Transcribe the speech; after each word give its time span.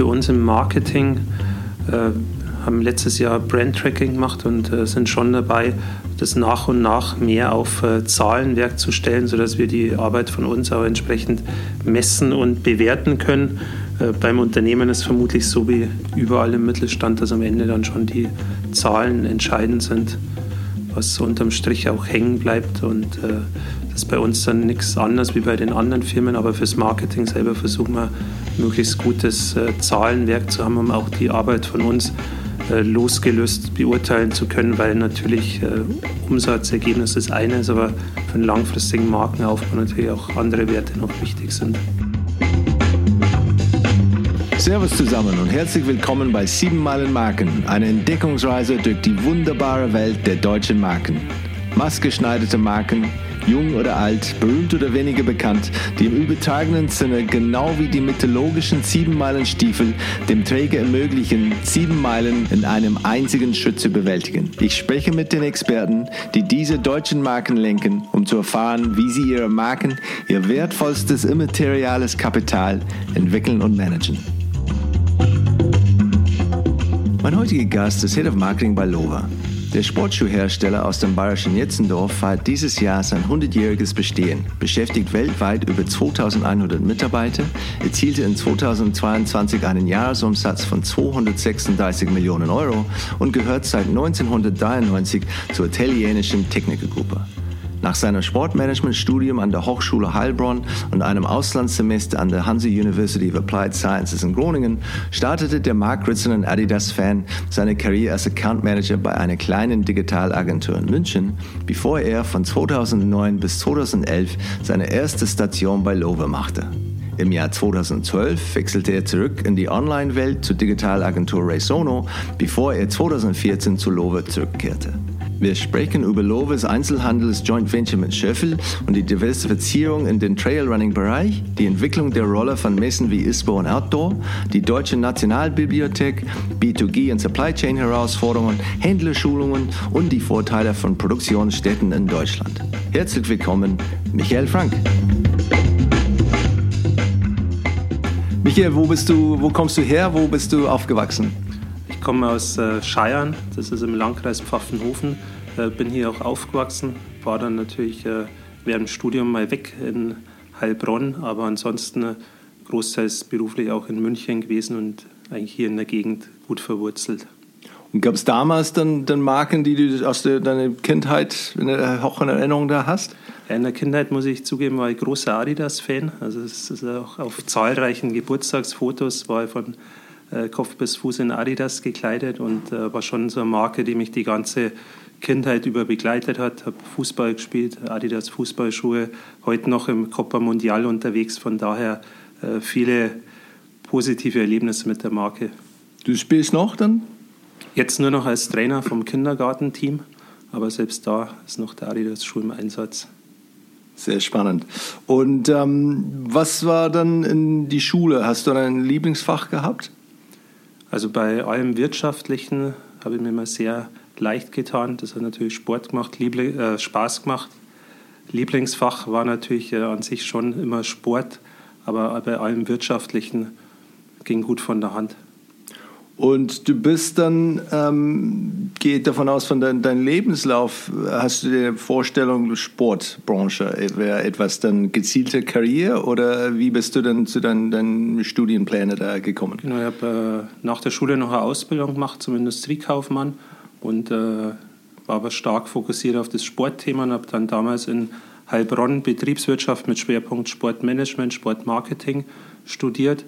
für 0.00 0.06
uns 0.06 0.30
im 0.30 0.40
Marketing, 0.40 1.20
äh, 1.88 2.64
haben 2.64 2.80
letztes 2.80 3.18
Jahr 3.18 3.38
Brand-Tracking 3.38 4.14
gemacht 4.14 4.46
und 4.46 4.72
äh, 4.72 4.86
sind 4.86 5.10
schon 5.10 5.30
dabei, 5.34 5.74
das 6.16 6.36
nach 6.36 6.68
und 6.68 6.80
nach 6.80 7.18
mehr 7.18 7.52
auf 7.52 7.82
äh, 7.82 8.02
Zahlenwerk 8.02 8.78
zu 8.78 8.92
stellen, 8.92 9.26
sodass 9.26 9.58
wir 9.58 9.66
die 9.66 9.96
Arbeit 9.96 10.30
von 10.30 10.46
uns 10.46 10.72
auch 10.72 10.84
entsprechend 10.84 11.42
messen 11.84 12.32
und 12.32 12.62
bewerten 12.62 13.18
können. 13.18 13.60
Äh, 13.98 14.12
beim 14.18 14.38
Unternehmen 14.38 14.88
ist 14.88 15.02
vermutlich 15.02 15.46
so 15.46 15.68
wie 15.68 15.86
überall 16.16 16.54
im 16.54 16.64
Mittelstand, 16.64 17.20
dass 17.20 17.30
am 17.30 17.42
Ende 17.42 17.66
dann 17.66 17.84
schon 17.84 18.06
die 18.06 18.26
Zahlen 18.72 19.26
entscheidend 19.26 19.82
sind, 19.82 20.16
was 20.94 21.20
unterm 21.20 21.50
Strich 21.50 21.90
auch 21.90 22.06
hängen 22.06 22.38
bleibt. 22.38 22.82
Und 22.82 23.18
äh, 23.18 23.42
das 23.92 24.02
ist 24.02 24.08
bei 24.08 24.18
uns 24.18 24.44
dann 24.44 24.60
nichts 24.60 24.96
anderes 24.96 25.34
wie 25.34 25.40
bei 25.40 25.56
den 25.56 25.72
anderen 25.72 26.02
Firmen, 26.02 26.36
aber 26.36 26.54
fürs 26.54 26.76
Marketing 26.76 27.26
selber 27.26 27.54
versuchen 27.54 27.94
wir 27.94 28.08
möglichst 28.56 28.98
gutes 28.98 29.56
äh, 29.56 29.76
Zahlenwerk 29.78 30.50
zu 30.50 30.64
haben, 30.64 30.76
um 30.76 30.90
auch 30.90 31.08
die 31.08 31.30
Arbeit 31.30 31.66
von 31.66 31.82
uns 31.82 32.12
äh, 32.70 32.82
losgelöst 32.82 33.74
beurteilen 33.74 34.30
zu 34.30 34.46
können, 34.46 34.78
weil 34.78 34.94
natürlich 34.94 35.60
äh, 35.62 35.66
Umsatzergebnis 36.28 37.14
das 37.14 37.30
eine 37.30 37.56
ist, 37.56 37.70
aber 37.70 37.88
für 38.28 38.34
einen 38.34 38.44
langfristigen 38.44 39.10
Markenaufbau 39.10 39.76
natürlich 39.76 40.10
auch 40.10 40.36
andere 40.36 40.68
Werte 40.68 40.98
noch 40.98 41.10
wichtig 41.20 41.50
sind. 41.50 41.76
Servus 44.56 44.96
zusammen 44.96 45.38
und 45.40 45.48
herzlich 45.48 45.86
willkommen 45.86 46.32
bei 46.32 46.46
7 46.46 46.76
Meilen 46.76 47.12
Marken, 47.12 47.64
eine 47.66 47.88
Entdeckungsreise 47.88 48.76
durch 48.76 49.00
die 49.00 49.20
wunderbare 49.24 49.92
Welt 49.92 50.26
der 50.26 50.36
deutschen 50.36 50.78
Marken. 50.78 51.16
Maßgeschneiderte 51.76 52.58
Marken, 52.58 53.06
jung 53.46 53.74
oder 53.74 53.96
alt, 53.96 54.34
berühmt 54.40 54.74
oder 54.74 54.92
weniger 54.92 55.22
bekannt, 55.22 55.70
die 55.98 56.06
im 56.06 56.16
übertragenen 56.16 56.88
Sinne 56.88 57.24
genau 57.24 57.74
wie 57.78 57.88
die 57.88 58.00
mythologischen 58.00 58.82
sieben 58.82 59.16
Meilen 59.16 59.46
Stiefel 59.46 59.94
dem 60.28 60.44
Träger 60.44 60.80
ermöglichen, 60.80 61.52
sieben 61.62 62.00
Meilen 62.00 62.46
in 62.50 62.64
einem 62.64 62.98
einzigen 63.02 63.54
Schritt 63.54 63.80
zu 63.80 63.90
bewältigen. 63.90 64.50
Ich 64.60 64.76
spreche 64.76 65.12
mit 65.12 65.32
den 65.32 65.42
Experten, 65.42 66.08
die 66.34 66.42
diese 66.42 66.78
deutschen 66.78 67.22
Marken 67.22 67.56
lenken, 67.56 68.02
um 68.12 68.26
zu 68.26 68.38
erfahren, 68.38 68.96
wie 68.96 69.10
sie 69.10 69.32
ihre 69.32 69.48
Marken, 69.48 69.98
ihr 70.28 70.48
wertvollstes 70.48 71.24
immateriales 71.24 72.16
Kapital 72.16 72.80
entwickeln 73.14 73.62
und 73.62 73.76
managen. 73.76 74.18
Mein 77.22 77.36
heutiger 77.36 77.64
Gast 77.66 78.02
ist 78.02 78.14
Head 78.14 78.26
of 78.26 78.34
Marketing 78.34 78.74
bei 78.74 78.86
Lova. 78.86 79.28
Der 79.72 79.84
Sportschuhhersteller 79.84 80.84
aus 80.84 80.98
dem 80.98 81.14
bayerischen 81.14 81.56
Jetzendorf 81.56 82.10
feiert 82.10 82.44
dieses 82.48 82.80
Jahr 82.80 83.04
sein 83.04 83.22
100-jähriges 83.30 83.94
Bestehen, 83.94 84.44
beschäftigt 84.58 85.12
weltweit 85.12 85.70
über 85.70 85.86
2100 85.86 86.80
Mitarbeiter, 86.80 87.44
erzielte 87.78 88.22
in 88.22 88.34
2022 88.34 89.64
einen 89.64 89.86
Jahresumsatz 89.86 90.64
von 90.64 90.82
236 90.82 92.10
Millionen 92.10 92.50
Euro 92.50 92.84
und 93.20 93.32
gehört 93.32 93.64
seit 93.64 93.86
1993 93.86 95.22
zur 95.52 95.66
italienischen 95.66 96.50
Technikergruppe. 96.50 97.20
Nach 97.82 97.94
seinem 97.94 98.20
Sportmanagement-Studium 98.20 99.38
an 99.38 99.50
der 99.50 99.64
Hochschule 99.64 100.12
Heilbronn 100.12 100.62
und 100.90 101.00
einem 101.00 101.24
Auslandssemester 101.24 102.18
an 102.18 102.28
der 102.28 102.44
Hanse 102.44 102.68
University 102.68 103.30
of 103.30 103.36
Applied 103.36 103.74
Sciences 103.74 104.22
in 104.22 104.34
Groningen 104.34 104.78
startete 105.10 105.60
der 105.60 105.72
Mark 105.74 106.06
Ritson 106.06 106.44
Adidas-Fan 106.44 107.24
seine 107.48 107.76
Karriere 107.76 108.12
als 108.12 108.26
Account 108.26 108.62
Manager 108.64 108.98
bei 108.98 109.14
einer 109.16 109.36
kleinen 109.36 109.82
Digitalagentur 109.84 110.76
in 110.76 110.86
München, 110.86 111.34
bevor 111.66 112.00
er 112.00 112.24
von 112.24 112.44
2009 112.44 113.40
bis 113.40 113.60
2011 113.60 114.36
seine 114.62 114.92
erste 114.92 115.26
Station 115.26 115.82
bei 115.82 115.94
Lowe 115.94 116.28
machte. 116.28 116.66
Im 117.16 117.32
Jahr 117.32 117.50
2012 117.50 118.54
wechselte 118.54 118.92
er 118.92 119.04
zurück 119.04 119.46
in 119.46 119.56
die 119.56 119.68
Online-Welt 119.68 120.44
zur 120.44 120.56
Digitalagentur 120.56 121.46
Raysono, 121.46 122.06
bevor 122.38 122.74
er 122.74 122.88
2014 122.88 123.78
zu 123.78 123.90
Lowe 123.90 124.24
zurückkehrte. 124.24 124.94
Wir 125.40 125.54
sprechen 125.54 126.04
über 126.04 126.22
Loves 126.22 126.66
Einzelhandels 126.66 127.42
Joint 127.42 127.72
Venture 127.72 127.98
mit 127.98 128.14
Schöffel 128.14 128.58
und 128.86 128.94
die 128.94 129.02
Diversifizierung 129.02 130.06
in 130.06 130.18
den 130.18 130.36
Trailrunning-Bereich, 130.36 131.42
die 131.58 131.64
Entwicklung 131.64 132.10
der 132.10 132.24
Rolle 132.24 132.58
von 132.58 132.74
Messen 132.74 133.10
wie 133.10 133.22
ISPO 133.22 133.60
und 133.60 133.66
Outdoor, 133.66 134.14
die 134.52 134.60
Deutsche 134.60 134.98
Nationalbibliothek, 134.98 136.26
B2G 136.60 137.10
und 137.10 137.22
Supply 137.22 137.54
Chain 137.54 137.78
Herausforderungen, 137.78 138.60
Händlerschulungen 138.80 139.70
und 139.92 140.12
die 140.12 140.20
Vorteile 140.20 140.74
von 140.74 140.98
Produktionsstätten 140.98 141.90
in 141.92 142.06
Deutschland. 142.06 142.60
Herzlich 142.90 143.26
willkommen, 143.26 143.78
Michael 144.12 144.46
Frank. 144.46 144.74
Michael, 148.44 148.74
wo 148.74 148.84
bist 148.84 149.08
du, 149.08 149.40
wo 149.40 149.48
kommst 149.48 149.78
du 149.78 149.80
her, 149.80 150.12
wo 150.12 150.28
bist 150.28 150.52
du 150.52 150.68
aufgewachsen? 150.68 151.49
Ich 152.00 152.06
komme 152.06 152.30
aus 152.30 152.56
äh, 152.56 152.82
Scheiern, 152.82 153.36
das 153.54 153.70
ist 153.70 153.82
im 153.82 153.94
Landkreis 153.94 154.40
Pfaffenhofen. 154.40 155.18
Äh, 155.58 155.68
bin 155.68 155.90
hier 155.90 156.08
auch 156.08 156.22
aufgewachsen, 156.22 156.96
war 157.22 157.38
dann 157.38 157.56
natürlich 157.56 158.06
äh, 158.06 158.24
während 158.64 158.86
dem 158.86 158.90
Studium 158.90 159.30
mal 159.30 159.50
weg 159.50 159.74
in 159.86 160.16
Heilbronn, 160.58 161.16
aber 161.16 161.44
ansonsten 161.44 162.16
großteils 162.66 163.24
beruflich 163.24 163.70
auch 163.70 163.90
in 163.90 164.00
München 164.00 164.40
gewesen 164.40 164.78
und 164.78 165.04
eigentlich 165.30 165.52
hier 165.52 165.66
in 165.66 165.76
der 165.76 165.84
Gegend 165.84 166.26
gut 166.48 166.58
verwurzelt. 166.58 167.26
Und 167.92 168.00
gab 168.00 168.14
es 168.14 168.24
damals 168.24 168.72
dann, 168.72 169.04
dann 169.04 169.20
Marken, 169.20 169.62
die 169.62 169.76
du 169.76 170.08
aus 170.08 170.22
der, 170.22 170.40
deiner 170.40 170.70
Kindheit 170.70 171.54
in 171.60 171.66
der, 171.66 172.02
auch 172.02 172.22
in 172.22 172.30
Erinnerung 172.30 172.66
da 172.66 172.86
hast? 172.86 173.14
Ja, 173.50 173.56
in 173.56 173.62
der 173.62 173.72
Kindheit 173.72 174.10
muss 174.10 174.24
ich 174.24 174.46
zugeben, 174.46 174.78
war 174.78 174.88
ich 174.88 174.96
großer 174.96 175.34
Adidas-Fan. 175.34 176.12
Also 176.20 176.40
es 176.40 176.70
ist 176.70 176.82
auch 176.82 177.18
auf 177.18 177.44
zahlreichen 177.44 178.14
Geburtstagsfotos 178.14 179.28
war 179.28 179.44
ich 179.44 179.50
von 179.50 179.74
Kopf 180.48 180.76
bis 180.76 180.96
Fuß 180.96 181.18
in 181.20 181.30
Adidas 181.30 181.82
gekleidet 181.82 182.40
und 182.40 182.72
äh, 182.72 182.92
war 182.92 183.02
schon 183.02 183.30
so 183.30 183.40
eine 183.40 183.50
Marke, 183.50 183.84
die 183.84 183.94
mich 183.94 184.10
die 184.10 184.22
ganze 184.22 184.72
Kindheit 185.20 185.66
über 185.66 185.84
begleitet 185.84 186.38
hat. 186.38 186.66
Habe 186.66 186.76
Fußball 186.96 187.34
gespielt, 187.34 187.90
Adidas 187.90 188.28
Fußballschuhe, 188.28 189.10
heute 189.44 189.68
noch 189.68 189.88
im 189.88 190.10
Copa 190.10 190.40
Mundial 190.40 190.86
unterwegs. 190.86 191.38
Von 191.38 191.58
daher 191.58 192.00
äh, 192.42 192.60
viele 192.60 193.10
positive 193.82 194.40
Erlebnisse 194.40 194.88
mit 194.88 195.02
der 195.02 195.10
Marke. 195.10 195.50
Du 196.04 196.16
spielst 196.16 196.52
noch 196.52 196.76
dann? 196.76 197.02
Jetzt 197.74 198.00
nur 198.00 198.10
noch 198.10 198.26
als 198.26 198.48
Trainer 198.48 198.82
vom 198.82 199.04
Kindergartenteam, 199.04 200.00
aber 200.52 200.70
selbst 200.70 201.06
da 201.06 201.34
ist 201.46 201.58
noch 201.58 201.74
der 201.74 201.88
Adidas-Schuh 201.88 202.40
im 202.40 202.50
Einsatz. 202.50 203.08
Sehr 203.96 204.20
spannend. 204.20 204.64
Und 205.06 205.48
ähm, 205.50 206.24
was 206.28 206.64
war 206.64 206.88
dann 206.88 207.22
in 207.22 207.68
die 207.68 207.80
Schule? 207.80 208.24
Hast 208.24 208.46
du 208.46 208.52
ein 208.52 208.84
Lieblingsfach 208.84 209.50
gehabt? 209.50 209.90
Also 210.90 211.08
bei 211.08 211.44
allem 211.44 211.76
Wirtschaftlichen 211.76 212.74
habe 213.04 213.14
ich 213.14 213.20
mir 213.20 213.28
immer 213.28 213.46
sehr 213.46 213.88
leicht 214.18 214.52
getan. 214.52 214.96
Das 214.96 215.14
hat 215.14 215.22
natürlich 215.22 215.54
Sport 215.54 215.90
gemacht, 215.90 216.18
Liebling, 216.18 216.58
äh, 216.58 216.78
Spaß 216.78 217.22
gemacht. 217.22 217.48
Lieblingsfach 218.32 219.06
war 219.08 219.24
natürlich 219.24 219.72
äh, 219.72 219.82
an 219.82 220.02
sich 220.02 220.24
schon 220.26 220.60
immer 220.60 220.84
Sport, 220.84 221.40
aber 221.84 222.20
bei 222.20 222.38
allem 222.38 222.68
Wirtschaftlichen 222.68 223.56
ging 224.24 224.42
gut 224.42 224.60
von 224.60 224.80
der 224.80 224.94
Hand. 224.94 225.16
Und 226.20 226.68
du 226.68 226.74
bist 226.74 227.16
dann, 227.16 227.62
ähm, 227.72 228.72
geht 228.78 229.06
davon 229.06 229.30
aus, 229.30 229.46
von 229.46 229.58
dein, 229.58 229.80
deinem 229.80 230.04
Lebenslauf, 230.04 230.92
hast 231.08 231.44
du 231.44 231.48
die 231.48 231.78
Vorstellung, 231.78 232.56
Sportbranche 232.56 233.88
wäre 233.96 234.22
etwas 234.22 234.60
dann 234.60 234.92
gezielte 234.92 235.40
Karriere 235.40 236.04
oder 236.04 236.58
wie 236.58 236.68
bist 236.68 236.94
du 236.94 237.00
dann 237.00 237.26
zu 237.26 237.40
deinen, 237.40 237.70
deinen 237.70 238.22
Studienplänen 238.22 238.98
da 238.98 239.18
gekommen? 239.18 239.60
Genau, 239.62 239.78
ich 239.78 239.84
habe 239.84 240.46
äh, 240.52 240.66
nach 240.66 240.82
der 240.82 240.90
Schule 240.90 241.16
noch 241.16 241.32
eine 241.32 241.40
Ausbildung 241.40 241.94
gemacht 241.94 242.22
zum 242.22 242.36
Industriekaufmann 242.36 243.32
und 243.80 244.10
äh, 244.10 244.14
war 244.14 245.16
aber 245.16 245.30
stark 245.30 245.70
fokussiert 245.70 246.16
auf 246.16 246.28
das 246.28 246.44
Sportthema 246.44 247.04
und 247.04 247.12
habe 247.12 247.28
dann 247.30 247.46
damals 247.46 247.88
in 247.88 248.10
Heilbronn 248.50 249.00
Betriebswirtschaft 249.00 249.88
mit 249.88 249.98
Schwerpunkt 249.98 250.50
Sportmanagement, 250.50 251.32
Sportmarketing 251.32 252.26
studiert 252.66 253.24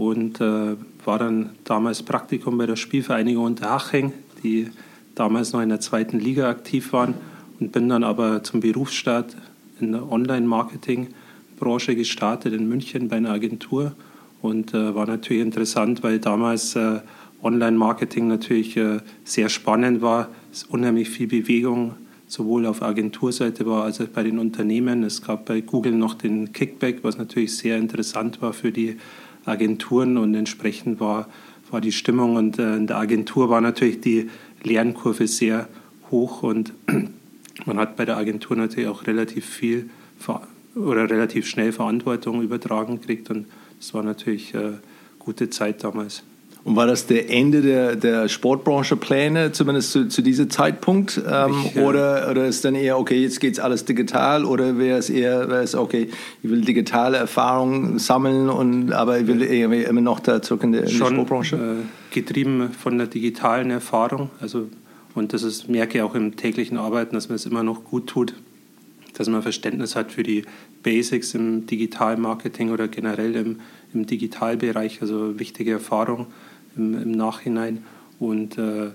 und 0.00 0.40
äh, 0.40 0.76
war 1.04 1.18
dann 1.18 1.50
damals 1.64 2.02
Praktikum 2.02 2.56
bei 2.56 2.64
der 2.64 2.76
Spielvereinigung 2.76 3.44
Unterhaching, 3.44 4.14
die 4.42 4.70
damals 5.14 5.52
noch 5.52 5.60
in 5.60 5.68
der 5.68 5.80
zweiten 5.80 6.18
Liga 6.18 6.48
aktiv 6.48 6.94
waren. 6.94 7.14
Und 7.58 7.72
bin 7.72 7.90
dann 7.90 8.02
aber 8.02 8.42
zum 8.42 8.60
Berufsstart 8.60 9.36
in 9.78 9.92
der 9.92 10.10
Online-Marketing-Branche 10.10 11.96
gestartet 11.96 12.54
in 12.54 12.66
München 12.66 13.08
bei 13.08 13.16
einer 13.16 13.30
Agentur. 13.30 13.92
Und 14.40 14.72
äh, 14.72 14.94
war 14.94 15.04
natürlich 15.04 15.42
interessant, 15.42 16.02
weil 16.02 16.18
damals 16.18 16.76
äh, 16.76 17.00
Online-Marketing 17.42 18.26
natürlich 18.26 18.78
äh, 18.78 19.00
sehr 19.24 19.50
spannend 19.50 20.00
war, 20.00 20.28
es 20.50 20.64
unheimlich 20.64 21.10
viel 21.10 21.26
Bewegung 21.26 21.94
sowohl 22.26 22.64
auf 22.64 22.80
Agenturseite 22.80 23.66
war 23.66 23.84
als 23.84 24.00
auch 24.00 24.06
bei 24.06 24.22
den 24.22 24.38
Unternehmen. 24.38 25.02
Es 25.02 25.20
gab 25.20 25.44
bei 25.44 25.60
Google 25.60 25.92
noch 25.92 26.14
den 26.14 26.54
Kickback, 26.54 27.00
was 27.02 27.18
natürlich 27.18 27.54
sehr 27.54 27.76
interessant 27.76 28.40
war 28.40 28.54
für 28.54 28.72
die 28.72 28.96
Agenturen 29.44 30.16
und 30.16 30.34
entsprechend 30.34 31.00
war, 31.00 31.28
war 31.70 31.80
die 31.80 31.92
Stimmung 31.92 32.36
und 32.36 32.58
äh, 32.58 32.76
in 32.76 32.86
der 32.86 32.96
Agentur 32.96 33.48
war 33.48 33.60
natürlich 33.60 34.00
die 34.00 34.30
Lernkurve 34.62 35.26
sehr 35.26 35.68
hoch 36.10 36.42
und 36.42 36.72
man 37.66 37.78
hat 37.78 37.96
bei 37.96 38.04
der 38.04 38.16
Agentur 38.16 38.56
natürlich 38.56 38.88
auch 38.88 39.06
relativ 39.06 39.46
viel 39.46 39.90
oder 40.74 41.08
relativ 41.08 41.46
schnell 41.46 41.72
Verantwortung 41.72 42.42
übertragen 42.42 43.00
gekriegt 43.00 43.30
und 43.30 43.46
das 43.78 43.94
war 43.94 44.02
natürlich 44.02 44.54
äh, 44.54 44.72
gute 45.18 45.50
Zeit 45.50 45.82
damals. 45.82 46.22
Und 46.62 46.76
war 46.76 46.86
das 46.86 47.06
der 47.06 47.30
Ende 47.30 47.62
der, 47.62 47.96
der 47.96 48.28
Sportbranche 48.28 48.96
Pläne, 48.96 49.52
zumindest 49.52 49.92
zu, 49.92 50.08
zu 50.08 50.20
diesem 50.20 50.50
Zeitpunkt? 50.50 51.20
Ähm, 51.26 51.54
ich, 51.64 51.76
äh, 51.76 51.80
oder, 51.80 52.28
oder 52.30 52.46
ist 52.46 52.64
dann 52.64 52.74
eher, 52.74 52.98
okay, 52.98 53.22
jetzt 53.22 53.40
geht 53.40 53.54
es 53.54 53.60
alles 53.60 53.86
digital? 53.86 54.44
Oder 54.44 54.76
wäre 54.76 54.98
es 54.98 55.08
eher, 55.08 55.48
wäre 55.48 55.62
es, 55.62 55.74
okay, 55.74 56.08
ich 56.42 56.50
will 56.50 56.60
digitale 56.60 57.16
Erfahrungen 57.16 57.98
sammeln, 57.98 58.50
und, 58.50 58.92
aber 58.92 59.18
ich 59.20 59.26
will 59.26 59.42
immer 59.42 60.00
noch 60.00 60.20
da 60.20 60.42
zurück 60.42 60.62
in, 60.64 60.72
der, 60.72 60.82
in 60.82 60.88
Schon, 60.90 61.10
die 61.10 61.14
Sportbranche? 61.14 61.56
Äh, 61.56 62.14
getrieben 62.14 62.70
von 62.72 62.98
der 62.98 63.06
digitalen 63.06 63.70
Erfahrung. 63.70 64.30
Also, 64.40 64.68
und 65.14 65.32
das 65.32 65.42
ist, 65.42 65.68
merke 65.68 65.98
ich 65.98 66.02
auch 66.02 66.14
im 66.14 66.36
täglichen 66.36 66.76
Arbeiten, 66.76 67.14
dass 67.14 67.28
man 67.30 67.36
es 67.36 67.46
immer 67.46 67.62
noch 67.62 67.84
gut 67.84 68.06
tut, 68.06 68.34
dass 69.14 69.28
man 69.28 69.42
Verständnis 69.42 69.96
hat 69.96 70.12
für 70.12 70.22
die 70.22 70.44
Basics 70.82 71.34
im 71.34 71.66
Digitalmarketing 71.66 72.70
oder 72.70 72.86
generell 72.86 73.34
im, 73.34 73.60
im 73.94 74.06
Digitalbereich, 74.06 75.00
also 75.00 75.38
wichtige 75.38 75.72
Erfahrung 75.72 76.26
im, 76.76 77.00
im 77.00 77.12
Nachhinein. 77.12 77.84
Und 78.18 78.58
äh, 78.58 78.90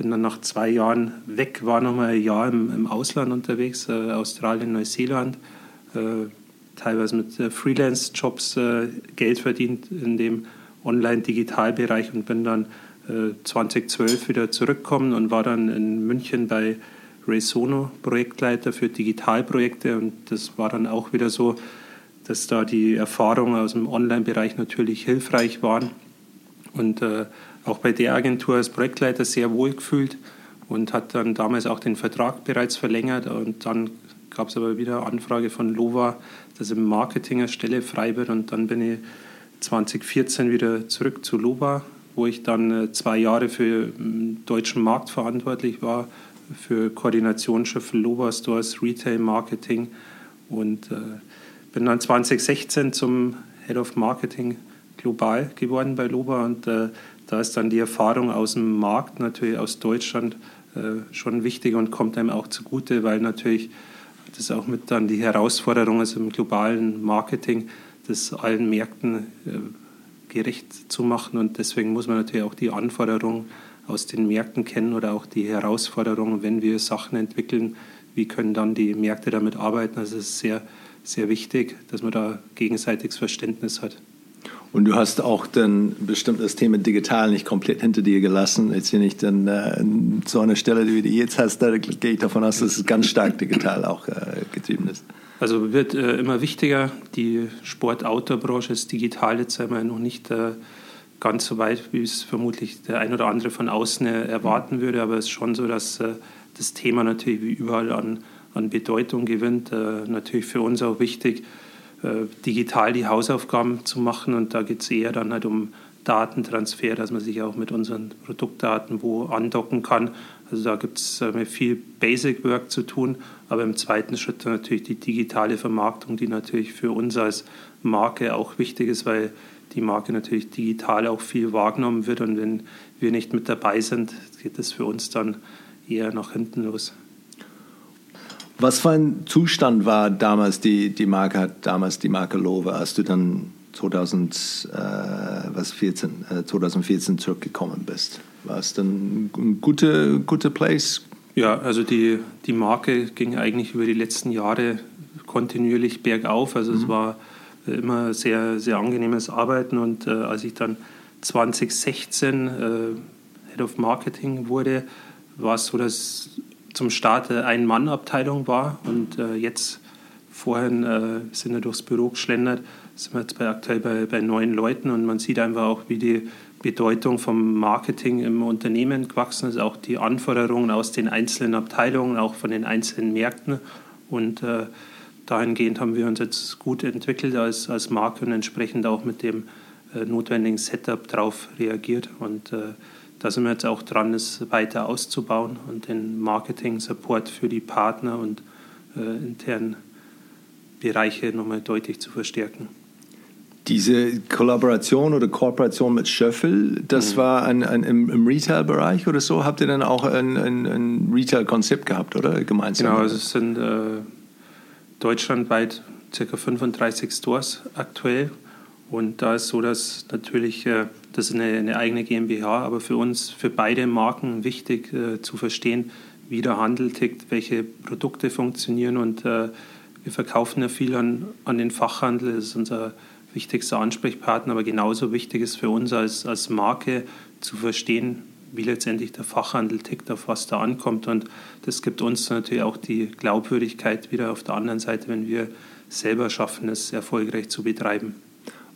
bin 0.00 0.10
dann 0.10 0.22
nach 0.22 0.40
zwei 0.40 0.70
Jahren 0.70 1.12
weg, 1.26 1.60
war 1.62 1.82
noch 1.82 1.94
mal 1.94 2.14
ein 2.14 2.22
Jahr 2.22 2.48
im, 2.48 2.74
im 2.74 2.86
Ausland 2.86 3.34
unterwegs, 3.34 3.86
äh, 3.90 4.12
Australien, 4.12 4.72
Neuseeland, 4.72 5.36
äh, 5.94 6.26
teilweise 6.74 7.16
mit 7.16 7.38
äh, 7.38 7.50
Freelance-Jobs 7.50 8.56
äh, 8.56 8.88
Geld 9.16 9.40
verdient 9.40 9.88
in 9.90 10.16
dem 10.16 10.46
Online-Digital-Bereich 10.86 12.14
und 12.14 12.24
bin 12.24 12.44
dann 12.44 12.64
2012 13.44 14.24
äh, 14.24 14.28
wieder 14.30 14.50
zurückgekommen 14.50 15.12
und 15.12 15.30
war 15.30 15.42
dann 15.42 15.68
in 15.68 16.06
München 16.06 16.48
bei 16.48 16.76
Raysono 17.28 17.90
Projektleiter 18.00 18.72
für 18.72 18.88
Digitalprojekte. 18.88 19.98
Und 19.98 20.14
das 20.30 20.56
war 20.56 20.70
dann 20.70 20.86
auch 20.86 21.12
wieder 21.12 21.28
so, 21.28 21.56
dass 22.24 22.46
da 22.46 22.64
die 22.64 22.94
Erfahrungen 22.94 23.56
aus 23.56 23.74
dem 23.74 23.86
Online-Bereich 23.86 24.56
natürlich 24.56 25.04
hilfreich 25.04 25.62
waren. 25.62 25.90
Und 26.72 27.02
äh, 27.02 27.26
auch 27.64 27.78
bei 27.78 27.92
der 27.92 28.14
Agentur 28.14 28.56
als 28.56 28.68
Projektleiter 28.68 29.24
sehr 29.24 29.50
wohl 29.50 29.72
gefühlt 29.72 30.16
und 30.68 30.92
hat 30.92 31.14
dann 31.14 31.34
damals 31.34 31.66
auch 31.66 31.80
den 31.80 31.96
Vertrag 31.96 32.44
bereits 32.44 32.76
verlängert. 32.76 33.26
Und 33.26 33.66
dann 33.66 33.90
gab 34.30 34.48
es 34.48 34.56
aber 34.56 34.78
wieder 34.78 35.06
Anfrage 35.06 35.50
von 35.50 35.74
Lova, 35.74 36.18
dass 36.58 36.70
im 36.70 36.84
Marketing 36.84 37.38
eine 37.38 37.48
Stelle 37.48 37.82
frei 37.82 38.16
wird. 38.16 38.28
Und 38.28 38.52
dann 38.52 38.66
bin 38.66 38.80
ich 38.80 38.98
2014 39.60 40.50
wieder 40.50 40.88
zurück 40.88 41.24
zu 41.24 41.36
Lova, 41.36 41.84
wo 42.14 42.26
ich 42.26 42.42
dann 42.42 42.70
äh, 42.70 42.92
zwei 42.92 43.18
Jahre 43.18 43.48
für 43.48 43.86
den 43.86 44.42
deutschen 44.46 44.82
Markt 44.82 45.10
verantwortlich 45.10 45.82
war, 45.82 46.08
für 46.58 46.90
Koordinationschef 46.90 47.84
für 47.84 47.96
Lova 47.96 48.32
Stores, 48.32 48.82
Retail 48.82 49.18
Marketing 49.18 49.88
und 50.48 50.90
äh, 50.90 50.96
bin 51.72 51.84
dann 51.84 52.00
2016 52.00 52.92
zum 52.92 53.36
Head 53.66 53.76
of 53.76 53.96
Marketing 53.96 54.56
global 54.96 55.50
geworden 55.54 55.94
bei 55.94 56.06
Loba 56.06 56.44
und 56.44 56.66
äh, 56.66 56.88
da 57.30 57.40
ist 57.40 57.56
dann 57.56 57.70
die 57.70 57.78
Erfahrung 57.78 58.32
aus 58.32 58.54
dem 58.54 58.76
Markt, 58.76 59.20
natürlich 59.20 59.56
aus 59.56 59.78
Deutschland, 59.78 60.36
äh, 60.74 61.14
schon 61.14 61.44
wichtig 61.44 61.76
und 61.76 61.92
kommt 61.92 62.18
einem 62.18 62.30
auch 62.30 62.48
zugute, 62.48 63.04
weil 63.04 63.20
natürlich 63.20 63.70
das 64.36 64.50
auch 64.50 64.66
mit 64.66 64.90
dann 64.90 65.06
die 65.06 65.22
Herausforderung 65.22 66.00
ist 66.00 66.16
im 66.16 66.30
globalen 66.30 67.02
Marketing, 67.02 67.68
das 68.08 68.32
allen 68.32 68.68
Märkten 68.68 69.28
äh, 69.46 69.58
gerecht 70.28 70.90
zu 70.90 71.04
machen 71.04 71.38
und 71.38 71.58
deswegen 71.58 71.92
muss 71.92 72.08
man 72.08 72.16
natürlich 72.16 72.42
auch 72.42 72.54
die 72.54 72.70
Anforderungen 72.70 73.46
aus 73.86 74.06
den 74.06 74.26
Märkten 74.26 74.64
kennen 74.64 74.92
oder 74.94 75.12
auch 75.12 75.24
die 75.24 75.48
Herausforderungen, 75.48 76.42
wenn 76.42 76.62
wir 76.62 76.80
Sachen 76.80 77.16
entwickeln, 77.16 77.76
wie 78.16 78.26
können 78.26 78.54
dann 78.54 78.74
die 78.74 78.94
Märkte 78.94 79.30
damit 79.30 79.54
arbeiten. 79.54 80.00
Also 80.00 80.16
es 80.16 80.30
ist 80.30 80.38
sehr, 80.40 80.62
sehr 81.04 81.28
wichtig, 81.28 81.76
dass 81.90 82.02
man 82.02 82.10
da 82.10 82.40
gegenseitiges 82.56 83.18
Verständnis 83.18 83.82
hat. 83.82 84.00
Und 84.72 84.84
du 84.84 84.94
hast 84.94 85.20
auch 85.20 85.46
dann 85.48 85.96
bestimmt 85.98 86.40
das 86.40 86.54
Thema 86.54 86.78
digital 86.78 87.30
nicht 87.30 87.44
komplett 87.44 87.80
hinter 87.80 88.02
dir 88.02 88.20
gelassen. 88.20 88.72
Jetzt 88.72 88.88
hier 88.88 89.00
nicht 89.00 89.22
dann 89.22 89.48
äh, 89.48 89.84
so 90.26 90.40
eine 90.40 90.54
Stelle, 90.54 90.86
wie 90.86 91.02
du 91.02 91.08
jetzt 91.08 91.38
hast, 91.38 91.58
da 91.58 91.76
gehe 91.76 92.12
ich 92.12 92.18
davon 92.20 92.44
aus, 92.44 92.60
dass 92.60 92.76
es 92.76 92.86
ganz 92.86 93.06
stark 93.06 93.38
digital 93.38 93.84
auch 93.84 94.06
äh, 94.06 94.42
getrieben 94.52 94.88
ist. 94.88 95.04
Also 95.40 95.72
wird 95.72 95.94
äh, 95.94 96.18
immer 96.18 96.40
wichtiger. 96.40 96.90
Die 97.16 97.48
Sport-Outdoor-Branche 97.62 98.72
ist 98.72 98.92
digital 98.92 99.40
jetzt 99.40 99.60
einmal 99.60 99.82
noch 99.82 99.98
nicht 99.98 100.30
äh, 100.30 100.52
ganz 101.18 101.46
so 101.46 101.58
weit, 101.58 101.92
wie 101.92 102.02
es 102.02 102.22
vermutlich 102.22 102.82
der 102.82 103.00
ein 103.00 103.12
oder 103.12 103.26
andere 103.26 103.50
von 103.50 103.68
außen 103.68 104.06
äh, 104.06 104.26
erwarten 104.26 104.80
würde. 104.80 105.02
Aber 105.02 105.14
es 105.14 105.24
ist 105.24 105.30
schon 105.30 105.56
so, 105.56 105.66
dass 105.66 105.98
äh, 105.98 106.10
das 106.56 106.74
Thema 106.74 107.02
natürlich 107.02 107.42
wie 107.42 107.52
überall 107.54 107.90
an, 107.90 108.20
an 108.54 108.70
Bedeutung 108.70 109.24
gewinnt. 109.24 109.70
natürlich 109.72 110.44
für 110.44 110.60
uns 110.60 110.82
auch 110.82 110.98
wichtig 110.98 111.44
digital 112.46 112.92
die 112.92 113.06
Hausaufgaben 113.06 113.84
zu 113.84 114.00
machen. 114.00 114.34
Und 114.34 114.54
da 114.54 114.62
geht 114.62 114.82
es 114.82 114.90
eher 114.90 115.12
dann 115.12 115.32
halt 115.32 115.44
um 115.44 115.72
Datentransfer, 116.04 116.94
dass 116.94 117.10
man 117.10 117.20
sich 117.20 117.42
auch 117.42 117.56
mit 117.56 117.72
unseren 117.72 118.12
Produktdaten 118.24 119.02
wo 119.02 119.26
andocken 119.26 119.82
kann. 119.82 120.10
Also 120.50 120.64
da 120.64 120.76
gibt 120.76 120.98
es 120.98 121.20
äh, 121.20 121.44
viel 121.44 121.76
Basic 121.76 122.44
Work 122.44 122.70
zu 122.70 122.82
tun, 122.82 123.18
aber 123.48 123.62
im 123.62 123.76
zweiten 123.76 124.16
Schritt 124.16 124.44
natürlich 124.44 124.82
die 124.84 124.94
digitale 124.94 125.58
Vermarktung, 125.58 126.16
die 126.16 126.26
natürlich 126.26 126.72
für 126.72 126.90
uns 126.90 127.16
als 127.16 127.44
Marke 127.82 128.34
auch 128.34 128.58
wichtig 128.58 128.88
ist, 128.88 129.06
weil 129.06 129.32
die 129.74 129.80
Marke 129.80 130.12
natürlich 130.12 130.50
digital 130.50 131.06
auch 131.06 131.20
viel 131.20 131.52
wahrgenommen 131.52 132.06
wird 132.06 132.20
und 132.20 132.36
wenn 132.36 132.64
wir 132.98 133.12
nicht 133.12 133.32
mit 133.32 133.48
dabei 133.48 133.80
sind, 133.80 134.12
geht 134.42 134.58
das 134.58 134.72
für 134.72 134.84
uns 134.84 135.10
dann 135.10 135.36
eher 135.88 136.12
nach 136.12 136.32
hinten 136.32 136.64
los. 136.64 136.92
Was 138.60 138.80
für 138.80 138.90
ein 138.90 139.22
Zustand 139.26 139.86
war 139.86 140.10
damals 140.10 140.60
die, 140.60 140.90
die 140.90 141.06
Marke, 141.06 141.50
damals 141.62 141.98
die 141.98 142.10
Marke 142.10 142.36
Lowe, 142.36 142.74
als 142.74 142.92
du 142.92 143.02
dann 143.02 143.52
2000, 143.72 144.68
äh, 144.70 144.76
was 145.54 145.72
14, 145.72 146.26
äh, 146.30 146.44
2014 146.44 147.16
zurückgekommen 147.16 147.84
bist? 147.86 148.20
War 148.44 148.58
es 148.58 148.74
dann 148.74 149.30
ein 149.36 149.60
guter, 149.62 150.18
guter 150.18 150.50
Place? 150.50 151.02
Ja, 151.34 151.58
also 151.58 151.82
die, 151.82 152.18
die 152.44 152.52
Marke 152.52 153.06
ging 153.06 153.36
eigentlich 153.36 153.74
über 153.74 153.86
die 153.86 153.94
letzten 153.94 154.30
Jahre 154.30 154.78
kontinuierlich 155.26 156.02
bergauf. 156.02 156.54
Also 156.54 156.72
mhm. 156.72 156.78
es 156.78 156.88
war 156.88 157.16
immer 157.66 158.12
sehr, 158.12 158.60
sehr 158.60 158.76
angenehmes 158.76 159.30
Arbeiten 159.30 159.78
und 159.78 160.06
äh, 160.06 160.10
als 160.10 160.44
ich 160.44 160.52
dann 160.52 160.76
2016 161.22 162.46
äh, 162.46 162.50
Head 163.52 163.62
of 163.62 163.78
Marketing 163.78 164.48
wurde, 164.48 164.84
war 165.36 165.54
es 165.54 165.66
so, 165.66 165.78
dass 165.78 166.28
zum 166.80 166.88
Start 166.88 167.30
eine 167.30 167.44
Ein-Mann-Abteilung 167.44 168.46
war 168.46 168.78
und 168.84 169.18
äh, 169.18 169.34
jetzt 169.34 169.80
vorhin 170.30 170.82
äh, 170.82 171.20
sind 171.30 171.52
wir 171.52 171.60
durchs 171.60 171.82
Büro 171.82 172.08
geschlendert, 172.08 172.62
sind 172.94 173.12
wir 173.12 173.20
jetzt 173.20 173.38
bei, 173.38 173.46
aktuell 173.50 173.80
bei, 173.80 174.06
bei 174.06 174.22
neun 174.22 174.54
Leuten 174.54 174.88
und 174.88 175.04
man 175.04 175.18
sieht 175.18 175.38
einfach 175.38 175.64
auch, 175.64 175.82
wie 175.88 175.98
die 175.98 176.30
Bedeutung 176.62 177.18
vom 177.18 177.52
Marketing 177.52 178.20
im 178.20 178.42
Unternehmen 178.42 179.08
gewachsen 179.08 179.50
ist, 179.50 179.58
auch 179.58 179.76
die 179.76 179.98
Anforderungen 179.98 180.70
aus 180.70 180.90
den 180.90 181.06
einzelnen 181.08 181.54
Abteilungen, 181.54 182.16
auch 182.16 182.32
von 182.32 182.50
den 182.50 182.64
einzelnen 182.64 183.12
Märkten 183.12 183.60
und 184.08 184.42
äh, 184.42 184.64
dahingehend 185.26 185.80
haben 185.80 185.94
wir 185.94 186.06
uns 186.06 186.18
jetzt 186.18 186.58
gut 186.60 186.82
entwickelt 186.82 187.36
als, 187.36 187.68
als 187.68 187.90
Marke 187.90 188.24
und 188.24 188.32
entsprechend 188.32 188.86
auch 188.86 189.04
mit 189.04 189.22
dem 189.22 189.48
äh, 189.94 190.06
notwendigen 190.06 190.56
Setup 190.56 191.06
darauf 191.08 191.48
reagiert 191.58 192.08
und 192.20 192.54
äh, 192.54 192.72
da 193.20 193.30
sind 193.30 193.44
wir 193.44 193.52
jetzt 193.52 193.66
auch 193.66 193.82
dran, 193.82 194.14
es 194.14 194.50
weiter 194.50 194.88
auszubauen 194.88 195.58
und 195.68 195.88
den 195.88 196.20
Marketing-Support 196.20 197.28
für 197.28 197.48
die 197.48 197.60
Partner 197.60 198.18
und 198.18 198.42
äh, 198.96 199.00
internen 199.00 199.76
Bereiche 200.80 201.26
nochmal 201.36 201.60
deutlich 201.60 202.00
zu 202.00 202.10
verstärken. 202.10 202.68
Diese 203.68 204.20
Kollaboration 204.20 205.12
oder 205.12 205.28
Kooperation 205.28 205.94
mit 205.94 206.08
Schöffel, 206.08 206.82
das 206.88 207.12
mhm. 207.12 207.16
war 207.18 207.44
ein, 207.44 207.62
ein, 207.62 207.82
im, 207.84 208.08
im 208.08 208.26
Retail-Bereich 208.26 209.06
oder 209.06 209.20
so? 209.20 209.44
Habt 209.44 209.60
ihr 209.60 209.66
dann 209.66 209.82
auch 209.82 210.04
ein, 210.04 210.38
ein, 210.38 210.66
ein 210.66 211.10
Retail-Konzept 211.12 211.84
gehabt, 211.84 212.16
oder? 212.16 212.42
Gemeinsam? 212.42 212.86
Genau, 212.86 212.98
also 213.00 213.16
es 213.16 213.30
sind 213.30 213.58
äh, 213.58 214.00
deutschlandweit 214.98 215.82
ca. 216.16 216.36
35 216.36 217.12
Stores 217.12 217.62
aktuell. 217.74 218.30
Und 218.90 219.22
da 219.22 219.36
ist 219.36 219.48
so, 219.48 219.60
dass 219.60 220.06
natürlich 220.10 220.66
äh, 220.66 220.86
das 221.12 221.30
ist 221.30 221.34
eine, 221.34 221.58
eine, 221.58 221.76
eigene 221.76 222.04
GmbH, 222.04 222.64
aber 222.64 222.80
für 222.80 222.96
uns, 222.96 223.30
für 223.30 223.50
beide 223.50 223.86
Marken 223.86 224.44
wichtig 224.44 224.92
äh, 224.92 225.20
zu 225.20 225.36
verstehen, 225.36 225.90
wie 226.28 226.42
der 226.42 226.56
Handel 226.56 226.92
tickt, 226.92 227.30
welche 227.30 227.62
Produkte 227.64 228.30
funktionieren. 228.30 228.96
Und 228.96 229.24
äh, 229.24 229.48
wir 230.04 230.12
verkaufen 230.12 230.62
ja 230.62 230.68
viel 230.68 230.94
an, 230.94 231.26
an 231.44 231.58
den 231.58 231.70
Fachhandel, 231.70 232.34
das 232.34 232.46
ist 232.46 232.56
unser 232.56 232.94
wichtigster 233.32 233.78
Ansprechpartner, 233.78 234.52
aber 234.52 234.64
genauso 234.64 235.12
wichtig 235.12 235.42
ist 235.42 235.56
für 235.56 235.70
uns 235.70 235.92
als, 235.92 236.26
als 236.26 236.48
Marke 236.48 237.04
zu 237.40 237.56
verstehen, 237.56 238.22
wie 238.52 238.62
letztendlich 238.62 239.12
der 239.12 239.22
Fachhandel 239.22 239.78
tickt, 239.78 240.10
auf 240.10 240.26
was 240.26 240.46
da 240.46 240.60
ankommt. 240.60 241.06
Und 241.06 241.26
das 241.62 241.82
gibt 241.82 242.02
uns 242.02 242.28
natürlich 242.30 242.62
auch 242.62 242.76
die 242.76 243.06
Glaubwürdigkeit 243.06 244.10
wieder 244.10 244.32
auf 244.32 244.42
der 244.42 244.54
anderen 244.54 244.80
Seite, 244.80 245.08
wenn 245.08 245.28
wir 245.28 245.48
selber 245.88 246.30
schaffen, 246.30 246.68
es 246.68 246.92
erfolgreich 246.92 247.48
zu 247.48 247.62
betreiben. 247.62 248.14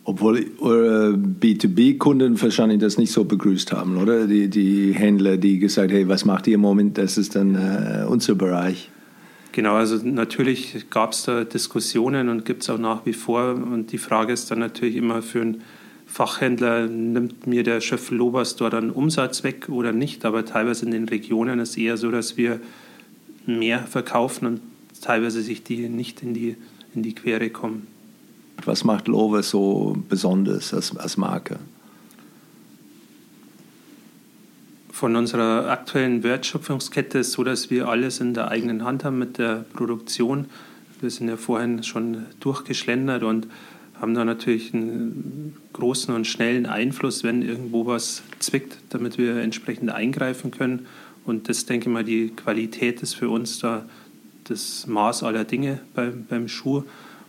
Obwohl 0.07 0.45
eure 0.59 1.13
B2B-Kunden 1.15 2.39
wahrscheinlich 2.39 2.79
das 2.79 2.99
nicht 2.99 3.11
so 3.11 3.25
begrüßt 3.25 3.71
haben, 3.71 3.97
oder? 3.97 4.27
Die, 4.27 4.47
die 4.49 4.93
Händler, 4.93 5.37
die 5.37 5.57
gesagt 5.57 5.89
haben, 5.89 5.97
hey, 5.97 6.07
was 6.07 6.25
macht 6.25 6.45
ihr 6.45 6.55
im 6.55 6.61
Moment? 6.61 6.99
Das 6.99 7.17
ist 7.17 7.35
dann 7.35 7.55
äh, 7.55 8.05
unser 8.07 8.35
Bereich. 8.35 8.91
Genau, 9.51 9.73
also 9.73 9.97
natürlich 10.05 10.89
gab 10.91 11.13
es 11.13 11.23
da 11.23 11.43
Diskussionen 11.43 12.29
und 12.29 12.45
gibt 12.45 12.61
es 12.61 12.69
auch 12.69 12.77
nach 12.77 13.05
wie 13.05 13.13
vor. 13.13 13.55
Und 13.55 13.91
die 13.93 13.97
Frage 13.97 14.31
ist 14.31 14.51
dann 14.51 14.59
natürlich 14.59 14.95
immer 14.95 15.23
für 15.23 15.41
einen 15.41 15.61
Fachhändler, 16.05 16.87
nimmt 16.87 17.47
mir 17.47 17.63
der 17.63 17.81
Schöffel 17.81 18.17
Loberstor 18.17 18.69
dann 18.69 18.91
Umsatz 18.91 19.43
weg 19.43 19.69
oder 19.69 19.91
nicht? 19.91 20.23
Aber 20.23 20.45
teilweise 20.45 20.85
in 20.85 20.91
den 20.91 21.09
Regionen 21.09 21.59
ist 21.59 21.71
es 21.71 21.77
eher 21.77 21.97
so, 21.97 22.11
dass 22.11 22.37
wir 22.37 22.59
mehr 23.47 23.79
verkaufen 23.79 24.45
und 24.45 24.61
teilweise 25.01 25.41
sich 25.41 25.63
die 25.63 25.89
nicht 25.89 26.21
in 26.21 26.35
die, 26.35 26.57
in 26.93 27.01
die 27.01 27.15
Quere 27.15 27.49
kommen. 27.49 27.87
Was 28.63 28.83
macht 28.83 29.07
Lowe 29.07 29.43
so 29.43 29.97
besonders 30.07 30.73
als, 30.73 30.95
als 30.95 31.17
Marke? 31.17 31.59
Von 34.91 35.15
unserer 35.17 35.69
aktuellen 35.69 36.23
Wertschöpfungskette 36.23 37.19
ist 37.19 37.33
so, 37.33 37.43
dass 37.43 37.69
wir 37.69 37.89
alles 37.89 38.21
in 38.21 38.33
der 38.33 38.47
eigenen 38.47 38.85
Hand 38.85 39.03
haben 39.03 39.19
mit 39.19 39.37
der 39.37 39.65
Produktion. 39.73 40.45
Wir 41.01 41.09
sind 41.09 41.27
ja 41.27 41.35
vorhin 41.35 41.83
schon 41.83 42.25
durchgeschlendert 42.39 43.23
und 43.23 43.47
haben 43.99 44.13
da 44.13 44.23
natürlich 44.23 44.73
einen 44.73 45.57
großen 45.73 46.13
und 46.13 46.25
schnellen 46.25 46.65
Einfluss, 46.65 47.23
wenn 47.23 47.41
irgendwo 47.41 47.85
was 47.85 48.23
zwickt, 48.39 48.77
damit 48.89 49.17
wir 49.17 49.37
entsprechend 49.37 49.89
eingreifen 49.91 50.51
können. 50.51 50.85
Und 51.25 51.49
das, 51.49 51.65
denke 51.65 51.89
ich 51.89 51.93
mal, 51.93 52.03
die 52.03 52.29
Qualität 52.29 53.01
ist 53.01 53.15
für 53.15 53.29
uns 53.29 53.59
da 53.59 53.85
das 54.45 54.85
Maß 54.87 55.23
aller 55.23 55.43
Dinge 55.43 55.79
beim, 55.93 56.25
beim 56.29 56.47
Schuh. 56.47 56.83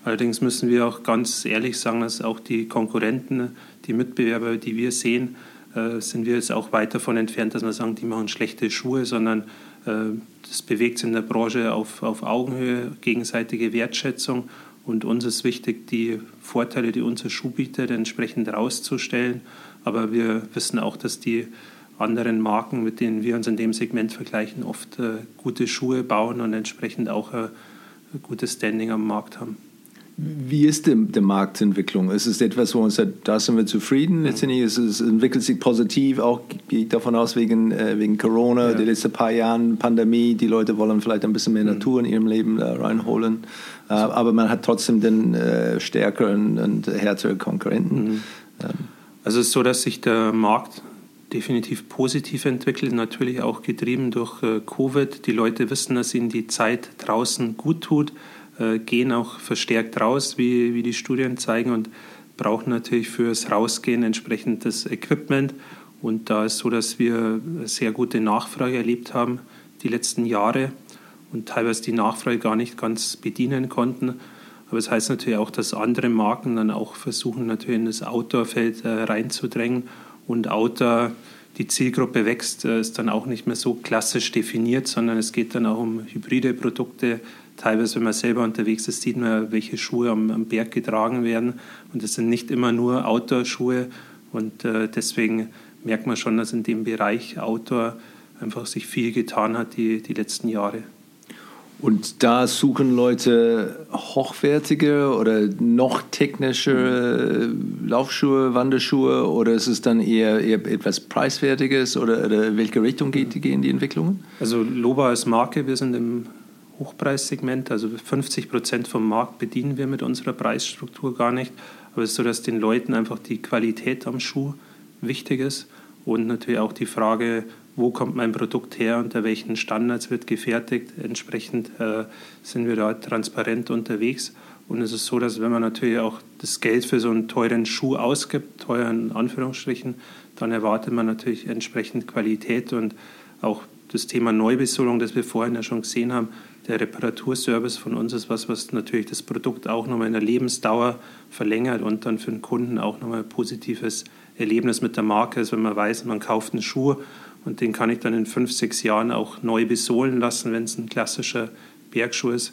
Allerdings 0.06 0.40
müssen 0.40 0.68
wir 0.68 0.86
auch 0.86 1.02
ganz 1.02 1.44
ehrlich 1.44 1.80
sagen, 1.80 2.02
dass 2.02 2.22
auch 2.22 2.38
die 2.38 2.68
Konkurrenten, 2.68 3.56
die 3.86 3.92
Mitbewerber, 3.92 4.56
die 4.56 4.76
wir 4.76 4.92
sehen, 4.92 5.34
äh, 5.75 6.00
sind 6.00 6.26
wir 6.26 6.36
jetzt 6.36 6.52
auch 6.52 6.70
weit 6.70 6.94
davon 6.94 7.16
entfernt, 7.16 7.56
dass 7.56 7.64
wir 7.64 7.72
sagen, 7.72 7.96
die 7.96 8.04
machen 8.04 8.28
schlechte 8.28 8.70
Schuhe, 8.70 9.04
sondern 9.04 9.40
äh, 9.84 10.14
das 10.48 10.62
bewegt 10.62 10.98
sich 10.98 11.08
in 11.08 11.12
der 11.12 11.22
Branche 11.22 11.72
auf, 11.72 12.04
auf 12.04 12.22
Augenhöhe, 12.22 12.92
gegenseitige 13.00 13.72
Wertschätzung. 13.72 14.48
Und 14.84 15.04
uns 15.04 15.25
ist 15.25 15.42
wichtig, 15.42 15.88
die 15.88 16.20
Vorteile, 16.40 16.92
die 16.92 17.00
unser 17.00 17.28
Schuh 17.28 17.50
bietet, 17.50 17.90
entsprechend 17.90 18.48
rauszustellen. 18.48 19.40
Aber 19.82 20.12
wir 20.12 20.42
wissen 20.54 20.78
auch, 20.78 20.96
dass 20.96 21.18
die 21.18 21.48
anderen 21.98 22.40
Marken, 22.40 22.84
mit 22.84 23.00
denen 23.00 23.25
wir 23.25 23.34
uns 23.34 23.48
in 23.48 23.56
dem 23.56 23.72
Segment 23.72 24.12
vergleichen, 24.12 24.62
oft 24.62 25.00
äh, 25.00 25.14
gute 25.36 25.66
Schuhe 25.66 26.04
bauen 26.04 26.40
und 26.40 26.52
entsprechend 26.52 27.08
auch 27.08 27.34
ein 27.34 27.50
gutes 28.22 28.52
Standing 28.52 28.92
am 28.92 29.04
Markt 29.04 29.40
haben. 29.40 29.56
Wie 30.18 30.64
ist 30.64 30.87
die, 30.87 30.94
die 30.94 31.20
Marktentwicklung? 31.20 32.11
Ist 32.11 32.25
es 32.25 32.40
etwas, 32.40 32.75
wo 32.75 32.80
man 32.80 32.90
sagt, 32.90 33.28
da 33.28 33.38
sind 33.38 33.58
wir 33.58 33.66
zufrieden? 33.66 34.23
Letztendlich 34.23 34.62
ist 34.62 34.78
es, 34.78 35.02
entwickelt 35.02 35.44
sich 35.44 35.61
positiv, 35.61 36.20
auch 36.20 36.40
gehe 36.68 36.85
ich 36.85 36.88
davon 36.88 37.14
aus, 37.14 37.37
wegen, 37.37 37.70
äh, 37.70 37.99
wegen 37.99 38.16
Corona, 38.16 38.70
ja. 38.70 38.75
die 38.75 38.85
letzten 38.85 39.12
paar 39.12 39.30
Jahren 39.30 39.76
Pandemie, 39.76 40.35
die 40.35 40.46
Leute 40.46 40.78
wollen 40.78 41.02
vielleicht 41.02 41.25
ein 41.26 41.35
bisschen 41.35 41.52
mehr 41.52 41.64
mhm. 41.64 41.75
Natur 41.75 42.00
in 42.00 42.06
ihrem 42.06 42.26
Leben 42.26 42.56
da 42.56 42.76
reinholen. 42.76 43.44
Äh, 43.90 43.92
aber 43.92 44.32
man 44.32 44.49
hat 44.49 44.64
trotzdem 44.64 45.02
den 45.02 45.35
äh, 45.35 45.80
stärkeren 45.80 46.58
und 46.58 46.87
härteren 46.87 47.37
Konkurrenten. 47.37 48.04
Mhm. 48.04 48.23
Ähm. 48.62 48.70
Also 49.23 49.40
es 49.40 49.49
ist 49.49 49.52
so, 49.52 49.62
dass 49.62 49.82
sich 49.82 50.00
der 50.00 50.32
Markt 50.32 50.80
definitiv 51.35 51.90
positiv 51.90 52.46
entwickelt, 52.46 52.92
natürlich 52.92 53.42
auch 53.42 53.61
getrieben 53.61 54.11
durch 54.12 54.42
äh, 54.42 54.61
Covid. 54.64 55.26
Die 55.26 55.32
Leute 55.32 55.68
wissen, 55.68 55.94
dass 55.96 56.14
ihnen 56.14 56.30
die 56.30 56.46
Zeit 56.46 56.88
draußen 56.99 57.58
gut 57.58 57.82
tut 57.82 58.12
äh, 58.58 58.78
gehen 58.78 59.12
auch 59.12 59.40
verstärkt 59.40 60.00
raus, 60.00 60.38
wie, 60.38 60.75
wie 60.75 60.82
die 60.82 60.94
Studien 60.94 61.36
zeigen, 61.36 61.72
und 61.72 61.90
brauchen 62.36 62.70
natürlich 62.70 63.08
fürs 63.08 63.50
Rausgehen 63.50 64.02
entsprechend 64.02 64.64
das 64.64 64.86
Equipment. 64.86 65.54
Und 66.02 66.30
da 66.30 66.44
ist 66.44 66.58
so, 66.58 66.70
dass 66.70 66.98
wir 66.98 67.40
sehr 67.64 67.92
gute 67.92 68.20
Nachfrage 68.20 68.76
erlebt 68.76 69.14
haben 69.14 69.40
die 69.82 69.88
letzten 69.88 70.26
Jahre 70.26 70.72
und 71.32 71.48
teilweise 71.48 71.82
die 71.82 71.92
Nachfrage 71.92 72.38
gar 72.38 72.56
nicht 72.56 72.76
ganz 72.76 73.16
bedienen 73.16 73.68
konnten. 73.68 74.20
Aber 74.68 74.76
das 74.76 74.90
heißt 74.90 75.10
natürlich 75.10 75.38
auch, 75.38 75.50
dass 75.50 75.75
andere 75.75 76.08
Marken 76.08 76.56
dann 76.56 76.70
auch 76.70 76.94
versuchen, 76.94 77.46
natürlich 77.46 77.76
in 77.76 77.86
das 77.86 78.02
Outdoor-Feld 78.02 78.84
äh, 78.84 78.88
reinzudrängen. 78.88 79.84
Und 80.26 80.48
Outdoor, 80.48 81.12
die 81.58 81.68
Zielgruppe 81.68 82.25
wächst, 82.25 82.64
äh, 82.64 82.80
ist 82.80 82.98
dann 82.98 83.08
auch 83.08 83.26
nicht 83.26 83.46
mehr 83.46 83.56
so 83.56 83.75
klassisch 83.75 84.32
definiert, 84.32 84.88
sondern 84.88 85.18
es 85.18 85.32
geht 85.32 85.54
dann 85.54 85.66
auch 85.66 85.78
um 85.78 86.04
hybride 86.06 86.52
Produkte, 86.52 87.20
teilweise, 87.56 87.96
wenn 87.96 88.04
man 88.04 88.12
selber 88.12 88.42
unterwegs 88.42 88.88
ist, 88.88 89.02
sieht 89.02 89.16
man, 89.16 89.52
welche 89.52 89.76
Schuhe 89.76 90.10
am, 90.10 90.30
am 90.30 90.46
Berg 90.46 90.70
getragen 90.70 91.25
werden. 91.25 91.54
Und 91.92 92.02
das 92.02 92.14
sind 92.14 92.28
nicht 92.28 92.50
immer 92.50 92.72
nur 92.72 93.06
Outdoor-Schuhe. 93.06 93.88
Und 94.32 94.64
äh, 94.64 94.88
deswegen 94.88 95.48
merkt 95.84 96.06
man 96.06 96.16
schon, 96.16 96.36
dass 96.36 96.52
in 96.52 96.62
dem 96.62 96.84
Bereich 96.84 97.38
Outdoor 97.38 97.96
einfach 98.40 98.66
sich 98.66 98.86
viel 98.86 99.12
getan 99.12 99.56
hat 99.56 99.76
die, 99.76 100.02
die 100.02 100.12
letzten 100.12 100.48
Jahre. 100.48 100.82
Und 101.78 102.22
da 102.22 102.46
suchen 102.46 102.96
Leute 102.96 103.86
hochwertige 103.92 105.10
oder 105.14 105.46
noch 105.60 106.02
technische 106.10 107.50
Laufschuhe, 107.86 108.54
Wanderschuhe 108.54 109.28
oder 109.28 109.52
ist 109.52 109.66
es 109.66 109.82
dann 109.82 110.00
eher, 110.00 110.40
eher 110.40 110.64
etwas 110.66 111.00
Preiswertiges 111.00 111.98
oder, 111.98 112.25
oder 112.25 112.56
welche 112.56 112.80
Richtung 112.80 113.10
geht, 113.10 113.42
gehen 113.42 113.60
die 113.60 113.68
Entwicklungen? 113.68 114.25
Also 114.40 114.62
Loba 114.62 115.08
als 115.08 115.26
Marke, 115.26 115.66
wir 115.66 115.76
sind 115.76 115.94
im 115.94 116.26
Hochpreissegment, 116.78 117.71
also 117.71 117.88
50 117.88 118.50
Prozent 118.50 118.88
vom 118.88 119.09
Markt 119.09 119.38
bedienen 119.38 119.76
wir 119.76 119.87
mit 119.87 120.02
unserer 120.02 120.33
Preisstruktur 120.33 121.16
gar 121.16 121.33
nicht. 121.33 121.52
Aber 121.92 122.02
es 122.02 122.11
ist 122.11 122.16
so, 122.16 122.23
dass 122.23 122.42
den 122.42 122.61
Leuten 122.61 122.95
einfach 122.95 123.18
die 123.18 123.40
Qualität 123.40 124.06
am 124.06 124.21
Schuh 124.21 124.54
wichtig 125.00 125.40
ist 125.40 125.68
und 126.04 126.26
natürlich 126.26 126.61
auch 126.61 126.73
die 126.73 126.87
Frage, 126.87 127.45
wo 127.75 127.90
kommt 127.90 128.16
mein 128.16 128.33
Produkt 128.33 128.78
her, 128.78 128.99
unter 128.99 129.23
welchen 129.23 129.56
Standards 129.56 130.11
wird 130.11 130.26
gefertigt. 130.26 130.92
Entsprechend 131.02 131.71
äh, 131.78 132.04
sind 132.42 132.66
wir 132.66 132.76
da 132.76 132.95
transparent 132.95 133.71
unterwegs. 133.71 134.35
Und 134.68 134.80
es 134.80 134.92
ist 134.92 135.06
so, 135.06 135.18
dass 135.18 135.40
wenn 135.40 135.52
man 135.52 135.62
natürlich 135.62 135.99
auch 135.99 136.21
das 136.38 136.61
Geld 136.61 136.85
für 136.85 137.00
so 137.00 137.11
einen 137.11 137.28
teuren 137.28 137.66
Schuh 137.66 137.97
ausgibt, 137.97 138.62
teuer 138.62 138.90
in 138.90 139.12
Anführungsstrichen, 139.12 139.95
dann 140.37 140.52
erwartet 140.52 140.92
man 140.92 141.06
natürlich 141.06 141.47
entsprechend 141.47 142.06
Qualität 142.06 142.73
und 142.73 142.95
auch 143.42 143.62
das 143.92 144.06
Thema 144.06 144.33
Neubesohlung, 144.33 144.99
das 144.99 145.14
wir 145.14 145.23
vorhin 145.23 145.54
ja 145.54 145.62
schon 145.62 145.83
gesehen 145.83 146.12
haben, 146.12 146.28
der 146.68 146.80
Reparaturservice 146.80 147.76
von 147.76 147.94
uns 147.94 148.12
ist 148.12 148.28
was, 148.28 148.49
was 148.49 148.73
natürlich 148.73 149.06
das 149.06 149.23
Produkt 149.23 149.68
auch 149.68 149.87
nochmal 149.87 150.08
in 150.08 150.12
der 150.12 150.23
Lebensdauer 150.23 150.99
verlängert 151.30 151.82
und 151.82 152.06
dann 152.06 152.18
für 152.18 152.30
den 152.30 152.42
Kunden 152.42 152.78
auch 152.78 153.00
nochmal 153.00 153.20
ein 153.20 153.28
positives 153.28 154.04
Erlebnis 154.37 154.82
mit 154.82 154.96
der 154.96 155.04
Marke 155.04 155.40
ist, 155.40 155.52
wenn 155.52 155.62
man 155.62 155.76
weiß, 155.76 156.04
man 156.04 156.20
kauft 156.20 156.52
einen 156.52 156.62
Schuh 156.62 156.96
und 157.44 157.61
den 157.61 157.73
kann 157.73 157.90
ich 157.90 158.00
dann 158.00 158.14
in 158.14 158.26
fünf, 158.26 158.52
sechs 158.52 158.82
Jahren 158.82 159.12
auch 159.12 159.42
neu 159.42 159.66
besohlen 159.66 160.18
lassen, 160.18 160.52
wenn 160.52 160.64
es 160.64 160.76
ein 160.76 160.88
klassischer 160.88 161.50
Bergschuh 161.90 162.30
ist. 162.30 162.52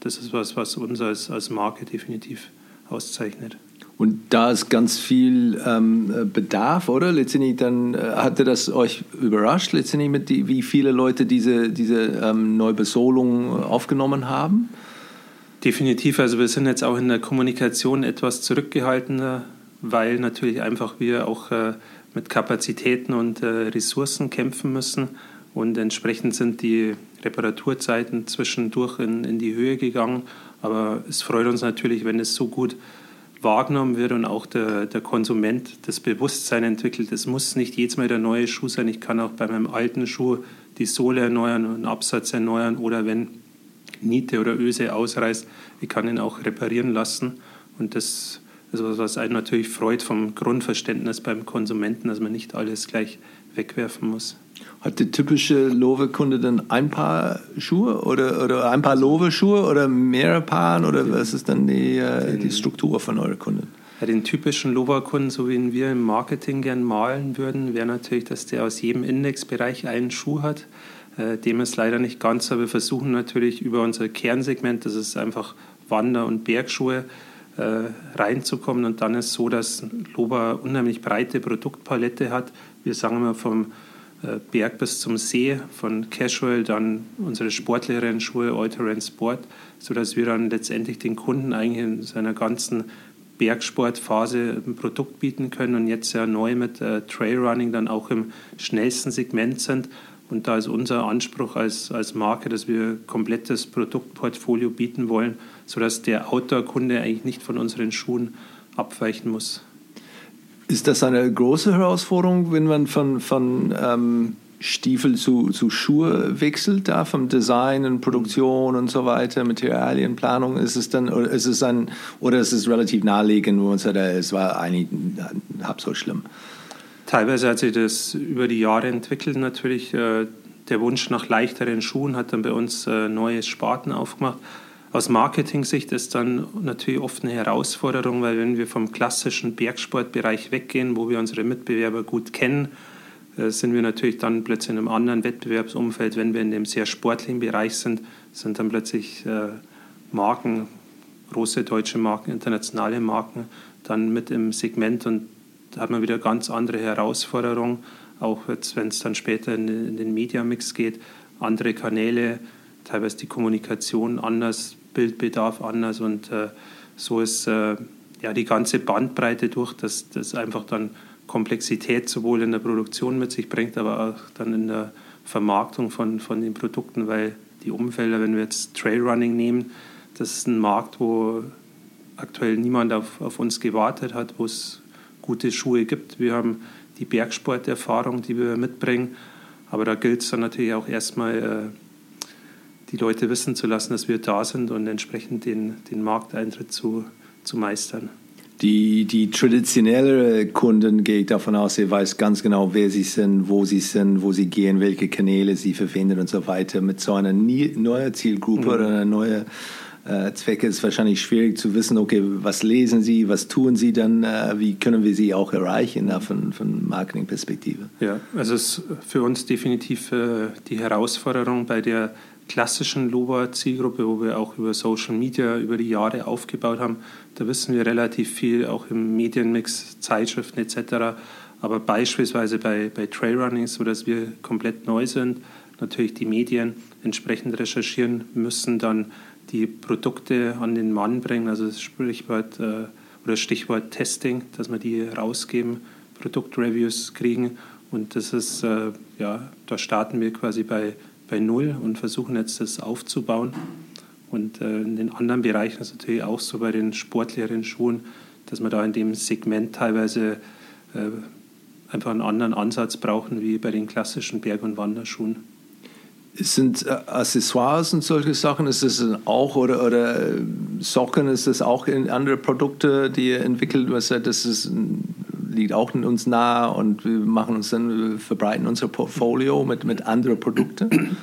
Das 0.00 0.18
ist 0.18 0.32
was, 0.32 0.56
was 0.56 0.76
uns 0.76 1.00
als, 1.00 1.30
als 1.30 1.50
Marke 1.50 1.84
definitiv 1.84 2.50
auszeichnet. 2.88 3.56
Und 3.98 4.20
da 4.28 4.50
ist 4.50 4.68
ganz 4.68 4.98
viel 4.98 5.60
ähm, 5.66 6.30
Bedarf, 6.32 6.90
oder? 6.90 7.12
Letztendlich 7.12 7.56
dann 7.56 7.94
äh, 7.94 7.98
hatte 7.98 8.44
das 8.44 8.70
euch 8.70 9.04
überrascht, 9.20 9.72
letztendlich 9.72 10.10
mit 10.10 10.28
die, 10.28 10.48
wie 10.48 10.62
viele 10.62 10.90
Leute 10.90 11.24
diese, 11.24 11.70
diese 11.70 12.02
ähm, 12.22 12.58
Neubesolung 12.58 13.64
aufgenommen 13.64 14.28
haben? 14.28 14.68
Definitiv. 15.64 16.20
Also 16.20 16.38
wir 16.38 16.48
sind 16.48 16.66
jetzt 16.66 16.84
auch 16.84 16.98
in 16.98 17.08
der 17.08 17.20
Kommunikation 17.20 18.04
etwas 18.04 18.42
zurückgehaltener, 18.42 19.44
weil 19.80 20.18
natürlich 20.18 20.60
einfach 20.60 20.96
wir 20.98 21.26
auch 21.26 21.50
äh, 21.50 21.72
mit 22.14 22.28
Kapazitäten 22.28 23.14
und 23.14 23.42
äh, 23.42 23.46
Ressourcen 23.46 24.28
kämpfen 24.28 24.74
müssen. 24.74 25.08
Und 25.54 25.78
entsprechend 25.78 26.34
sind 26.34 26.60
die 26.60 26.94
Reparaturzeiten 27.24 28.26
zwischendurch 28.26 28.98
in, 28.98 29.24
in 29.24 29.38
die 29.38 29.54
Höhe 29.54 29.78
gegangen. 29.78 30.24
Aber 30.60 31.02
es 31.08 31.22
freut 31.22 31.46
uns 31.46 31.62
natürlich, 31.62 32.04
wenn 32.04 32.20
es 32.20 32.34
so 32.34 32.48
gut 32.48 32.76
wahrgenommen 33.40 33.96
wird 33.96 34.12
und 34.12 34.24
auch 34.24 34.46
der, 34.46 34.86
der 34.86 35.00
Konsument 35.00 35.86
das 35.86 36.00
Bewusstsein 36.00 36.64
entwickelt. 36.64 37.12
Es 37.12 37.26
muss 37.26 37.56
nicht 37.56 37.76
jedes 37.76 37.96
Mal 37.96 38.08
der 38.08 38.18
neue 38.18 38.46
Schuh 38.46 38.68
sein. 38.68 38.88
Ich 38.88 39.00
kann 39.00 39.20
auch 39.20 39.32
bei 39.32 39.46
meinem 39.46 39.66
alten 39.66 40.06
Schuh 40.06 40.38
die 40.78 40.86
Sohle 40.86 41.22
erneuern 41.22 41.66
und 41.66 41.84
Absatz 41.84 42.32
erneuern 42.32 42.76
oder 42.76 43.06
wenn 43.06 43.28
Niete 44.00 44.40
oder 44.40 44.58
Öse 44.58 44.94
ausreißt, 44.94 45.46
ich 45.80 45.88
kann 45.88 46.08
ihn 46.08 46.18
auch 46.18 46.44
reparieren 46.44 46.92
lassen. 46.92 47.40
Und 47.78 47.94
das 47.94 48.40
ist 48.72 48.82
was, 48.82 48.98
was 48.98 49.18
einen 49.18 49.32
natürlich 49.32 49.68
freut 49.68 50.02
vom 50.02 50.34
Grundverständnis 50.34 51.20
beim 51.20 51.46
Konsumenten, 51.46 52.08
dass 52.08 52.20
man 52.20 52.32
nicht 52.32 52.54
alles 52.54 52.88
gleich 52.88 53.18
wegwerfen 53.54 54.08
muss. 54.10 54.36
Hat 54.80 55.00
der 55.00 55.10
typische 55.10 55.68
Lowe-Kunde 55.68 56.38
dann 56.38 56.70
ein 56.70 56.90
Paar 56.90 57.40
Schuhe 57.58 58.02
oder, 58.02 58.44
oder 58.44 58.70
ein 58.70 58.82
paar 58.82 58.96
Lowe-Schuhe 58.96 59.64
oder 59.66 59.88
mehrere 59.88 60.40
Paaren 60.40 60.84
oder 60.84 61.10
was 61.10 61.34
ist 61.34 61.48
dann 61.48 61.66
die, 61.66 61.98
äh, 61.98 62.38
die 62.38 62.50
Struktur 62.50 63.00
von 63.00 63.18
euren 63.18 63.38
Kunden? 63.38 63.68
Ja, 64.00 64.06
den 64.06 64.24
typischen 64.24 64.74
Loba-Kunden, 64.74 65.30
so 65.30 65.48
wie 65.48 65.72
wir 65.72 65.90
im 65.92 66.02
Marketing 66.02 66.60
gern 66.60 66.82
malen 66.84 67.38
würden, 67.38 67.74
wäre 67.74 67.86
natürlich, 67.86 68.24
dass 68.24 68.46
der 68.46 68.64
aus 68.64 68.80
jedem 68.82 69.02
Indexbereich 69.04 69.88
einen 69.88 70.10
Schuh 70.10 70.42
hat. 70.42 70.66
Äh, 71.16 71.38
dem 71.38 71.60
ist 71.60 71.76
leider 71.76 71.98
nicht 71.98 72.20
ganz, 72.20 72.52
aber 72.52 72.62
wir 72.62 72.68
versuchen 72.68 73.10
natürlich 73.10 73.62
über 73.62 73.82
unser 73.82 74.08
Kernsegment, 74.08 74.84
das 74.84 74.94
ist 74.94 75.16
einfach 75.16 75.54
Wander- 75.88 76.26
und 76.26 76.44
Bergschuhe, 76.44 77.04
äh, 77.56 77.84
reinzukommen. 78.14 78.84
Und 78.84 79.00
dann 79.00 79.14
ist 79.14 79.26
es 79.26 79.32
so, 79.32 79.48
dass 79.48 79.84
Loba 80.14 80.52
unheimlich 80.52 81.00
breite 81.00 81.40
Produktpalette 81.40 82.30
hat. 82.30 82.52
Wir 82.84 82.94
sagen 82.94 83.16
immer 83.16 83.34
vom 83.34 83.72
Berg 84.50 84.78
bis 84.78 85.00
zum 85.00 85.18
See, 85.18 85.58
von 85.70 86.10
Casual, 86.10 86.64
dann 86.64 87.06
unsere 87.18 87.50
sportlicheren 87.50 88.20
Schuhe, 88.20 88.52
All 88.52 89.00
Sport, 89.00 89.40
sodass 89.78 90.16
wir 90.16 90.26
dann 90.26 90.50
letztendlich 90.50 90.98
den 90.98 91.16
Kunden 91.16 91.52
eigentlich 91.52 91.84
in 91.84 92.02
seiner 92.02 92.32
ganzen 92.32 92.84
Bergsportphase 93.38 94.62
ein 94.66 94.76
Produkt 94.76 95.20
bieten 95.20 95.50
können 95.50 95.74
und 95.74 95.88
jetzt 95.88 96.12
ja 96.12 96.26
neu 96.26 96.54
mit 96.54 96.80
äh, 96.80 97.02
Trailrunning 97.02 97.72
dann 97.72 97.88
auch 97.88 98.10
im 98.10 98.32
schnellsten 98.56 99.10
Segment 99.10 99.60
sind. 99.60 99.88
Und 100.28 100.48
da 100.48 100.56
ist 100.56 100.66
unser 100.66 101.04
Anspruch 101.04 101.54
als, 101.54 101.92
als 101.92 102.14
Marke, 102.14 102.48
dass 102.48 102.66
wir 102.66 102.98
komplettes 103.06 103.66
Produktportfolio 103.66 104.70
bieten 104.70 105.08
wollen, 105.08 105.38
sodass 105.66 106.02
der 106.02 106.32
Outdoor-Kunde 106.32 107.00
eigentlich 107.00 107.24
nicht 107.24 107.42
von 107.42 107.58
unseren 107.58 107.92
Schuhen 107.92 108.34
abweichen 108.76 109.30
muss. 109.30 109.62
Ist 110.68 110.88
das 110.88 111.02
eine 111.02 111.30
große 111.30 111.72
Herausforderung, 111.72 112.52
wenn 112.52 112.64
man 112.64 112.86
von, 112.86 113.20
von 113.20 113.74
ähm, 113.80 114.36
Stiefel 114.58 115.14
zu, 115.16 115.50
zu 115.50 115.70
Schuhe 115.70 116.40
wechselt, 116.40 116.88
da 116.88 117.04
vom 117.04 117.28
Design 117.28 117.84
und 117.84 118.00
Produktion 118.00 118.74
und 118.74 118.90
so 118.90 119.04
weiter, 119.04 119.44
Materialienplanung? 119.44 120.56
Ist 120.56 120.76
es 120.76 120.88
dann, 120.88 121.08
oder 121.08 121.30
ist 121.30 121.46
es 121.46 121.60
dann, 121.60 121.90
oder 122.20 122.38
ist 122.40 122.52
es 122.52 122.68
relativ 122.68 123.04
naheliegend, 123.04 123.60
wo 123.60 123.68
man 123.68 123.78
sagt, 123.78 123.96
es 123.96 124.32
war 124.32 124.58
eigentlich 124.58 124.88
halb 125.62 125.80
so 125.80 125.94
schlimm? 125.94 126.22
Teilweise 127.06 127.48
hat 127.48 127.60
sich 127.60 127.72
das 127.72 128.14
über 128.14 128.48
die 128.48 128.58
Jahre 128.58 128.88
entwickelt 128.88 129.36
natürlich. 129.36 129.94
Äh, 129.94 130.26
der 130.68 130.80
Wunsch 130.80 131.10
nach 131.10 131.28
leichteren 131.28 131.80
Schuhen 131.80 132.16
hat 132.16 132.32
dann 132.32 132.42
bei 132.42 132.50
uns 132.50 132.88
äh, 132.88 133.08
neue 133.08 133.44
Sparten 133.44 133.92
aufgemacht. 133.92 134.38
Aus 134.92 135.08
Marketing-Sicht 135.08 135.92
ist 135.92 136.14
dann 136.14 136.46
natürlich 136.62 137.00
oft 137.00 137.24
eine 137.24 137.32
Herausforderung, 137.32 138.22
weil 138.22 138.38
wenn 138.38 138.56
wir 138.56 138.66
vom 138.66 138.92
klassischen 138.92 139.56
Bergsportbereich 139.56 140.52
weggehen, 140.52 140.96
wo 140.96 141.08
wir 141.08 141.18
unsere 141.18 141.44
Mitbewerber 141.44 142.02
gut 142.02 142.32
kennen, 142.32 142.68
äh, 143.36 143.50
sind 143.50 143.74
wir 143.74 143.82
natürlich 143.82 144.18
dann 144.18 144.44
plötzlich 144.44 144.70
in 144.70 144.78
einem 144.78 144.88
anderen 144.88 145.24
Wettbewerbsumfeld. 145.24 146.16
Wenn 146.16 146.34
wir 146.34 146.40
in 146.40 146.50
dem 146.50 146.64
sehr 146.64 146.86
sportlichen 146.86 147.40
Bereich 147.40 147.76
sind, 147.76 148.00
sind 148.32 148.58
dann 148.58 148.68
plötzlich 148.68 149.24
Marken, 150.12 150.68
große 151.32 151.64
deutsche 151.64 151.98
Marken, 151.98 152.30
internationale 152.30 153.00
Marken, 153.00 153.46
dann 153.82 154.12
mit 154.12 154.30
im 154.30 154.52
Segment 154.52 155.06
und 155.06 155.28
da 155.72 155.82
hat 155.82 155.90
man 155.90 156.02
wieder 156.02 156.18
ganz 156.18 156.48
andere 156.50 156.78
Herausforderungen, 156.78 157.78
auch 158.20 158.40
wenn 158.48 158.88
es 158.88 158.98
dann 159.00 159.14
später 159.14 159.54
in 159.54 159.96
den 159.96 160.14
Mediamix 160.14 160.72
geht, 160.74 161.00
andere 161.38 161.74
Kanäle, 161.74 162.38
teilweise 162.86 163.16
die 163.18 163.26
Kommunikation 163.26 164.18
anders, 164.18 164.76
Bildbedarf 164.94 165.60
anders 165.62 166.00
und 166.00 166.30
äh, 166.30 166.48
so 166.96 167.20
ist 167.20 167.46
äh, 167.46 167.76
ja 168.22 168.32
die 168.32 168.44
ganze 168.44 168.78
Bandbreite 168.78 169.48
durch, 169.48 169.74
dass 169.74 170.08
das 170.08 170.34
einfach 170.34 170.64
dann 170.64 170.90
Komplexität 171.26 172.08
sowohl 172.08 172.42
in 172.42 172.52
der 172.52 172.60
Produktion 172.60 173.18
mit 173.18 173.32
sich 173.32 173.48
bringt, 173.48 173.76
aber 173.76 174.00
auch 174.00 174.30
dann 174.34 174.54
in 174.54 174.68
der 174.68 174.92
Vermarktung 175.24 175.90
von, 175.90 176.20
von 176.20 176.40
den 176.40 176.54
Produkten, 176.54 177.08
weil 177.08 177.34
die 177.64 177.70
Umfelder, 177.70 178.20
wenn 178.20 178.34
wir 178.34 178.42
jetzt 178.42 178.76
Trailrunning 178.76 179.36
nehmen, 179.36 179.72
das 180.14 180.38
ist 180.38 180.46
ein 180.46 180.58
Markt, 180.58 181.00
wo 181.00 181.42
aktuell 182.16 182.56
niemand 182.56 182.92
auf, 182.92 183.20
auf 183.20 183.38
uns 183.38 183.60
gewartet 183.60 184.14
hat, 184.14 184.34
wo 184.38 184.44
es 184.44 184.80
gute 185.20 185.52
Schuhe 185.52 185.84
gibt. 185.84 186.18
Wir 186.18 186.32
haben 186.32 186.62
die 186.98 187.04
Bergsporterfahrung, 187.04 188.22
die 188.22 188.38
wir 188.38 188.56
mitbringen. 188.56 189.16
Aber 189.70 189.84
da 189.84 189.94
gilt 189.94 190.22
es 190.22 190.30
dann 190.30 190.40
natürlich 190.40 190.72
auch 190.72 190.88
erstmal, 190.88 191.36
äh, 191.36 191.85
die 192.90 192.96
Leute 192.96 193.28
wissen 193.28 193.54
zu 193.54 193.66
lassen, 193.66 193.92
dass 193.92 194.08
wir 194.08 194.18
da 194.18 194.44
sind 194.44 194.70
und 194.70 194.86
entsprechend 194.86 195.44
den, 195.44 195.76
den 195.90 196.02
Markteintritt 196.02 196.72
zu, 196.72 197.04
zu 197.44 197.56
meistern. 197.56 198.08
Die, 198.62 199.04
die 199.04 199.30
traditionelle 199.30 200.46
Kunden 200.46 201.04
gehe 201.04 201.20
ich 201.20 201.26
davon 201.26 201.54
aus, 201.56 201.76
ihr 201.76 201.90
weiß 201.90 202.16
ganz 202.16 202.42
genau, 202.42 202.72
wer 202.72 202.88
sie 202.88 203.02
sind, 203.02 203.48
wo 203.50 203.66
sie 203.66 203.80
sind, 203.80 204.22
wo 204.22 204.32
sie 204.32 204.46
gehen, 204.46 204.80
welche 204.80 205.08
Kanäle 205.08 205.56
sie 205.56 205.74
verwenden 205.74 206.20
und 206.20 206.30
so 206.30 206.46
weiter. 206.46 206.80
Mit 206.80 207.00
so 207.00 207.14
einer 207.14 207.34
neuen 207.34 208.14
Zielgruppe 208.14 208.62
mhm. 208.62 208.68
oder 208.68 208.88
einer 208.88 209.04
neuen 209.04 209.44
äh, 210.06 210.32
Zwecke 210.32 210.66
ist 210.68 210.82
wahrscheinlich 210.82 211.20
schwierig 211.20 211.58
zu 211.58 211.74
wissen, 211.74 211.98
okay, 211.98 212.22
was 212.24 212.62
lesen 212.62 213.02
Sie, 213.02 213.28
was 213.28 213.48
tun 213.48 213.76
Sie 213.76 213.92
dann, 213.92 214.24
äh, 214.24 214.54
wie 214.56 214.74
können 214.74 215.04
wir 215.04 215.14
Sie 215.14 215.34
auch 215.34 215.52
erreichen 215.52 216.08
äh, 216.08 216.20
von, 216.20 216.52
von 216.52 216.88
Marketingperspektive? 216.88 217.90
Ja, 218.00 218.20
also 218.34 218.54
es 218.54 218.78
ist 218.78 218.84
für 219.06 219.22
uns 219.22 219.44
definitiv 219.44 220.12
äh, 220.12 220.48
die 220.68 220.78
Herausforderung 220.78 221.66
bei 221.66 221.80
der 221.80 222.14
klassischen 222.48 223.10
Loba-Zielgruppe, 223.10 224.06
wo 224.06 224.22
wir 224.22 224.38
auch 224.38 224.56
über 224.58 224.72
Social 224.74 225.14
Media 225.14 225.58
über 225.58 225.76
die 225.76 225.88
Jahre 225.88 226.26
aufgebaut 226.26 226.78
haben. 226.78 226.98
Da 227.34 227.46
wissen 227.46 227.74
wir 227.74 227.84
relativ 227.84 228.32
viel, 228.32 228.66
auch 228.66 228.90
im 228.90 229.16
Medienmix, 229.16 230.00
Zeitschriften 230.00 230.60
etc. 230.60 231.16
Aber 231.60 231.80
beispielsweise 231.80 232.58
bei, 232.58 232.90
bei 232.94 233.06
Trailrunning, 233.06 233.66
so 233.66 233.84
dass 233.84 234.06
wir 234.06 234.32
komplett 234.42 234.86
neu 234.86 235.06
sind, 235.06 235.42
natürlich 235.80 236.14
die 236.14 236.26
Medien 236.26 236.74
entsprechend 237.02 237.58
recherchieren 237.58 238.24
müssen, 238.34 238.78
dann 238.78 239.12
die 239.50 239.66
Produkte 239.66 240.56
an 240.60 240.74
den 240.74 240.92
Mann 240.92 241.20
bringen, 241.20 241.48
also 241.48 241.66
das 241.66 241.80
Sprichwort 241.80 242.58
äh, 242.58 242.86
oder 243.24 243.36
Stichwort 243.36 243.90
Testing, 243.90 244.42
dass 244.56 244.70
wir 244.70 244.78
die 244.78 245.02
rausgeben, 245.02 245.82
Produktreviews 246.20 247.14
kriegen 247.14 247.58
und 247.90 248.16
das 248.16 248.32
ist, 248.32 248.62
äh, 248.62 248.92
ja, 249.18 249.50
da 249.66 249.78
starten 249.78 250.20
wir 250.20 250.32
quasi 250.32 250.62
bei, 250.62 250.94
bei 251.28 251.40
Null 251.40 251.76
und 251.80 251.98
versuchen 251.98 252.36
jetzt 252.36 252.60
das 252.60 252.80
aufzubauen. 252.80 253.52
Und 254.30 254.60
äh, 254.60 254.80
in 254.80 254.96
den 254.96 255.12
anderen 255.12 255.42
Bereichen 255.42 255.80
ist 255.80 255.88
es 255.88 255.98
natürlich 255.98 256.22
auch 256.22 256.40
so 256.40 256.58
bei 256.58 256.72
den 256.72 256.92
sportlicheren 256.92 257.64
Schuhen, 257.64 258.00
dass 258.46 258.60
wir 258.60 258.70
da 258.70 258.84
in 258.84 258.92
dem 258.92 259.14
Segment 259.14 259.74
teilweise 259.74 260.38
äh, 260.94 261.10
einfach 261.88 262.10
einen 262.10 262.22
anderen 262.22 262.54
Ansatz 262.54 262.96
brauchen 262.96 263.40
wie 263.40 263.58
bei 263.58 263.70
den 263.70 263.86
klassischen 263.86 264.40
Berg- 264.40 264.62
und 264.62 264.76
Wanderschuhen 264.76 265.44
sind 266.44 266.86
äh, 266.86 266.90
Accessoires 267.06 267.92
und 267.92 268.04
solche 268.04 268.34
Sachen, 268.34 268.66
ist 268.66 268.82
das 268.82 269.02
auch, 269.24 269.56
oder, 269.56 269.82
oder 269.82 270.32
Socken, 270.80 271.28
ist 271.28 271.46
das 271.46 271.62
auch 271.62 271.86
in 271.86 272.10
andere 272.10 272.36
Produkte, 272.36 273.10
die 273.10 273.30
ihr 273.30 273.40
entwickelt? 273.40 273.88
Das 273.90 274.10
ist, 274.10 274.70
liegt 275.56 275.72
auch 275.72 275.94
uns 275.94 276.26
nahe 276.26 276.72
und 276.72 277.04
wir 277.04 277.18
machen 277.18 277.56
uns 277.56 277.70
dann, 277.70 278.18
verbreiten 278.18 278.66
unser 278.66 278.88
Portfolio 278.88 279.64
mit, 279.64 279.84
mit 279.84 280.06
anderen 280.06 280.38
Produkten? 280.38 281.16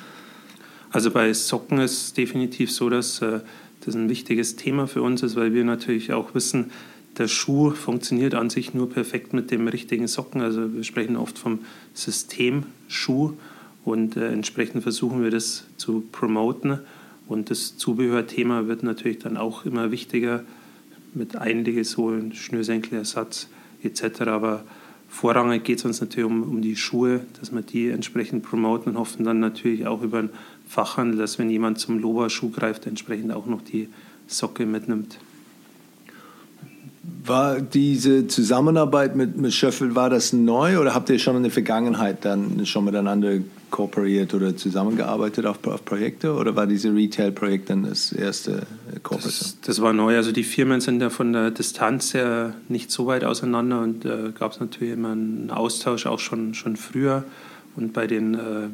Also 0.91 1.09
bei 1.09 1.33
Socken 1.33 1.79
ist 1.79 1.91
es 1.91 2.13
definitiv 2.13 2.71
so, 2.71 2.89
dass 2.89 3.21
äh, 3.21 3.39
das 3.83 3.95
ein 3.95 4.09
wichtiges 4.09 4.55
Thema 4.55 4.87
für 4.87 5.01
uns 5.01 5.23
ist, 5.23 5.35
weil 5.35 5.53
wir 5.53 5.63
natürlich 5.63 6.13
auch 6.13 6.35
wissen, 6.35 6.71
der 7.17 7.27
Schuh 7.27 7.71
funktioniert 7.71 8.33
an 8.35 8.49
sich 8.49 8.73
nur 8.73 8.89
perfekt 8.89 9.33
mit 9.33 9.51
dem 9.51 9.67
richtigen 9.67 10.07
Socken. 10.07 10.41
Also 10.41 10.73
wir 10.73 10.83
sprechen 10.83 11.15
oft 11.15 11.37
vom 11.37 11.59
Systemschuh. 11.93 13.33
Und 13.85 14.15
äh, 14.17 14.29
entsprechend 14.29 14.83
versuchen 14.83 15.23
wir 15.23 15.31
das 15.31 15.65
zu 15.77 16.03
promoten. 16.11 16.79
Und 17.27 17.49
das 17.49 17.77
Zubehörthema 17.77 18.67
wird 18.67 18.83
natürlich 18.83 19.19
dann 19.19 19.37
auch 19.37 19.65
immer 19.65 19.91
wichtiger 19.91 20.43
mit 21.13 21.35
Einlegesohlen, 21.35 22.33
Schnürsenkelersatz 22.33 23.47
etc. 23.83 24.21
Aber 24.27 24.63
vorrangig 25.09 25.63
geht 25.63 25.79
es 25.79 25.85
uns 25.85 26.01
natürlich 26.01 26.29
um, 26.29 26.43
um 26.43 26.61
die 26.61 26.75
Schuhe, 26.75 27.21
dass 27.39 27.51
wir 27.51 27.61
die 27.61 27.89
entsprechend 27.89 28.43
promoten 28.43 28.93
und 28.93 28.99
hoffen 28.99 29.23
dann 29.23 29.39
natürlich 29.39 29.85
auch 29.87 30.01
über 30.01 30.21
den 30.21 30.29
Fachhandel, 30.67 31.19
dass 31.19 31.39
wenn 31.39 31.49
jemand 31.49 31.79
zum 31.79 31.99
Loba-Schuh 31.99 32.49
greift, 32.49 32.87
entsprechend 32.87 33.31
auch 33.31 33.45
noch 33.45 33.61
die 33.61 33.89
Socke 34.27 34.65
mitnimmt. 34.65 35.17
War 37.25 37.61
diese 37.61 38.27
Zusammenarbeit 38.27 39.15
mit, 39.15 39.37
mit 39.37 39.53
Schöffel, 39.53 39.95
war 39.95 40.09
das 40.09 40.33
neu 40.33 40.79
oder 40.79 40.93
habt 40.93 41.09
ihr 41.09 41.19
schon 41.19 41.37
in 41.37 41.43
der 41.43 41.51
Vergangenheit 41.51 42.25
dann 42.25 42.65
schon 42.65 42.85
miteinander 42.85 43.39
kooperiert 43.73 44.35
oder 44.35 44.55
zusammengearbeitet 44.55 45.47
auf, 45.47 45.65
auf 45.65 45.83
Projekte 45.83 46.35
oder 46.35 46.55
war 46.55 46.67
diese 46.67 46.93
Retail-Projekt 46.93 47.71
dann 47.71 47.83
das 47.83 48.11
erste 48.11 48.67
Kooperation? 49.01 49.31
Das, 49.39 49.57
das, 49.61 49.81
war 49.81 49.93
neu. 49.93 50.15
Also 50.15 50.31
die 50.31 50.43
Firmen 50.43 50.79
sind 50.79 51.01
ja 51.01 51.09
von 51.09 51.33
der 51.33 51.49
Distanz 51.49 52.13
her 52.13 52.53
nicht 52.69 52.91
so 52.91 53.07
weit 53.07 53.23
auseinander 53.23 53.81
und 53.81 54.05
äh, 54.05 54.31
gab 54.37 54.51
es 54.51 54.59
natürlich 54.59 54.93
immer 54.93 55.13
einen 55.13 55.49
Austausch 55.49 56.05
auch 56.05 56.19
schon, 56.19 56.53
schon 56.53 56.75
früher. 56.75 57.23
Und 57.75 57.93
bei 57.93 58.05
den 58.05 58.35
äh, 58.35 58.67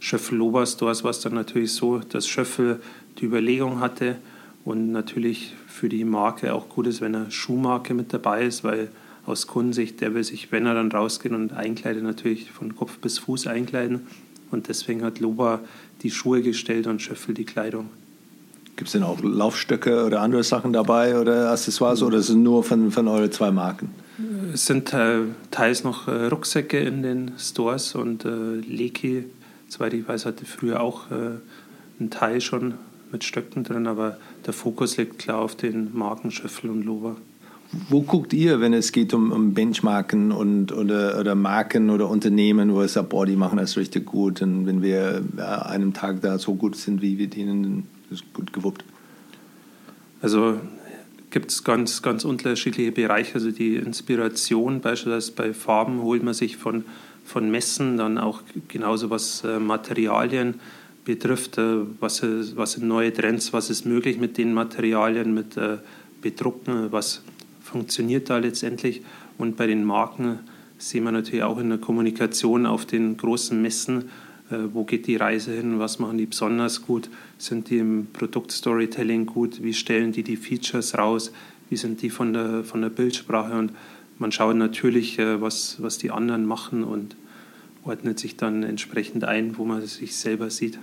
Schöffel-Lober-Stores 0.00 1.04
war 1.04 1.12
es 1.12 1.20
dann 1.20 1.34
natürlich 1.34 1.72
so, 1.72 2.00
dass 2.00 2.26
Schöffel 2.26 2.80
die 3.18 3.26
Überlegung 3.26 3.78
hatte 3.78 4.16
und 4.64 4.90
natürlich 4.90 5.54
für 5.68 5.88
die 5.88 6.04
Marke 6.04 6.52
auch 6.54 6.68
gut 6.68 6.88
ist, 6.88 7.00
wenn 7.00 7.14
eine 7.14 7.30
Schuhmarke 7.30 7.94
mit 7.94 8.12
dabei 8.12 8.46
ist, 8.46 8.64
weil 8.64 8.88
aus 9.26 9.46
Kundensicht, 9.46 10.00
der 10.00 10.12
will 10.12 10.24
sich, 10.24 10.50
wenn 10.50 10.66
er 10.66 10.74
dann 10.74 10.90
rausgeht 10.90 11.30
und 11.30 11.52
einkleidet, 11.52 12.02
natürlich 12.02 12.50
von 12.50 12.74
Kopf 12.74 12.98
bis 12.98 13.20
Fuß 13.20 13.46
einkleiden. 13.46 14.08
Und 14.50 14.68
deswegen 14.68 15.02
hat 15.04 15.20
Loba 15.20 15.60
die 16.02 16.10
Schuhe 16.10 16.42
gestellt 16.42 16.86
und 16.86 17.00
Schöffel 17.00 17.34
die 17.34 17.44
Kleidung. 17.44 17.90
Gibt 18.76 18.88
es 18.88 18.92
denn 18.92 19.02
auch 19.02 19.20
Laufstöcke 19.22 20.04
oder 20.06 20.22
andere 20.22 20.42
Sachen 20.42 20.72
dabei 20.72 21.18
oder 21.18 21.50
Accessoires 21.50 22.02
oder 22.02 22.18
ist 22.18 22.30
es 22.30 22.34
nur 22.34 22.64
von, 22.64 22.90
von 22.90 23.08
euren 23.08 23.30
zwei 23.30 23.50
Marken? 23.50 23.90
Es 24.54 24.66
sind 24.66 24.92
äh, 24.94 25.20
teils 25.50 25.84
noch 25.84 26.08
äh, 26.08 26.26
Rucksäcke 26.26 26.78
in 26.78 27.02
den 27.02 27.32
Stores 27.38 27.94
und 27.94 28.24
äh, 28.24 28.54
Leki, 28.54 29.24
soweit 29.68 29.92
ich 29.92 30.08
weiß, 30.08 30.26
hatte 30.26 30.44
früher 30.46 30.80
auch 30.80 31.10
äh, 31.10 31.38
einen 31.98 32.10
Teil 32.10 32.40
schon 32.40 32.74
mit 33.12 33.24
Stöcken 33.24 33.64
drin, 33.64 33.86
aber 33.86 34.16
der 34.46 34.52
Fokus 34.52 34.96
liegt 34.96 35.18
klar 35.18 35.38
auf 35.38 35.56
den 35.56 35.96
Marken 35.96 36.30
Schöffel 36.30 36.70
und 36.70 36.82
Lober. 36.82 37.16
Wo 37.88 38.02
guckt 38.02 38.32
ihr, 38.32 38.60
wenn 38.60 38.72
es 38.72 38.90
geht 38.90 39.14
um, 39.14 39.30
um 39.30 39.54
Benchmarken 39.54 40.32
und, 40.32 40.72
oder, 40.72 41.20
oder 41.20 41.36
Marken 41.36 41.90
oder 41.90 42.08
Unternehmen, 42.08 42.74
wo 42.74 42.82
es 42.82 42.94
sagt, 42.94 43.10
boah, 43.10 43.26
die 43.26 43.36
machen 43.36 43.58
das 43.58 43.76
richtig 43.76 44.06
gut 44.06 44.42
und 44.42 44.66
wenn 44.66 44.82
wir 44.82 45.22
an 45.36 45.62
einem 45.62 45.92
Tag 45.92 46.20
da 46.20 46.38
so 46.38 46.54
gut 46.54 46.74
sind 46.74 47.00
wie 47.00 47.18
wir 47.18 47.28
denen, 47.28 47.86
ist 48.10 48.24
gut 48.34 48.52
gewuppt? 48.52 48.84
Also 50.20 50.58
gibt 51.30 51.52
es 51.52 51.62
ganz, 51.62 52.02
ganz 52.02 52.24
unterschiedliche 52.24 52.92
Bereiche. 52.92 53.34
Also 53.34 53.52
die 53.52 53.76
Inspiration 53.76 54.80
beispielsweise 54.80 55.32
bei 55.32 55.54
Farben 55.54 56.02
holt 56.02 56.22
man 56.22 56.34
sich 56.34 56.56
von, 56.56 56.84
von 57.24 57.50
Messen, 57.50 57.96
dann 57.96 58.18
auch 58.18 58.42
genauso 58.68 59.10
was 59.10 59.44
äh, 59.44 59.60
Materialien 59.60 60.60
betrifft, 61.04 61.56
äh, 61.58 61.82
was, 62.00 62.22
was 62.22 62.72
sind 62.72 62.88
neue 62.88 63.12
Trends, 63.12 63.52
was 63.52 63.70
ist 63.70 63.86
möglich 63.86 64.18
mit 64.18 64.38
den 64.38 64.52
Materialien, 64.52 65.32
mit 65.32 65.56
äh, 65.56 65.78
Bedrucken, 66.20 66.90
was 66.90 67.22
funktioniert 67.70 68.28
da 68.30 68.38
letztendlich. 68.38 69.02
Und 69.38 69.56
bei 69.56 69.66
den 69.66 69.84
Marken 69.84 70.40
sehen 70.78 71.04
wir 71.04 71.12
natürlich 71.12 71.42
auch 71.42 71.58
in 71.58 71.68
der 71.68 71.78
Kommunikation 71.78 72.66
auf 72.66 72.84
den 72.84 73.16
großen 73.16 73.60
Messen, 73.60 74.10
äh, 74.50 74.56
wo 74.72 74.84
geht 74.84 75.06
die 75.06 75.16
Reise 75.16 75.52
hin, 75.52 75.78
was 75.78 75.98
machen 75.98 76.18
die 76.18 76.26
besonders 76.26 76.82
gut, 76.82 77.08
sind 77.38 77.70
die 77.70 77.78
im 77.78 78.08
Produktstorytelling 78.12 79.26
gut, 79.26 79.62
wie 79.62 79.74
stellen 79.74 80.12
die 80.12 80.22
die 80.22 80.36
Features 80.36 80.98
raus, 80.98 81.32
wie 81.68 81.76
sind 81.76 82.02
die 82.02 82.10
von 82.10 82.32
der, 82.32 82.64
von 82.64 82.82
der 82.82 82.90
Bildsprache 82.90 83.56
und 83.56 83.72
man 84.18 84.32
schaut 84.32 84.56
natürlich, 84.56 85.18
äh, 85.18 85.40
was, 85.40 85.76
was 85.80 85.98
die 85.98 86.10
anderen 86.10 86.44
machen 86.44 86.84
und 86.84 87.16
ordnet 87.84 88.18
sich 88.18 88.36
dann 88.36 88.62
entsprechend 88.62 89.24
ein, 89.24 89.56
wo 89.56 89.64
man 89.64 89.86
sich 89.86 90.16
selber 90.16 90.50
sieht. 90.50 90.78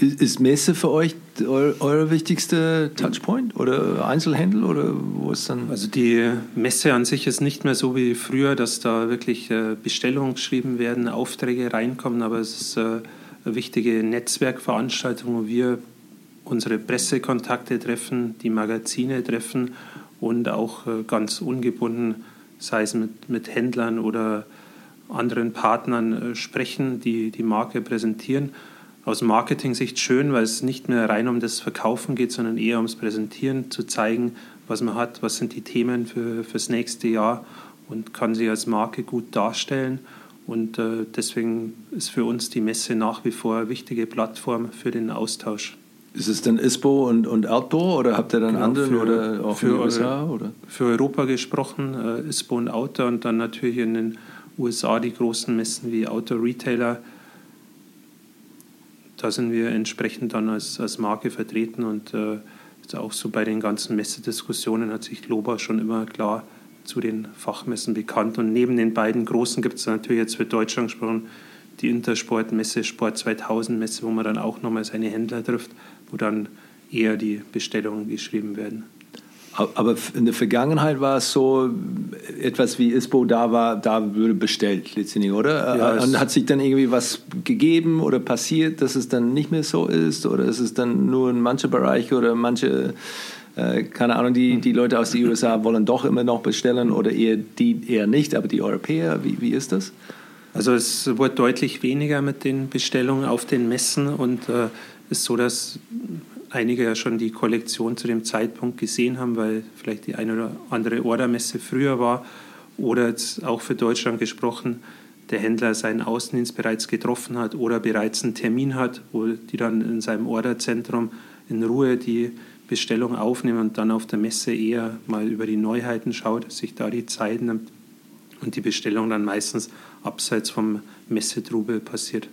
Ist 0.00 0.38
Messe 0.38 0.76
für 0.76 0.92
euch 0.92 1.16
euer 1.44 2.08
wichtigster 2.08 2.94
Touchpoint 2.94 3.56
oder 3.56 4.06
Einzelhändler 4.06 4.68
oder 4.68 4.94
wo 4.94 5.32
ist 5.32 5.50
dann? 5.50 5.70
Also 5.70 5.88
die 5.88 6.34
Messe 6.54 6.94
an 6.94 7.04
sich 7.04 7.26
ist 7.26 7.40
nicht 7.40 7.64
mehr 7.64 7.74
so 7.74 7.96
wie 7.96 8.14
früher, 8.14 8.54
dass 8.54 8.78
da 8.78 9.08
wirklich 9.08 9.50
äh, 9.50 9.74
Bestellungen 9.82 10.34
geschrieben 10.34 10.78
werden, 10.78 11.08
Aufträge 11.08 11.72
reinkommen, 11.72 12.22
aber 12.22 12.38
es 12.38 12.60
ist 12.60 12.76
äh, 12.76 13.00
eine 13.44 13.54
wichtige 13.56 14.04
Netzwerkveranstaltung, 14.04 15.34
wo 15.34 15.48
wir 15.48 15.80
unsere 16.44 16.78
Pressekontakte 16.78 17.80
treffen, 17.80 18.36
die 18.40 18.50
Magazine 18.50 19.24
treffen 19.24 19.72
und 20.20 20.48
auch 20.48 20.86
äh, 20.86 21.02
ganz 21.08 21.40
ungebunden, 21.40 22.24
sei 22.60 22.82
es 22.82 22.94
mit, 22.94 23.28
mit 23.28 23.52
Händlern 23.52 23.98
oder 23.98 24.46
anderen 25.08 25.52
Partnern 25.52 26.36
sprechen, 26.36 27.00
die 27.00 27.32
die 27.32 27.42
Marke 27.42 27.80
präsentieren 27.80 28.50
aus 29.08 29.22
Marketing-Sicht 29.22 29.98
schön, 29.98 30.34
weil 30.34 30.42
es 30.42 30.62
nicht 30.62 30.90
mehr 30.90 31.08
rein 31.08 31.28
um 31.28 31.40
das 31.40 31.60
Verkaufen 31.60 32.14
geht, 32.14 32.30
sondern 32.30 32.58
eher 32.58 32.76
ums 32.76 32.94
Präsentieren, 32.94 33.70
zu 33.70 33.84
zeigen, 33.84 34.36
was 34.68 34.82
man 34.82 34.96
hat, 34.96 35.22
was 35.22 35.38
sind 35.38 35.54
die 35.54 35.62
Themen 35.62 36.06
für, 36.06 36.44
fürs 36.44 36.68
nächste 36.68 37.08
Jahr 37.08 37.44
und 37.88 38.12
kann 38.12 38.34
sich 38.34 38.50
als 38.50 38.66
Marke 38.66 39.02
gut 39.02 39.34
darstellen. 39.34 40.00
Und 40.46 40.78
äh, 40.78 41.06
deswegen 41.16 41.72
ist 41.90 42.10
für 42.10 42.24
uns 42.26 42.50
die 42.50 42.60
Messe 42.60 42.94
nach 42.94 43.24
wie 43.24 43.30
vor 43.30 43.56
eine 43.56 43.68
wichtige 43.70 44.06
Plattform 44.06 44.72
für 44.72 44.90
den 44.90 45.10
Austausch. 45.10 45.78
Ist 46.12 46.28
es 46.28 46.42
dann 46.42 46.58
ISPO 46.58 47.08
und, 47.08 47.26
und 47.26 47.46
Outdoor 47.46 48.00
oder 48.00 48.16
habt 48.16 48.34
ihr 48.34 48.40
dann 48.40 48.54
genau, 48.54 48.64
andere 48.64 48.86
für, 48.88 49.00
oder 49.00 49.44
auch 49.44 49.56
für, 49.56 49.80
USA? 49.80 50.24
Oder? 50.24 50.52
Für 50.66 50.84
Europa 50.84 51.24
gesprochen, 51.24 51.94
äh, 51.94 52.28
ISPO 52.28 52.56
und 52.56 52.68
Outdoor 52.68 53.08
und 53.08 53.24
dann 53.24 53.38
natürlich 53.38 53.78
in 53.78 53.94
den 53.94 54.18
USA 54.58 55.00
die 55.00 55.14
großen 55.14 55.56
Messen 55.56 55.92
wie 55.92 56.06
Outdoor 56.06 56.42
Retailer 56.42 56.98
da 59.18 59.30
sind 59.30 59.52
wir 59.52 59.68
entsprechend 59.68 60.32
dann 60.32 60.48
als, 60.48 60.80
als 60.80 60.98
Marke 60.98 61.30
vertreten 61.30 61.84
und 61.84 62.14
äh, 62.14 62.38
auch 62.96 63.12
so 63.12 63.28
bei 63.28 63.44
den 63.44 63.60
ganzen 63.60 63.96
Messediskussionen 63.96 64.90
hat 64.90 65.04
sich 65.04 65.20
Globa 65.20 65.58
schon 65.58 65.78
immer 65.78 66.06
klar 66.06 66.44
zu 66.84 67.00
den 67.00 67.28
Fachmessen 67.36 67.92
bekannt. 67.92 68.38
Und 68.38 68.54
neben 68.54 68.78
den 68.78 68.94
beiden 68.94 69.26
großen 69.26 69.62
gibt 69.62 69.76
es 69.76 69.84
natürlich 69.84 70.20
jetzt 70.20 70.36
für 70.36 70.46
Deutschland 70.46 70.90
gesprochen 70.90 71.26
die 71.80 71.90
Intersport-Messe, 71.90 72.82
Sport 72.84 73.18
2000 73.18 73.78
Messe, 73.78 74.02
wo 74.02 74.10
man 74.10 74.24
dann 74.24 74.38
auch 74.38 74.62
nochmal 74.62 74.84
seine 74.84 75.08
Händler 75.10 75.44
trifft, 75.44 75.70
wo 76.10 76.16
dann 76.16 76.48
eher 76.90 77.16
die 77.16 77.42
Bestellungen 77.52 78.08
geschrieben 78.08 78.56
werden. 78.56 78.84
Aber 79.74 79.96
in 80.14 80.24
der 80.24 80.34
Vergangenheit 80.34 81.00
war 81.00 81.16
es 81.16 81.32
so, 81.32 81.70
etwas 82.40 82.78
wie 82.78 82.92
ISPO 82.92 83.24
da 83.24 83.50
war, 83.50 83.76
da 83.76 84.14
würde 84.14 84.34
bestellt 84.34 84.94
letztendlich, 84.94 85.32
oder? 85.32 85.76
Ja, 85.76 86.02
Und 86.02 86.18
hat 86.18 86.30
sich 86.30 86.46
dann 86.46 86.60
irgendwie 86.60 86.90
was 86.90 87.22
gegeben 87.44 88.00
oder 88.00 88.20
passiert, 88.20 88.80
dass 88.82 88.94
es 88.94 89.08
dann 89.08 89.34
nicht 89.34 89.50
mehr 89.50 89.64
so 89.64 89.86
ist? 89.86 90.26
Oder 90.26 90.44
ist 90.44 90.60
es 90.60 90.74
dann 90.74 91.06
nur 91.06 91.30
in 91.30 91.40
manchen 91.40 91.70
Bereichen 91.70 92.14
oder 92.14 92.36
manche, 92.36 92.94
äh, 93.56 93.82
keine 93.82 94.16
Ahnung, 94.16 94.32
die, 94.32 94.60
die 94.60 94.72
Leute 94.72 94.98
aus 94.98 95.10
den 95.10 95.26
USA 95.26 95.64
wollen 95.64 95.84
doch 95.84 96.04
immer 96.04 96.22
noch 96.22 96.40
bestellen 96.40 96.92
oder 96.92 97.10
eher 97.10 97.36
die 97.36 97.80
eher 97.88 98.06
nicht, 98.06 98.36
aber 98.36 98.46
die 98.46 98.62
Europäer, 98.62 99.24
wie, 99.24 99.40
wie 99.40 99.50
ist 99.50 99.72
das? 99.72 99.92
Also 100.54 100.72
es 100.72 101.18
wurde 101.18 101.34
deutlich 101.34 101.82
weniger 101.82 102.22
mit 102.22 102.44
den 102.44 102.68
Bestellungen 102.68 103.24
auf 103.24 103.44
den 103.44 103.68
Messen 103.68 104.08
und 104.08 104.48
äh, 104.48 104.68
ist 105.10 105.24
so, 105.24 105.36
dass 105.36 105.78
einige 106.50 106.84
ja 106.84 106.94
schon 106.94 107.18
die 107.18 107.30
Kollektion 107.30 107.96
zu 107.96 108.06
dem 108.06 108.24
Zeitpunkt 108.24 108.78
gesehen 108.78 109.18
haben, 109.18 109.36
weil 109.36 109.62
vielleicht 109.76 110.06
die 110.06 110.14
eine 110.14 110.34
oder 110.34 110.56
andere 110.70 111.04
Ordermesse 111.04 111.58
früher 111.58 111.98
war 111.98 112.24
oder 112.76 113.08
jetzt 113.08 113.44
auch 113.44 113.60
für 113.60 113.74
Deutschland 113.74 114.18
gesprochen, 114.18 114.82
der 115.30 115.40
Händler 115.40 115.74
seinen 115.74 116.00
Außendienst 116.00 116.56
bereits 116.56 116.88
getroffen 116.88 117.38
hat 117.38 117.54
oder 117.54 117.80
bereits 117.80 118.24
einen 118.24 118.34
Termin 118.34 118.74
hat, 118.74 119.02
wo 119.12 119.26
die 119.26 119.56
dann 119.56 119.82
in 119.82 120.00
seinem 120.00 120.26
Orderzentrum 120.26 121.10
in 121.48 121.62
Ruhe 121.62 121.96
die 121.96 122.32
Bestellung 122.68 123.16
aufnehmen 123.16 123.58
und 123.58 123.78
dann 123.78 123.90
auf 123.90 124.06
der 124.06 124.18
Messe 124.18 124.52
eher 124.52 124.98
mal 125.06 125.26
über 125.26 125.46
die 125.46 125.56
Neuheiten 125.56 126.12
schaut, 126.12 126.50
sich 126.52 126.74
da 126.74 126.90
die 126.90 127.06
Zeit 127.06 127.42
nimmt 127.42 127.70
und 128.40 128.56
die 128.56 128.60
Bestellung 128.60 129.10
dann 129.10 129.24
meistens 129.24 129.70
abseits 130.02 130.50
vom 130.50 130.82
Messetrubel 131.08 131.80
passiert. 131.80 132.28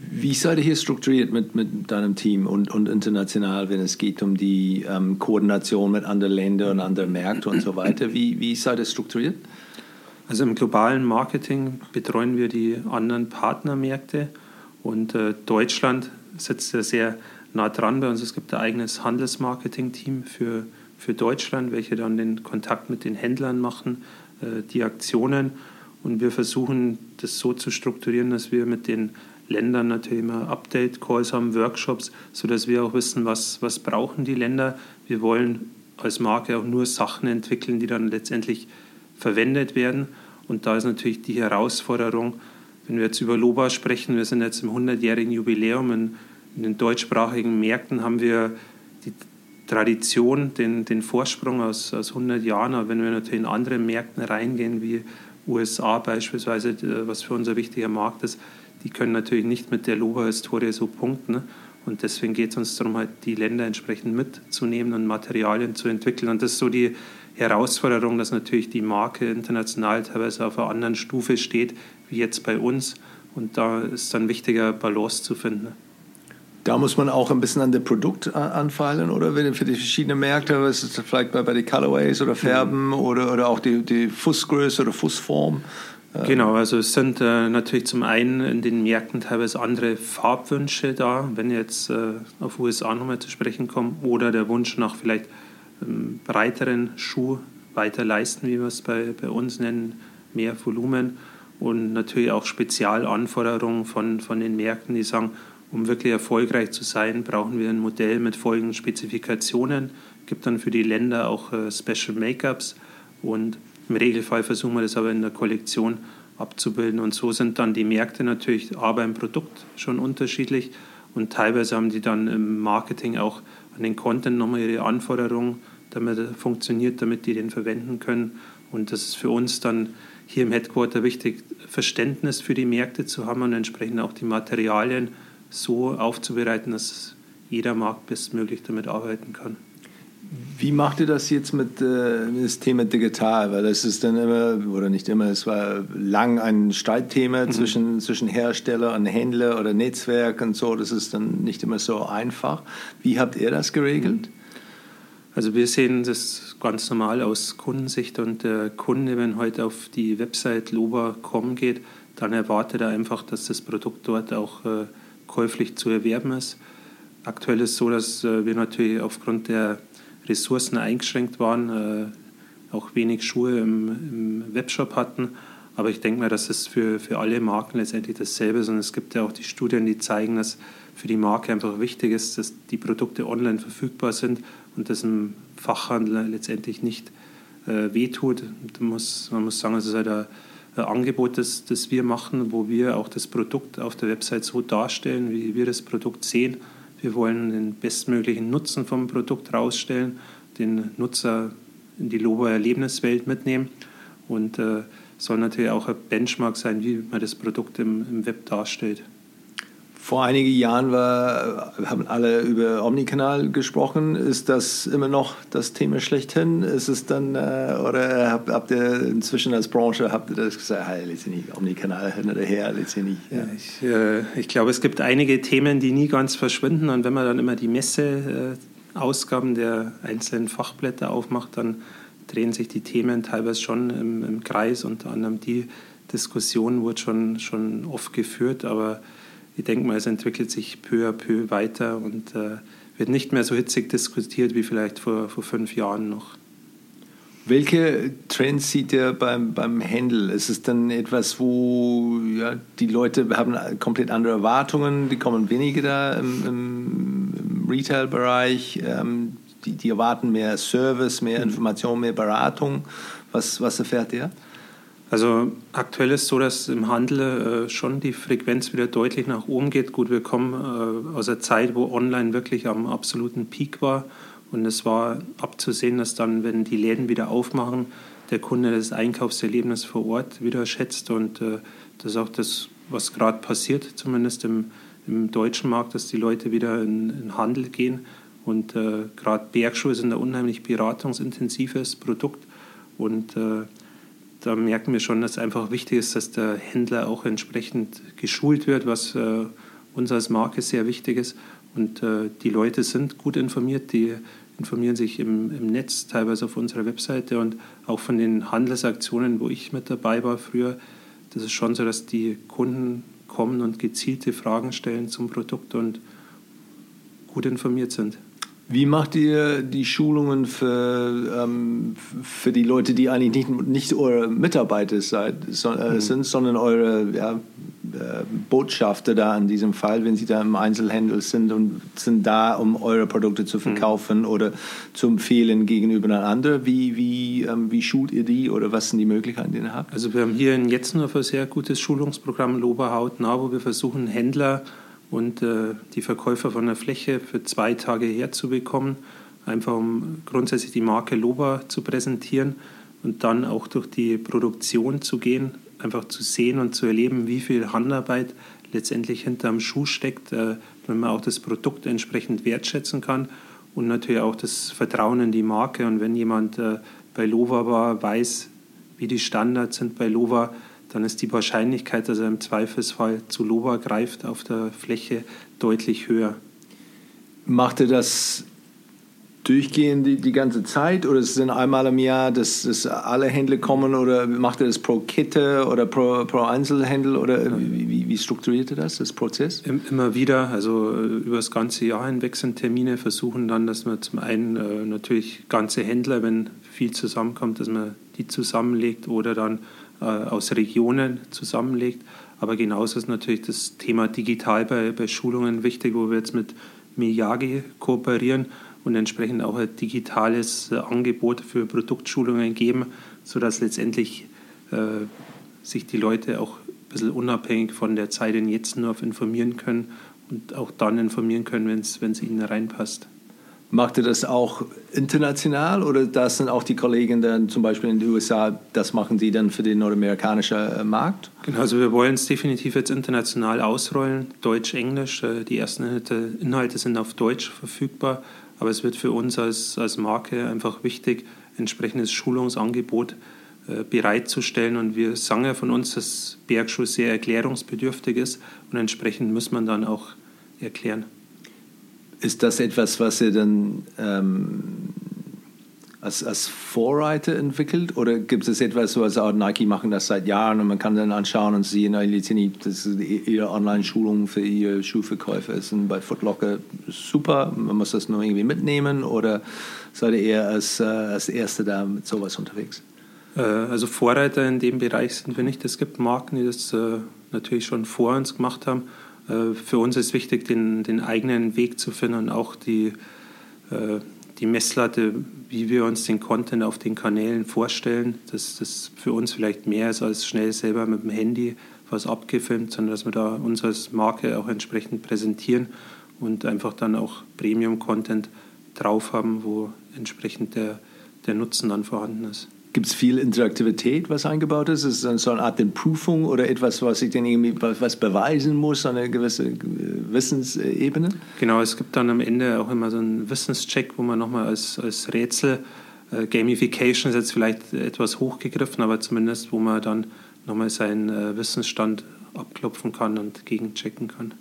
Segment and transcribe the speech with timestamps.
[0.00, 4.22] Wie seid ihr hier strukturiert mit, mit deinem Team und, und international, wenn es geht
[4.22, 8.14] um die ähm, Koordination mit anderen Ländern und anderen Märkten und so weiter?
[8.14, 9.34] Wie, wie seid ihr strukturiert?
[10.28, 14.28] Also im globalen Marketing betreuen wir die anderen Partnermärkte
[14.84, 17.18] und äh, Deutschland sitzt ja sehr
[17.52, 18.22] nah dran bei uns.
[18.22, 23.58] Es gibt ein eigenes Handelsmarketing-Team für, für Deutschland, welche dann den Kontakt mit den Händlern
[23.58, 24.04] machen,
[24.42, 25.52] äh, die Aktionen.
[26.04, 29.10] Und wir versuchen das so zu strukturieren, dass wir mit den
[29.48, 34.78] Ländern natürlich immer Update-Calls haben, Workshops, sodass wir auch wissen, was, was brauchen die Länder.
[35.06, 38.68] Wir wollen als Marke auch nur Sachen entwickeln, die dann letztendlich
[39.16, 40.08] verwendet werden.
[40.46, 42.34] Und da ist natürlich die Herausforderung,
[42.86, 46.14] wenn wir jetzt über Loba sprechen, wir sind jetzt im 100-jährigen Jubiläum, in,
[46.56, 48.52] in, den deutschsprachigen Märkten haben wir
[49.04, 49.12] die
[49.66, 54.30] Tradition, den, den Vorsprung aus, aus 100 Jahren, aber wenn wir natürlich in andere Märkte
[54.30, 55.02] reingehen, wie
[55.46, 58.38] USA beispielsweise, was für uns ein wichtiger Markt ist,
[58.84, 61.42] die können natürlich nicht mit der Loba-Historie so punkten.
[61.86, 66.28] Und deswegen geht es uns darum, halt die Länder entsprechend mitzunehmen und Materialien zu entwickeln.
[66.28, 66.96] Und das ist so die
[67.34, 71.74] Herausforderung, dass natürlich die Marke international teilweise auf einer anderen Stufe steht,
[72.10, 72.94] wie jetzt bei uns.
[73.34, 75.68] Und da ist dann wichtiger, Balance zu finden.
[76.64, 79.32] Da muss man auch ein bisschen an das Produkt anfallen, oder?
[79.32, 82.94] Für die verschiedenen Märkte, was ist vielleicht bei, bei den Colorways oder Färben mhm.
[82.94, 85.62] oder, oder auch die, die Fußgröße oder Fußform.
[86.14, 90.94] Ähm, genau, also es sind äh, natürlich zum einen in den Märkten teilweise andere Farbwünsche
[90.94, 95.26] da, wenn jetzt äh, auf USA nochmal zu sprechen kommen, oder der Wunsch nach vielleicht
[95.82, 97.38] ähm, breiteren Schuh
[97.74, 100.00] weiter leisten, wie wir es bei, bei uns nennen,
[100.34, 101.18] mehr Volumen
[101.60, 105.32] und natürlich auch Spezialanforderungen von, von den Märkten, die sagen,
[105.70, 109.90] um wirklich erfolgreich zu sein, brauchen wir ein Modell mit folgenden Spezifikationen.
[110.20, 112.76] Es gibt dann für die Länder auch äh, Special Make-ups
[113.22, 113.58] und
[113.88, 115.98] im Regelfall versuchen wir das aber in der Kollektion
[116.36, 117.00] abzubilden.
[117.00, 120.70] Und so sind dann die Märkte natürlich aber im Produkt schon unterschiedlich.
[121.14, 123.42] Und teilweise haben die dann im Marketing auch
[123.76, 128.38] an den Content nochmal ihre Anforderungen, damit er funktioniert, damit die den verwenden können.
[128.70, 129.90] Und das ist für uns dann
[130.26, 135.08] hier im Headquarter wichtig, Verständnis für die Märkte zu haben und entsprechend auch die Materialien
[135.48, 137.16] so aufzubereiten, dass
[137.48, 139.56] jeder Markt bestmöglich damit arbeiten kann.
[140.58, 143.52] Wie macht ihr das jetzt mit äh, das Thema digital?
[143.52, 147.52] Weil das ist dann immer, oder nicht immer, es war lang ein Streitthema mhm.
[147.52, 150.74] zwischen, zwischen Hersteller und Händler oder Netzwerk und so.
[150.74, 152.62] Das ist dann nicht immer so einfach.
[153.02, 154.28] Wie habt ihr das geregelt?
[155.34, 160.18] Also wir sehen das ganz normal aus Kundensicht und der Kunde, wenn heute auf die
[160.18, 161.80] Website loba.com geht,
[162.16, 164.86] dann erwartet er einfach, dass das Produkt dort auch äh,
[165.28, 166.58] käuflich zu erwerben ist.
[167.22, 169.78] Aktuell ist es so, dass äh, wir natürlich aufgrund der
[170.28, 175.30] Ressourcen eingeschränkt waren, äh, auch wenig Schuhe im, im, Webshop hatten.
[175.76, 178.68] Aber ich denke mal, dass es für, für alle Marken letztendlich dasselbe ist.
[178.68, 180.58] Und es gibt ja auch die Studien, die zeigen, dass
[180.94, 184.40] für die Marke einfach wichtig ist, dass die Produkte online verfügbar sind
[184.76, 187.12] und das im Fachhandel letztendlich nicht
[187.66, 188.42] äh, wehtut.
[188.80, 190.26] Muss, man muss sagen, es ist halt ein,
[190.74, 194.60] ein Angebot, das, das wir machen, wo wir auch das Produkt auf der Website so
[194.60, 196.56] darstellen, wie wir das Produkt sehen
[197.00, 200.18] wir wollen den bestmöglichen Nutzen vom Produkt rausstellen,
[200.58, 201.52] den Nutzer
[201.98, 203.68] in die Lobo Erlebniswelt mitnehmen
[204.28, 204.82] und äh,
[205.16, 209.02] soll natürlich auch ein Benchmark sein, wie man das Produkt im, im Web darstellt.
[210.00, 214.14] Vor einigen Jahren war, haben alle über Omnikanal gesprochen.
[214.14, 216.62] Ist das immer noch das Thema schlechthin?
[216.62, 220.88] Ist es dann, äh, oder habt, habt, ihr inzwischen als Branche, habt ihr das gesagt,
[220.88, 223.18] hey, letztendlich Omnikanal hin oder her, letztendlich?
[223.30, 223.40] Ja.
[223.54, 226.88] ich, äh, ich glaube, es gibt einige Themen, die nie ganz verschwinden.
[226.88, 231.82] Und wenn man dann immer die Messeausgaben der einzelnen Fachblätter aufmacht, dann
[232.28, 234.84] drehen sich die Themen teilweise schon im, im Kreis.
[234.84, 235.68] Unter anderem die
[236.12, 239.00] Diskussion wurde schon, schon oft geführt, aber
[239.58, 242.58] ich denke mal, es entwickelt sich peu à peu weiter und äh,
[242.96, 246.36] wird nicht mehr so hitzig diskutiert wie vielleicht vor, vor fünf Jahren noch.
[247.44, 250.30] Welche Trends sieht ihr beim, beim Händel?
[250.30, 255.82] Ist es dann etwas, wo ja, die Leute haben komplett andere Erwartungen, die kommen weniger
[255.82, 261.50] da im, im, im Retail-Bereich, ähm, die, die, erwarten mehr Service, mehr mhm.
[261.50, 262.84] Information, mehr Beratung.
[263.32, 264.30] Was, was erfährt ihr?
[265.10, 269.48] Also aktuell ist es so, dass im Handel äh, schon die Frequenz wieder deutlich nach
[269.48, 269.92] oben geht.
[269.92, 274.04] Gut, wir kommen äh, aus einer Zeit, wo Online wirklich am absoluten Peak war.
[274.50, 277.86] Und es war abzusehen, dass dann, wenn die Läden wieder aufmachen,
[278.30, 281.10] der Kunde das Einkaufserlebnis vor Ort wieder schätzt.
[281.10, 281.58] Und äh,
[281.98, 284.70] das ist auch das, was gerade passiert, zumindest im,
[285.06, 288.04] im, deutschen Markt, dass die Leute wieder in, in Handel gehen.
[288.44, 292.46] Und äh, gerade Bergschuhe sind ein unheimlich beratungsintensives Produkt.
[292.98, 293.62] Und äh,
[294.40, 298.66] da merken wir schon, dass es einfach wichtig ist, dass der Händler auch entsprechend geschult
[298.66, 299.46] wird, was äh,
[299.94, 301.36] uns als Marke sehr wichtig ist.
[301.74, 304.14] Und äh, die Leute sind gut informiert, die
[304.58, 309.48] informieren sich im, im Netz, teilweise auf unserer Webseite und auch von den Handelsaktionen, wo
[309.48, 310.78] ich mit dabei war früher.
[311.30, 316.00] Das ist schon so, dass die Kunden kommen und gezielte Fragen stellen zum Produkt und
[317.28, 318.18] gut informiert sind.
[318.70, 324.28] Wie macht ihr die Schulungen für, ähm, für die Leute, die eigentlich nicht, nicht eure
[324.28, 326.00] Mitarbeiter seid, so, äh, mhm.
[326.00, 331.22] sind, sondern eure ja, äh, Botschafter da in diesem Fall, wenn sie da im Einzelhandel
[331.22, 333.62] sind und sind da, um eure Produkte zu mhm.
[333.62, 334.26] verkaufen mhm.
[334.26, 334.52] oder
[334.92, 336.66] zu empfehlen gegenüber anderen?
[336.66, 339.94] Wie, wie, ähm, wie schult ihr die oder was sind die Möglichkeiten, die ihr habt?
[339.94, 344.62] Also wir haben hier in Jetzenhof ein sehr gutes Schulungsprogramm Loberhautnah, wo wir versuchen, Händler
[345.10, 348.96] und äh, die Verkäufer von der Fläche für zwei Tage herzubekommen,
[349.46, 352.56] einfach um grundsätzlich die Marke Loba zu präsentieren
[353.02, 357.40] und dann auch durch die Produktion zu gehen, einfach zu sehen und zu erleben, wie
[357.40, 358.34] viel Handarbeit
[358.72, 363.28] letztendlich hinter dem Schuh steckt, äh, wenn man auch das Produkt entsprechend wertschätzen kann
[363.74, 365.86] und natürlich auch das Vertrauen in die Marke.
[365.86, 366.78] Und wenn jemand äh,
[367.14, 368.50] bei Lova war, weiß,
[368.98, 370.52] wie die Standards sind bei Lova,
[370.90, 375.24] dann ist die Wahrscheinlichkeit, dass er im Zweifelsfall zu Loba greift, auf der Fläche
[375.58, 376.36] deutlich höher.
[377.44, 378.44] Macht er das
[379.48, 383.28] durchgehend die, die ganze Zeit oder ist es dann einmal im Jahr, dass, dass alle
[383.28, 388.08] Händler kommen oder macht ihr das pro Kette oder pro, pro Einzelhändler oder wie, wie,
[388.08, 389.62] wie strukturiert ihr das, das Prozess?
[389.90, 394.02] Immer wieder, also äh, über das ganze Jahr hinweg sind Termine, versuchen dann, dass man
[394.02, 399.60] zum einen äh, natürlich ganze Händler, wenn viel zusammenkommt, dass man die zusammenlegt oder dann
[400.04, 402.04] aus Regionen zusammenlegt.
[402.40, 406.54] Aber genauso ist natürlich das Thema digital bei, bei Schulungen wichtig, wo wir jetzt mit
[406.96, 408.46] Miyagi kooperieren
[408.84, 412.86] und entsprechend auch ein digitales äh, Angebot für Produktschulungen geben,
[413.24, 414.26] sodass letztendlich
[414.70, 415.06] äh,
[415.62, 419.92] sich die Leute auch ein bisschen unabhängig von der Zeit in jetzt auf informieren können
[420.30, 423.08] und auch dann informieren können, wenn es ihnen reinpasst.
[423.70, 428.00] Macht ihr das auch international oder das sind auch die Kollegen dann zum Beispiel in
[428.00, 431.30] den USA, das machen die dann für den nordamerikanischen äh, Markt?
[431.42, 435.22] Genau, also wir wollen es definitiv jetzt international ausrollen, Deutsch, Englisch.
[435.22, 436.00] Äh, die ersten
[436.40, 438.22] Inhalte sind auf Deutsch verfügbar,
[438.58, 441.26] aber es wird für uns als, als Marke einfach wichtig,
[441.58, 443.16] entsprechendes Schulungsangebot
[443.68, 444.78] äh, bereitzustellen.
[444.78, 448.40] Und wir sagen ja von uns, dass Bergschuh sehr erklärungsbedürftig ist
[448.72, 450.12] und entsprechend muss man dann auch
[450.58, 451.04] erklären.
[452.20, 454.88] Ist das etwas, was ihr dann ähm,
[456.00, 457.96] als, als Vorreiter entwickelt?
[457.96, 460.96] Oder gibt es etwas, so als auch Nike machen das seit Jahren und man kann
[460.96, 467.52] dann anschauen und sehen, das ist ihre Online-Schulung für ihre Schuhverkäufer ist bei Footlocker super,
[467.54, 469.42] man muss das nur irgendwie mitnehmen oder
[469.92, 472.82] seid ihr eher als, äh, als Erste da mit sowas unterwegs?
[473.36, 475.64] Äh, also Vorreiter in dem Bereich sind wir nicht.
[475.64, 476.98] Es gibt Marken, die das äh,
[477.32, 478.84] natürlich schon vor uns gemacht haben
[479.28, 482.94] für uns ist wichtig, den, den eigenen Weg zu finden und auch die,
[483.70, 484.00] äh,
[484.38, 485.14] die Messlatte,
[485.50, 489.90] wie wir uns den Content auf den Kanälen vorstellen, dass das für uns vielleicht mehr
[489.90, 491.56] ist als schnell selber mit dem Handy
[491.90, 495.68] was abgefilmt, sondern dass wir da uns als Marke auch entsprechend präsentieren
[496.20, 498.28] und einfach dann auch Premium-Content
[498.74, 500.78] drauf haben, wo entsprechend der,
[501.26, 502.48] der Nutzen dann vorhanden ist.
[502.78, 504.84] Gibt es viel Interaktivität, was eingebaut ist?
[504.84, 508.86] Ist es so eine Art Prüfung oder etwas, was ich dann irgendwie was beweisen muss,
[508.86, 509.56] eine gewisse äh,
[510.12, 511.08] Wissensebene?
[511.40, 514.78] Genau, es gibt dann am Ende auch immer so einen Wissenscheck, wo man nochmal als,
[514.78, 515.58] als Rätsel,
[516.12, 520.06] äh, Gamification ist jetzt vielleicht etwas hochgegriffen, aber zumindest, wo man dann
[520.46, 524.34] nochmal seinen äh, Wissensstand abklopfen kann und gegenchecken kann.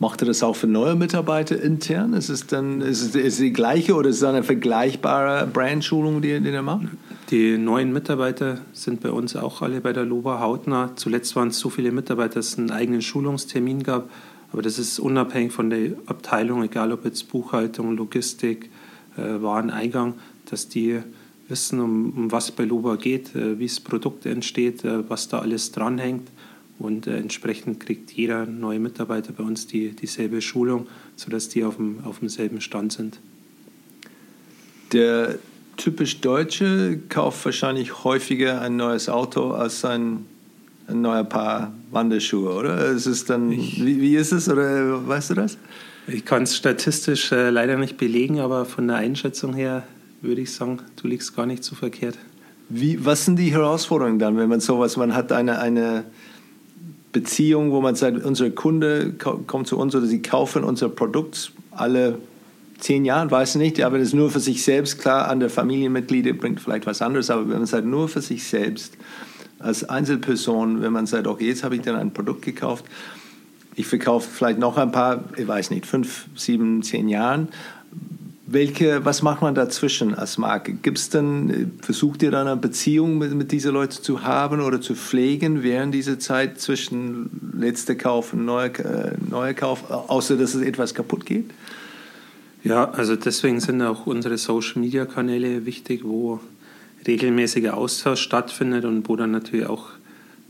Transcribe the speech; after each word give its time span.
Macht 0.00 0.22
er 0.22 0.26
das 0.26 0.42
auch 0.42 0.56
für 0.56 0.66
neue 0.66 0.96
Mitarbeiter 0.96 1.60
intern? 1.60 2.14
Ist 2.14 2.28
es 2.28 2.46
dann 2.46 2.80
ist 2.80 3.00
es, 3.00 3.14
ist 3.14 3.34
es 3.34 3.36
die 3.38 3.52
gleiche 3.52 3.94
oder 3.94 4.08
ist 4.08 4.16
es 4.16 4.24
eine 4.24 4.42
vergleichbare 4.42 5.46
Brandschulung, 5.46 6.20
die, 6.20 6.40
die 6.40 6.50
er 6.50 6.62
macht? 6.62 6.88
Die 7.30 7.56
neuen 7.56 7.92
Mitarbeiter 7.92 8.58
sind 8.72 9.00
bei 9.00 9.10
uns 9.10 9.36
auch 9.36 9.62
alle 9.62 9.80
bei 9.80 9.92
der 9.92 10.04
LOBA 10.04 10.40
hautnah. 10.40 10.90
Zuletzt 10.96 11.36
waren 11.36 11.48
es 11.48 11.58
so 11.58 11.70
viele 11.70 11.92
Mitarbeiter, 11.92 12.34
dass 12.34 12.48
es 12.48 12.58
einen 12.58 12.70
eigenen 12.70 13.02
Schulungstermin 13.02 13.82
gab. 13.82 14.10
Aber 14.52 14.62
das 14.62 14.78
ist 14.78 14.98
unabhängig 14.98 15.52
von 15.52 15.70
der 15.70 15.92
Abteilung, 16.06 16.62
egal 16.62 16.92
ob 16.92 17.04
jetzt 17.04 17.28
Buchhaltung, 17.28 17.96
Logistik, 17.96 18.70
äh, 19.16 19.42
Wareneingang, 19.42 20.14
dass 20.50 20.68
die 20.68 21.00
wissen, 21.48 21.80
um, 21.80 22.10
um 22.16 22.32
was 22.32 22.50
bei 22.50 22.64
LOBA 22.64 22.96
geht, 22.96 23.34
äh, 23.34 23.58
wie 23.58 23.66
das 23.66 23.80
Produkt 23.80 24.26
entsteht, 24.26 24.84
äh, 24.84 25.08
was 25.08 25.28
da 25.28 25.38
alles 25.38 25.72
dranhängt. 25.72 26.28
Und 26.84 27.06
äh, 27.06 27.16
entsprechend 27.16 27.80
kriegt 27.80 28.12
jeder 28.12 28.44
neue 28.44 28.78
Mitarbeiter 28.78 29.32
bei 29.32 29.42
uns 29.42 29.66
die, 29.66 29.92
dieselbe 29.92 30.42
Schulung, 30.42 30.86
sodass 31.16 31.48
die 31.48 31.64
auf, 31.64 31.76
dem, 31.76 32.04
auf 32.04 32.18
demselben 32.18 32.60
Stand 32.60 32.92
sind. 32.92 33.20
Der 34.92 35.38
typisch 35.78 36.20
Deutsche 36.20 37.00
kauft 37.08 37.42
wahrscheinlich 37.46 38.04
häufiger 38.04 38.60
ein 38.60 38.76
neues 38.76 39.08
Auto 39.08 39.52
als 39.52 39.82
ein, 39.86 40.26
ein 40.86 41.00
neuer 41.00 41.24
Paar 41.24 41.72
Wanderschuhe, 41.90 42.52
oder? 42.52 42.84
Ist 42.90 43.06
es 43.06 43.24
dann, 43.24 43.50
wie, 43.50 44.02
wie 44.02 44.16
ist 44.16 44.32
es, 44.32 44.50
oder 44.50 45.08
weißt 45.08 45.30
du 45.30 45.34
das? 45.34 45.56
Ich 46.06 46.26
kann 46.26 46.42
es 46.42 46.54
statistisch 46.54 47.32
äh, 47.32 47.48
leider 47.48 47.78
nicht 47.78 47.96
belegen, 47.96 48.40
aber 48.40 48.66
von 48.66 48.88
der 48.88 48.98
Einschätzung 48.98 49.54
her 49.54 49.84
würde 50.20 50.42
ich 50.42 50.52
sagen, 50.52 50.80
du 51.00 51.08
liegst 51.08 51.34
gar 51.34 51.46
nicht 51.46 51.64
so 51.64 51.74
verkehrt. 51.74 52.18
Wie, 52.68 53.02
was 53.02 53.24
sind 53.24 53.36
die 53.36 53.52
Herausforderungen 53.52 54.18
dann, 54.18 54.36
wenn 54.36 54.50
man 54.50 54.60
sowas, 54.60 54.98
man 54.98 55.14
hat 55.14 55.32
eine, 55.32 55.58
eine 55.60 56.04
Beziehung, 57.14 57.70
wo 57.70 57.80
man 57.80 57.94
sagt, 57.94 58.22
unser 58.24 58.50
Kunde 58.50 59.14
kommt 59.14 59.68
zu 59.68 59.78
uns 59.78 59.94
oder 59.94 60.04
sie 60.04 60.20
kaufen 60.20 60.64
unser 60.64 60.90
Produkt 60.90 61.52
alle 61.70 62.18
zehn 62.80 63.04
Jahren, 63.04 63.30
weiß 63.30 63.54
ich 63.54 63.60
nicht, 63.60 63.82
aber 63.82 63.98
das 63.98 64.12
nur 64.12 64.30
für 64.30 64.40
sich 64.40 64.62
selbst. 64.62 64.98
Klar, 64.98 65.28
andere 65.28 65.48
Familienmitglieder 65.48 66.32
bringt 66.34 66.60
vielleicht 66.60 66.86
was 66.86 67.00
anderes, 67.00 67.30
aber 67.30 67.48
wenn 67.48 67.58
man 67.58 67.66
sagt, 67.66 67.86
nur 67.86 68.08
für 68.08 68.20
sich 68.20 68.44
selbst, 68.44 68.98
als 69.60 69.88
Einzelperson, 69.88 70.82
wenn 70.82 70.92
man 70.92 71.06
sagt, 71.06 71.26
okay, 71.26 71.46
jetzt 71.46 71.64
habe 71.64 71.76
ich 71.76 71.82
dann 71.82 71.94
ein 71.94 72.12
Produkt 72.12 72.42
gekauft, 72.42 72.84
ich 73.76 73.86
verkaufe 73.86 74.28
vielleicht 74.28 74.58
noch 74.58 74.76
ein 74.76 74.92
paar, 74.92 75.24
ich 75.36 75.46
weiß 75.46 75.70
nicht, 75.70 75.86
fünf, 75.86 76.26
sieben, 76.34 76.82
zehn 76.82 77.08
Jahren. 77.08 77.48
Welche, 78.46 79.04
was 79.06 79.22
macht 79.22 79.40
man 79.40 79.54
dazwischen 79.54 80.14
als 80.14 80.36
Marke? 80.36 80.74
Gibt 80.74 80.98
es 80.98 81.08
dann, 81.08 81.72
versucht 81.80 82.22
ihr 82.22 82.30
dann 82.30 82.46
eine 82.46 82.56
Beziehung 82.56 83.16
mit, 83.16 83.34
mit 83.34 83.52
diesen 83.52 83.72
Leuten 83.72 84.02
zu 84.02 84.22
haben 84.22 84.60
oder 84.60 84.82
zu 84.82 84.94
pflegen 84.94 85.62
während 85.62 85.94
dieser 85.94 86.18
Zeit 86.18 86.60
zwischen 86.60 87.52
letzter 87.58 87.94
Kauf 87.94 88.34
und 88.34 88.44
neuer, 88.44 88.66
äh, 88.80 89.12
neuer 89.30 89.54
Kauf, 89.54 89.90
außer 89.90 90.36
dass 90.36 90.54
es 90.54 90.60
etwas 90.60 90.92
kaputt 90.92 91.24
geht? 91.24 91.50
Ja, 92.64 92.90
also 92.90 93.16
deswegen 93.16 93.60
sind 93.60 93.80
auch 93.80 94.06
unsere 94.06 94.36
Social-Media-Kanäle 94.36 95.64
wichtig, 95.64 96.02
wo 96.04 96.40
regelmäßiger 97.06 97.76
Austausch 97.76 98.20
stattfindet 98.20 98.84
und 98.84 99.08
wo 99.08 99.16
dann 99.16 99.30
natürlich 99.30 99.66
auch 99.66 99.88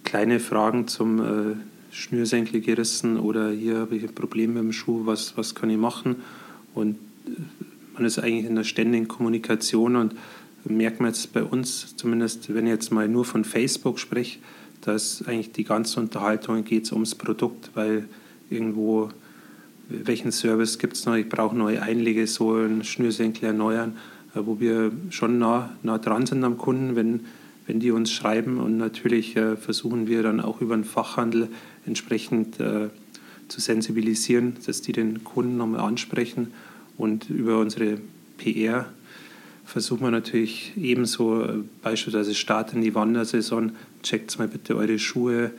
kleine 0.04 0.40
Fragen 0.40 0.88
zum 0.88 1.20
äh, 1.20 1.56
Schnürsenkel 1.90 2.60
gerissen 2.60 3.18
oder 3.18 3.50
hier 3.50 3.78
habe 3.78 3.96
ich 3.96 4.02
ein 4.02 4.14
Problem 4.14 4.54
mit 4.54 4.62
dem 4.62 4.72
Schuh, 4.72 5.06
was, 5.06 5.36
was 5.36 5.54
kann 5.54 5.70
ich 5.70 5.78
machen? 5.78 6.16
Und 6.74 6.96
äh, 7.26 7.30
man 7.94 8.04
ist 8.04 8.18
eigentlich 8.18 8.46
in 8.46 8.56
der 8.56 8.64
ständigen 8.64 9.08
Kommunikation 9.08 9.96
und 9.96 10.14
merkt 10.64 11.00
man 11.00 11.10
jetzt 11.10 11.32
bei 11.32 11.42
uns, 11.42 11.96
zumindest 11.96 12.52
wenn 12.54 12.66
ich 12.66 12.72
jetzt 12.72 12.92
mal 12.92 13.08
nur 13.08 13.24
von 13.24 13.44
Facebook 13.44 13.98
spreche, 13.98 14.38
dass 14.80 15.24
eigentlich 15.26 15.52
die 15.52 15.64
ganze 15.64 16.00
Unterhaltung 16.00 16.64
geht 16.64 16.90
ums 16.92 17.14
Produkt, 17.14 17.70
weil 17.74 18.08
irgendwo 18.50 19.10
welchen 19.88 20.32
Service 20.32 20.78
gibt 20.78 20.94
es 20.94 21.06
noch, 21.06 21.14
ich 21.14 21.28
brauche 21.28 21.56
neue 21.56 21.82
Einlegesohlen, 21.82 22.84
Schnürsenkel 22.84 23.46
erneuern, 23.46 23.96
äh, 24.34 24.40
wo 24.44 24.60
wir 24.60 24.92
schon 25.10 25.38
nah, 25.38 25.70
nah 25.82 25.98
dran 25.98 26.26
sind 26.26 26.44
am 26.44 26.58
Kunden, 26.58 26.96
wenn, 26.96 27.20
wenn 27.66 27.80
die 27.80 27.90
uns 27.90 28.10
schreiben. 28.10 28.58
Und 28.58 28.78
natürlich 28.78 29.36
äh, 29.36 29.56
versuchen 29.56 30.06
wir 30.06 30.22
dann 30.22 30.40
auch 30.40 30.60
über 30.60 30.76
den 30.76 30.84
Fachhandel 30.84 31.48
entsprechend 31.86 32.60
äh, 32.60 32.88
zu 33.48 33.60
sensibilisieren, 33.60 34.56
dass 34.66 34.80
die 34.80 34.92
den 34.92 35.22
Kunden 35.22 35.56
nochmal 35.56 35.80
ansprechen. 35.80 36.52
Und 36.96 37.30
über 37.30 37.58
unsere 37.58 37.98
PR 38.38 38.86
versuchen 39.64 40.02
wir 40.02 40.10
natürlich 40.10 40.72
ebenso, 40.76 41.42
äh, 41.42 41.58
beispielsweise 41.82 42.34
starten 42.34 42.82
die 42.82 42.94
Wandersaison, 42.94 43.72
checkt 44.02 44.38
mal 44.38 44.48
bitte 44.48 44.76
eure 44.76 44.98
Schuhe, 44.98 45.50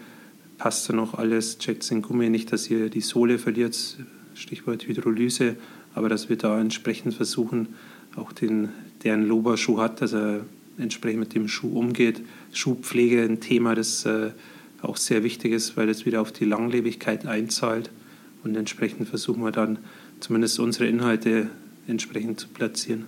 passt 0.58 0.90
da 0.90 0.94
noch 0.94 1.16
alles, 1.16 1.58
checkt 1.58 1.90
den 1.90 2.02
Gummi? 2.02 2.30
Nicht, 2.30 2.52
dass 2.54 2.70
ihr 2.70 2.90
die 2.90 3.02
Sohle 3.02 3.40
verliert, 3.40 3.76
Stichwort 4.36 4.88
Hydrolyse, 4.88 5.56
aber 5.94 6.10
dass 6.10 6.30
wir 6.30 6.38
da 6.38 6.60
entsprechend 6.60 7.14
versuchen, 7.14 7.70
auch 8.16 8.32
den, 8.32 8.70
der 9.04 9.14
einen 9.14 9.28
Loba-Schuh 9.28 9.80
hat, 9.80 10.02
dass 10.02 10.14
er 10.14 10.42
entsprechend 10.78 11.20
mit 11.20 11.36
dem 11.36 11.48
Schuh 11.48 11.78
umgeht. 11.78 12.22
Schuhpflege 12.54 13.24
ein 13.24 13.40
Thema, 13.40 13.76
das 13.76 14.06
äh, 14.06 14.32
auch 14.82 14.98
sehr 14.98 15.24
wichtig 15.24 15.54
ist, 15.54 15.78
weil 15.78 15.90
es 15.90 16.06
wieder 16.06 16.22
auf 16.22 16.32
die 16.32 16.46
Langlebigkeit 16.46 17.26
einzahlt. 17.26 17.90
Und 18.44 18.56
entsprechend 18.56 19.10
versuchen 19.10 19.44
wir 19.44 19.52
dann 19.52 19.80
zumindest 20.20 20.60
unsere 20.60 20.88
Inhalte 20.88 21.48
entsprechend 21.88 22.40
zu 22.40 22.48
platzieren. 22.48 23.06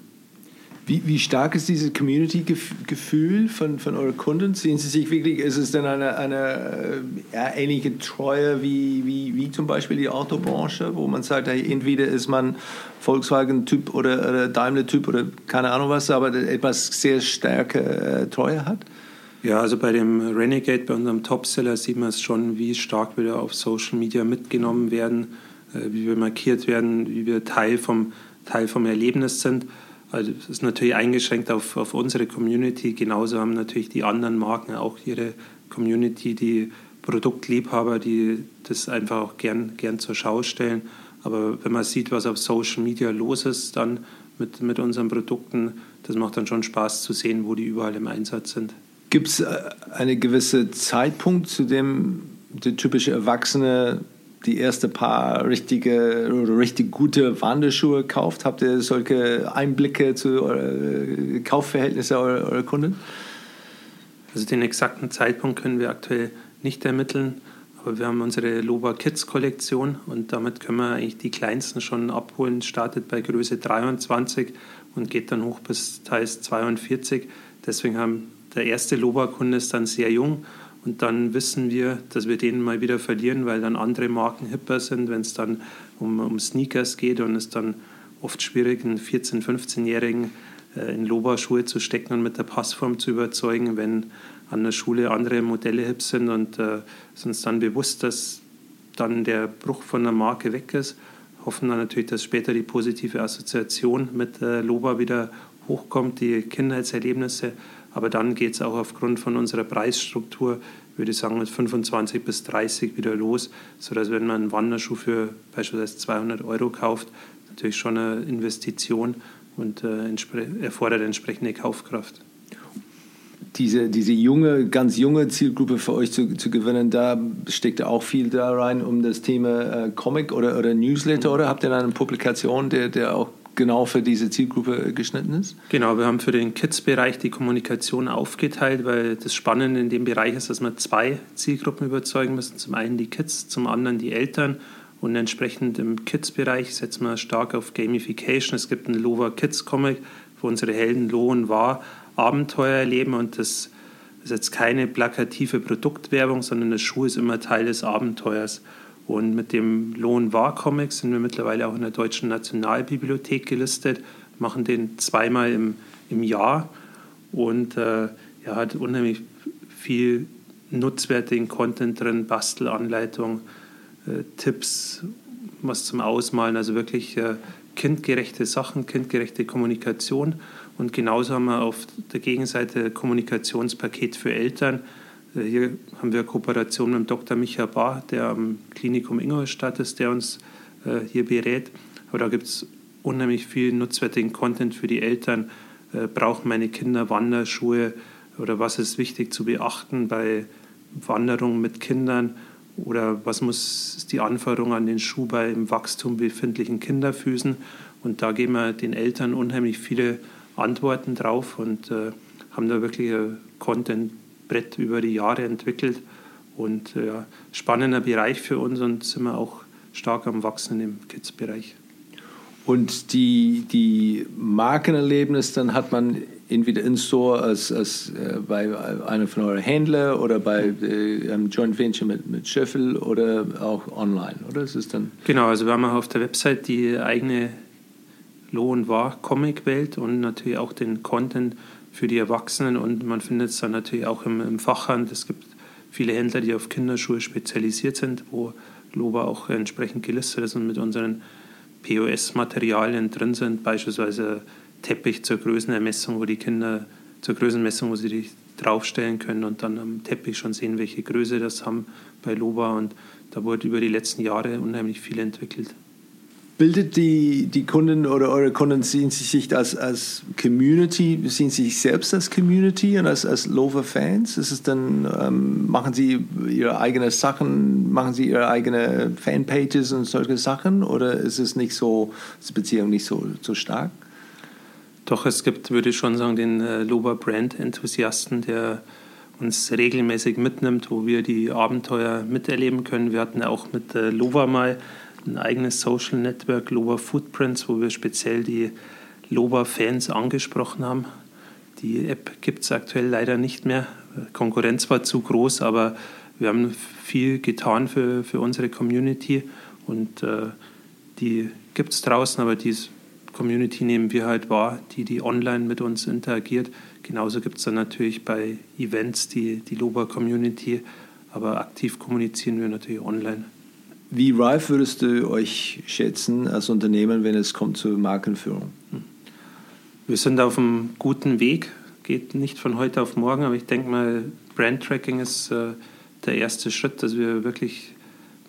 Wie, 0.88 1.02
wie 1.06 1.20
stark 1.20 1.54
ist 1.54 1.68
dieses 1.68 1.92
Community-Gefühl 1.92 3.50
von, 3.50 3.78
von 3.78 3.98
euren 3.98 4.16
Kunden? 4.16 4.54
Sehen 4.54 4.78
Sie 4.78 4.88
sich 4.88 5.12
wirklich, 5.12 5.40
ist 5.40 5.58
es 5.58 5.72
denn 5.72 5.86
eine, 5.86 6.18
eine 6.18 7.04
ja, 7.34 7.54
ähnliche 7.54 7.98
Treue 7.98 8.62
wie, 8.64 9.06
wie, 9.06 9.36
wie 9.36 9.52
zum 9.52 9.68
Beispiel 9.68 9.98
die 9.98 10.08
Autobranche, 10.08 10.96
wo 10.96 11.06
man 11.08 11.24
sagt, 11.24 11.50
hey, 11.50 11.62
entweder 11.70 12.06
ist 12.08 12.30
man 12.30 12.56
Volkswagen-Typ 13.02 13.94
oder, 13.94 14.20
oder 14.30 14.48
Daimler-Typ 14.48 15.10
oder 15.10 15.26
keine 15.46 15.72
Ahnung 15.72 15.90
was, 15.90 16.10
aber 16.10 16.34
etwas 16.34 16.88
sehr 16.88 17.20
starke 17.20 17.80
äh, 17.80 18.30
Treue 18.30 18.66
hat? 18.66 18.80
Ja, 19.44 19.60
also 19.60 19.76
bei 19.76 19.92
dem 19.92 20.38
Renegade, 20.38 20.86
bei 20.86 20.94
unserem 20.94 21.22
Topseller, 21.22 21.76
sieht 21.76 21.98
man 21.98 22.10
es 22.10 22.22
schon, 22.22 22.58
wie 22.58 22.74
stark 22.74 23.18
wir 23.18 23.36
auf 23.36 23.54
Social 23.54 24.00
Media 24.00 24.24
mitgenommen 24.24 24.90
werden, 24.90 25.24
äh, 25.24 25.47
wie 25.74 26.08
wir 26.08 26.16
markiert 26.16 26.68
werden, 26.68 27.08
wie 27.10 27.26
wir 27.26 27.44
Teil 27.46 27.78
vom, 27.78 28.14
Teil 28.46 28.68
vom 28.68 28.86
Erlebnis 28.86 29.42
sind. 29.42 29.66
Also 30.12 30.32
es 30.40 30.50
ist 30.50 30.64
natürlich 30.64 30.96
eingeschränkt 30.96 31.52
auf, 31.52 31.76
auf 31.76 31.94
unsere 31.94 32.28
Community. 32.28 32.94
Genauso 32.94 33.40
haben 33.40 33.54
natürlich 33.54 33.90
die 33.90 34.04
anderen 34.04 34.38
Marken 34.38 34.76
auch 34.76 34.98
ihre 35.06 35.34
Community, 35.70 36.34
die 36.34 36.72
Produktliebhaber, 37.02 38.00
die 38.00 38.44
das 38.64 38.90
einfach 38.90 39.22
auch 39.22 39.38
gern, 39.38 39.74
gern 39.78 40.00
zur 40.00 40.16
Schau 40.16 40.44
stellen. 40.44 40.84
Aber 41.24 41.64
wenn 41.64 41.72
man 41.72 41.84
sieht, 41.84 42.12
was 42.12 42.26
auf 42.26 42.38
Social 42.38 42.84
Media 42.84 43.10
los 43.12 43.46
ist, 43.46 43.76
dann 43.76 44.06
mit, 44.40 44.62
mit 44.62 44.80
unseren 44.80 45.10
Produkten, 45.10 45.74
das 46.04 46.16
macht 46.16 46.38
dann 46.38 46.48
schon 46.48 46.64
Spaß 46.64 47.04
zu 47.04 47.14
sehen, 47.14 47.46
wo 47.46 47.56
die 47.56 47.66
überall 47.66 47.96
im 47.96 48.08
Einsatz 48.08 48.52
sind. 48.52 48.74
Gibt 49.10 49.28
es 49.28 49.40
äh, 49.40 49.46
einen 49.92 50.20
gewissen 50.20 50.72
Zeitpunkt, 50.74 51.50
zu 51.50 51.64
dem 51.64 52.22
der 52.50 52.76
typische 52.76 53.12
Erwachsene 53.12 54.02
die 54.46 54.58
erste 54.58 54.88
paar 54.88 55.46
richtige 55.46 56.30
oder 56.32 56.58
richtig 56.58 56.92
gute 56.92 57.42
Wanderschuhe 57.42 58.04
kauft? 58.04 58.46
Habt 58.46 58.62
ihr 58.62 58.82
solche 58.82 59.54
Einblicke 59.56 60.16
zu 60.16 60.44
euren 60.44 61.44
Kaufverhältnissen 61.44 62.18
eurer, 62.18 62.52
eurer 62.52 62.64
Kunden? 62.64 62.96
Also 64.34 64.46
den 64.46 64.62
exakten 64.62 65.10
Zeitpunkt 65.10 65.62
können 65.62 65.80
wir 65.80 65.90
aktuell 65.90 66.32
nicht 66.62 66.86
ermitteln, 66.86 67.42
aber 67.82 67.98
wir 67.98 68.08
haben 68.08 68.22
unsere 68.22 68.62
Loba 68.62 68.94
Kids 68.94 69.26
Kollektion 69.26 69.98
und 70.06 70.32
damit 70.32 70.60
können 70.60 70.78
wir 70.78 70.92
eigentlich 70.92 71.18
die 71.18 71.32
kleinsten 71.32 71.82
schon 71.82 72.12
abholen. 72.12 72.62
Startet 72.62 73.08
bei 73.08 73.22
Größe 73.22 73.58
23 73.58 74.54
und 74.96 75.10
geht 75.10 75.32
dann 75.32 75.44
hoch 75.44 75.60
bis 75.60 76.04
teils 76.04 76.42
42. 76.42 77.28
Deswegen 77.66 77.98
haben 77.98 78.32
der 78.56 78.66
erste 78.66 78.96
Loba-Kunde 78.96 79.58
ist 79.58 79.74
dann 79.74 79.86
sehr 79.86 80.12
jung 80.12 80.46
und 80.86 81.02
dann 81.02 81.34
wissen 81.34 81.70
wir, 81.70 82.00
dass 82.10 82.28
wir 82.28 82.38
den 82.38 82.62
mal 82.62 82.82
wieder 82.82 83.00
verlieren, 83.00 83.46
weil 83.46 83.62
dann 83.62 83.76
andere 83.76 84.10
Marken 84.10 84.48
hipper 84.48 84.80
sind, 84.80 85.10
wenn 85.10 85.22
es 85.22 85.34
dann 85.34 85.62
um, 86.00 86.20
um 86.20 86.40
Sneakers 86.40 86.98
geht 86.98 87.20
und 87.20 87.36
es 87.36 87.50
dann 87.50 87.76
oft 88.22 88.42
schwierig, 88.42 88.84
einen 88.84 88.98
14-, 88.98 89.44
15-Jährigen 89.44 90.32
äh, 90.76 90.94
in 90.94 91.06
Loba-Schuhe 91.06 91.66
zu 91.66 91.80
stecken 91.80 92.14
und 92.14 92.24
mit 92.24 92.38
der 92.38 92.44
Passform 92.44 93.00
zu 93.00 93.12
überzeugen, 93.12 93.78
wenn 93.78 94.08
an 94.50 94.64
der 94.64 94.72
Schule 94.72 95.12
andere 95.12 95.42
Modelle 95.42 95.86
hip 95.86 96.02
sind 96.02 96.30
und 96.30 96.58
äh, 96.60 96.80
ist 97.14 97.26
uns 97.26 97.42
dann 97.42 97.60
bewusst, 97.60 98.04
dass 98.04 98.42
dann 98.96 99.24
der 99.24 99.48
Bruch 99.48 99.84
von 99.84 100.04
der 100.04 100.12
Marke 100.12 100.54
weg 100.54 100.74
ist. 100.74 100.98
Hoffen 101.46 101.70
dann 101.70 101.78
natürlich, 101.78 102.10
dass 102.10 102.24
später 102.24 102.54
die 102.54 102.64
positive 102.64 103.22
Assoziation 103.22 104.10
mit 104.14 104.42
äh, 104.42 104.62
Loba 104.62 105.00
wieder 105.00 105.32
hochkommt, 105.68 106.22
die 106.22 106.42
Kindheitserlebnisse 106.44 107.54
aber 107.98 108.12
dann 108.12 108.36
geht 108.36 108.54
es 108.54 108.62
auch 108.62 108.76
aufgrund 108.76 109.20
von 109.20 109.36
unserer 109.38 109.64
Preisstruktur, 109.64 110.60
würde 110.98 111.10
ich 111.10 111.18
sagen, 111.18 111.40
mit 111.40 111.50
25 111.50 112.24
bis 112.24 112.44
30 112.44 112.96
wieder 112.96 113.16
los, 113.16 113.50
sodass 113.80 114.12
wenn 114.12 114.28
man 114.28 114.36
einen 114.44 114.52
Wanderschuh 114.52 114.94
für 114.94 115.30
beispielsweise 115.56 115.98
200 115.98 116.44
Euro 116.44 116.70
kauft, 116.70 117.08
natürlich 117.50 117.76
schon 117.76 117.98
eine 117.98 118.22
Investition 118.22 119.16
und 119.56 119.84
äh, 119.84 120.14
erfordert 120.62 121.02
entsprechende 121.02 121.54
Kaufkraft. 121.54 122.22
Diese, 123.56 123.90
diese 123.90 124.12
junge, 124.12 124.68
ganz 124.68 124.98
junge 124.98 125.28
Zielgruppe 125.30 125.80
für 125.80 125.94
euch 125.94 126.12
zu, 126.12 126.36
zu 126.36 126.52
gewinnen, 126.52 126.92
da 126.92 127.20
steckt 127.50 127.82
auch 127.82 128.04
viel 128.04 128.30
da 128.30 128.52
rein 128.52 128.84
um 128.84 129.02
das 129.02 129.24
Thema 129.24 129.86
äh, 129.86 129.90
Comic 129.90 130.32
oder, 130.32 130.60
oder 130.60 130.76
Newsletter 130.76 131.34
oder 131.34 131.48
habt 131.48 131.64
ihr 131.64 131.72
eine 131.72 131.92
Publikation, 131.94 132.70
der, 132.70 132.90
der 132.90 133.16
auch 133.16 133.30
genau 133.58 133.86
für 133.86 134.02
diese 134.02 134.30
Zielgruppe 134.30 134.94
geschnitten 134.94 135.34
ist? 135.34 135.58
Genau, 135.68 135.98
wir 135.98 136.06
haben 136.06 136.22
für 136.22 136.32
den 136.32 136.54
Kids-Bereich 136.54 137.18
die 137.18 137.30
Kommunikation 137.30 138.08
aufgeteilt, 138.08 138.86
weil 138.86 139.18
das 139.18 139.34
Spannende 139.34 139.82
in 139.82 139.90
dem 139.90 140.06
Bereich 140.06 140.36
ist, 140.36 140.50
dass 140.50 140.62
wir 140.62 140.78
zwei 140.78 141.20
Zielgruppen 141.36 141.88
überzeugen 141.88 142.36
müssen. 142.36 142.58
Zum 142.58 142.76
einen 142.76 142.98
die 142.98 143.08
Kids, 143.08 143.50
zum 143.50 143.68
anderen 143.68 143.98
die 143.98 144.14
Eltern. 144.14 144.58
Und 145.02 145.16
entsprechend 145.16 145.78
im 145.78 146.06
Kids-Bereich 146.06 146.74
setzen 146.74 147.04
wir 147.04 147.18
stark 147.18 147.54
auf 147.54 147.74
Gamification. 147.74 148.56
Es 148.56 148.70
gibt 148.70 148.88
einen 148.88 149.00
Lova 149.00 149.30
Kids-Comic, 149.32 149.98
wo 150.42 150.48
unsere 150.48 150.74
Helden 150.74 151.10
Lo 151.10 151.28
und 151.28 151.50
War 151.50 151.84
Abenteuer 152.16 152.78
erleben. 152.78 153.14
Und 153.14 153.38
das 153.38 153.70
ist 154.24 154.32
jetzt 154.32 154.52
keine 154.52 154.88
plakative 154.88 155.60
Produktwerbung, 155.60 156.42
sondern 156.42 156.72
das 156.72 156.82
Schuh 156.82 157.06
ist 157.06 157.18
immer 157.18 157.40
Teil 157.40 157.66
des 157.66 157.84
Abenteuers. 157.84 158.62
Und 159.08 159.36
mit 159.36 159.54
dem 159.54 159.94
Lohn 159.94 160.34
War 160.34 160.54
Comic 160.54 160.92
sind 160.92 161.12
wir 161.12 161.20
mittlerweile 161.20 161.68
auch 161.68 161.76
in 161.76 161.82
der 161.82 161.92
Deutschen 161.92 162.28
Nationalbibliothek 162.28 163.46
gelistet, 163.46 164.02
machen 164.38 164.66
den 164.66 164.98
zweimal 165.00 165.52
im, 165.52 165.76
im 166.10 166.24
Jahr 166.24 166.70
und 167.32 167.78
äh, 167.78 168.10
ja, 168.46 168.56
hat 168.56 168.76
unheimlich 168.76 169.22
viel 169.70 170.28
nutzwertigen 170.72 171.48
Content 171.48 172.00
drin, 172.00 172.28
Bastelanleitung, 172.28 173.42
äh, 174.06 174.24
Tipps, 174.36 175.04
was 175.62 175.86
zum 175.86 176.02
Ausmalen, 176.02 176.58
also 176.58 176.76
wirklich 176.76 177.16
äh, 177.16 177.36
kindgerechte 177.76 178.46
Sachen, 178.46 178.86
kindgerechte 178.86 179.46
Kommunikation. 179.46 180.36
Und 180.78 180.92
genauso 180.94 181.34
haben 181.34 181.46
wir 181.46 181.62
auf 181.62 181.88
der 182.12 182.20
Gegenseite 182.20 182.92
Kommunikationspaket 182.92 184.16
für 184.16 184.34
Eltern 184.34 184.82
hier 185.42 185.78
haben 186.02 186.14
wir 186.14 186.24
Kooperation 186.24 186.92
mit 186.92 187.10
Dr. 187.10 187.38
Micha 187.38 187.66
Bar, 187.66 188.04
der 188.10 188.26
am 188.26 188.60
Klinikum 188.72 189.20
Ingolstadt 189.20 189.80
ist, 189.80 190.00
der 190.00 190.12
uns 190.12 190.40
äh, 190.86 191.00
hier 191.12 191.26
berät. 191.26 191.72
Aber 192.10 192.20
da 192.20 192.28
gibt 192.28 192.44
es 192.44 192.68
unheimlich 193.04 193.48
viel 193.48 193.74
nutzwertigen 193.74 194.34
Content 194.34 194.76
für 194.76 194.88
die 194.88 195.02
Eltern. 195.02 195.50
Äh, 195.94 196.08
brauchen 196.08 196.50
meine 196.50 196.70
Kinder 196.70 197.10
Wanderschuhe 197.10 197.94
oder 198.38 198.60
was 198.60 198.80
ist 198.80 198.98
wichtig 198.98 199.34
zu 199.34 199.46
beachten 199.46 200.08
bei 200.08 200.46
Wanderungen 200.94 201.62
mit 201.62 201.80
Kindern? 201.80 202.36
Oder 202.78 203.26
was 203.26 203.42
muss 203.42 204.06
die 204.12 204.20
Anforderung 204.20 204.74
an 204.74 204.86
den 204.86 205.00
Schuh 205.00 205.26
bei 205.26 205.50
im 205.50 205.70
Wachstum 205.72 206.18
befindlichen 206.18 206.80
Kinderfüßen? 206.80 207.58
Und 208.04 208.22
da 208.22 208.32
geben 208.32 208.54
wir 208.54 208.74
den 208.74 208.94
Eltern 208.94 209.34
unheimlich 209.34 209.80
viele 209.80 210.20
Antworten 210.56 211.16
drauf 211.16 211.58
und 211.58 211.90
äh, 211.92 212.12
haben 212.52 212.70
da 212.70 212.82
wirklich 212.82 213.14
Content 213.60 214.12
Brett 214.48 214.78
über 214.78 215.02
die 215.02 215.14
Jahre 215.14 215.44
entwickelt 215.44 216.02
und 216.56 216.96
äh, 216.96 217.08
ja, 217.08 217.26
spannender 217.52 218.02
Bereich 218.02 218.42
für 218.42 218.58
uns 218.58 218.80
und 218.82 219.04
sind 219.04 219.24
wir 219.24 219.38
auch 219.38 219.64
stark 219.94 220.28
am 220.28 220.44
Wachsen 220.44 220.80
im 220.82 221.08
Kids-Bereich. 221.08 221.76
Und 222.66 223.14
die, 223.14 223.66
die 223.72 224.26
Markenerlebnis, 224.36 225.54
dann 225.54 225.74
hat 225.74 225.94
man 225.94 226.18
entweder 226.50 226.82
in 226.82 226.98
Store 226.98 227.42
als, 227.42 227.72
als 227.72 228.10
äh, 228.10 228.40
bei 228.46 228.78
einem 229.08 229.28
von 229.28 229.44
euren 229.44 229.62
Händlern 229.62 230.20
oder 230.20 230.40
bei 230.40 230.74
äh, 230.82 231.32
einem 231.32 231.50
Joint 231.50 231.80
Venture 231.80 232.08
mit, 232.08 232.30
mit 232.30 232.48
Schöffel 232.48 232.98
oder 232.98 233.46
auch 233.62 233.88
online, 233.96 234.36
oder? 234.50 234.64
Ist 234.64 234.76
es 234.76 234.88
dann 234.88 235.12
genau, 235.26 235.48
also 235.48 235.66
wir 235.66 235.74
haben 235.74 235.86
auf 235.86 236.08
der 236.08 236.22
Website 236.22 236.68
die 236.68 236.98
eigene 236.98 237.50
Lohn 238.52 238.88
war 238.88 239.18
Comic-Welt 239.22 239.98
und 239.98 240.22
natürlich 240.22 240.58
auch 240.58 240.74
den 240.74 241.04
Content 241.04 241.56
für 241.98 242.08
die 242.08 242.20
Erwachsenen 242.20 242.78
und 242.78 243.04
man 243.04 243.22
findet 243.22 243.50
es 243.50 243.60
dann 243.60 243.72
natürlich 243.72 244.06
auch 244.06 244.24
im, 244.24 244.40
im 244.40 244.60
Fachhandel. 244.60 245.14
Es 245.14 245.26
gibt 245.26 245.44
viele 245.90 246.14
Händler, 246.14 246.42
die 246.42 246.54
auf 246.54 246.70
Kinderschuhe 246.70 247.22
spezialisiert 247.22 247.98
sind, 247.98 248.24
wo 248.30 248.54
Loba 248.94 249.24
auch 249.24 249.50
entsprechend 249.50 250.06
gelistet 250.06 250.44
ist 250.44 250.56
und 250.56 250.68
mit 250.68 250.78
unseren 250.78 251.24
POS-Materialien 251.82 253.10
drin 253.10 253.34
sind, 253.34 253.64
beispielsweise 253.64 254.44
Teppich 254.84 255.26
zur 255.26 255.38
Größenermessung, 255.38 256.20
wo 256.20 256.26
die 256.26 256.36
Kinder 256.36 256.86
zur 257.22 257.34
Größenmessung, 257.34 257.90
wo 257.90 257.96
sie 257.96 258.10
die 258.10 258.30
draufstellen 258.58 259.18
können 259.18 259.44
und 259.44 259.64
dann 259.64 259.80
am 259.80 260.04
Teppich 260.04 260.38
schon 260.38 260.54
sehen, 260.54 260.78
welche 260.78 261.02
Größe 261.02 261.40
das 261.40 261.66
haben 261.66 261.88
bei 262.22 262.36
Loba 262.36 262.78
und 262.78 262.94
da 263.32 263.44
wurde 263.44 263.68
über 263.68 263.82
die 263.82 263.88
letzten 263.88 264.22
Jahre 264.22 264.60
unheimlich 264.60 265.02
viel 265.02 265.18
entwickelt. 265.18 265.74
Bildet 266.58 266.96
die, 266.96 267.46
die 267.46 267.68
Kunden 267.68 268.08
oder 268.08 268.30
eure 268.30 268.52
Kunden, 268.52 268.82
sehen 268.82 269.12
sie 269.12 269.24
sich 269.24 269.56
als, 269.56 269.76
als 269.76 270.24
Community, 270.42 271.20
sehen 271.26 271.52
sie 271.52 271.66
sich 271.66 271.80
selbst 271.80 272.16
als 272.16 272.32
Community 272.32 272.98
und 272.98 273.06
als, 273.06 273.28
als 273.28 273.46
Lover-Fans? 273.46 274.40
Ist 274.40 274.52
es 274.52 274.64
dann, 274.64 275.08
ähm, 275.22 275.70
machen 275.70 275.94
sie 275.94 276.26
ihre 276.50 276.80
eigenen 276.80 277.12
Sachen, 277.12 277.92
machen 277.92 278.16
sie 278.16 278.30
ihre 278.30 278.48
eigenen 278.48 279.18
Fanpages 279.18 279.92
und 279.92 280.06
solche 280.06 280.38
Sachen 280.38 280.84
oder 280.84 281.14
ist 281.14 281.38
es 281.38 281.56
nicht 281.56 281.76
so, 281.76 282.12
ist 282.40 282.50
die 282.50 282.54
Beziehung 282.54 282.90
nicht 282.90 283.06
so, 283.06 283.28
so 283.42 283.54
stark? 283.54 283.92
Doch, 285.06 285.28
es 285.28 285.44
gibt, 285.44 285.70
würde 285.70 285.90
ich 285.90 285.98
schon 285.98 286.18
sagen, 286.18 286.36
den 286.36 286.60
äh, 286.60 286.82
Loba 286.82 287.14
Brand-Enthusiasten, 287.14 288.42
der 288.42 288.82
uns 289.40 289.72
regelmäßig 289.72 290.38
mitnimmt, 290.38 290.90
wo 290.90 291.06
wir 291.06 291.22
die 291.22 291.52
Abenteuer 291.52 292.24
miterleben 292.24 292.84
können. 292.84 293.12
Wir 293.12 293.22
hatten 293.22 293.44
auch 293.44 293.72
mit 293.72 293.94
äh, 293.96 294.10
Lova 294.10 294.48
mal 294.48 294.78
ein 295.26 295.38
eigenes 295.38 295.82
Social 295.82 296.20
Network, 296.20 296.72
Lova 296.72 296.98
Footprints, 296.98 297.68
wo 297.68 297.82
wir 297.82 297.90
speziell 297.90 298.44
die 298.44 298.72
Lova-Fans 299.30 300.10
angesprochen 300.10 300.86
haben. 300.86 301.06
Die 301.82 302.08
App 302.08 302.42
gibt 302.42 302.64
es 302.64 302.72
aktuell 302.72 303.08
leider 303.08 303.38
nicht 303.38 303.66
mehr. 303.66 303.88
Konkurrenz 304.34 304.90
war 304.90 305.04
zu 305.04 305.22
groß, 305.22 305.62
aber 305.62 305.96
wir 306.40 306.50
haben 306.50 306.76
viel 307.04 307.40
getan 307.40 307.88
für, 307.88 308.24
für 308.24 308.40
unsere 308.40 308.70
Community 308.70 309.44
und 309.86 310.24
äh, 310.24 310.48
die 311.20 311.50
gibt 311.74 311.94
es 311.94 312.02
draußen, 312.02 312.42
aber 312.42 312.56
diese 312.56 312.90
Community 313.34 313.84
nehmen 313.84 314.12
wir 314.12 314.26
halt 314.26 314.50
wahr, 314.50 314.80
die, 314.96 315.04
die 315.04 315.22
online 315.22 315.66
mit 315.66 315.82
uns 315.82 316.08
interagiert. 316.08 316.72
Genauso 317.04 317.42
gibt 317.42 317.60
es 317.60 317.64
dann 317.64 317.76
natürlich 317.76 318.26
bei 318.26 318.58
Events 318.80 319.30
die, 319.30 319.58
die 319.58 319.76
Loba-Community, 319.76 320.82
aber 321.32 321.60
aktiv 321.60 322.00
kommunizieren 322.00 322.60
wir 322.60 322.68
natürlich 322.68 323.02
online. 323.02 323.46
Wie 324.10 324.32
reif 324.32 324.70
würdest 324.70 325.02
du 325.02 325.30
euch 325.30 325.84
schätzen 325.86 326.48
als 326.48 326.70
Unternehmen, 326.70 327.26
wenn 327.26 327.36
es 327.36 327.54
kommt 327.54 327.76
zur 327.76 327.98
Markenführung? 327.98 328.72
Wir 330.08 330.16
sind 330.16 330.40
auf 330.40 330.58
einem 330.58 330.92
guten 330.98 331.42
Weg, 331.42 331.70
geht 332.04 332.34
nicht 332.34 332.58
von 332.58 332.78
heute 332.78 333.02
auf 333.02 333.18
morgen, 333.18 333.44
aber 333.44 333.56
ich 333.56 333.66
denke 333.66 333.90
mal, 333.90 334.24
Brand-Tracking 334.56 335.20
ist 335.20 335.52
äh, 335.52 335.74
der 336.26 336.38
erste 336.38 336.72
Schritt, 336.72 337.04
dass 337.04 337.18
wir 337.18 337.44
wirklich 337.44 337.96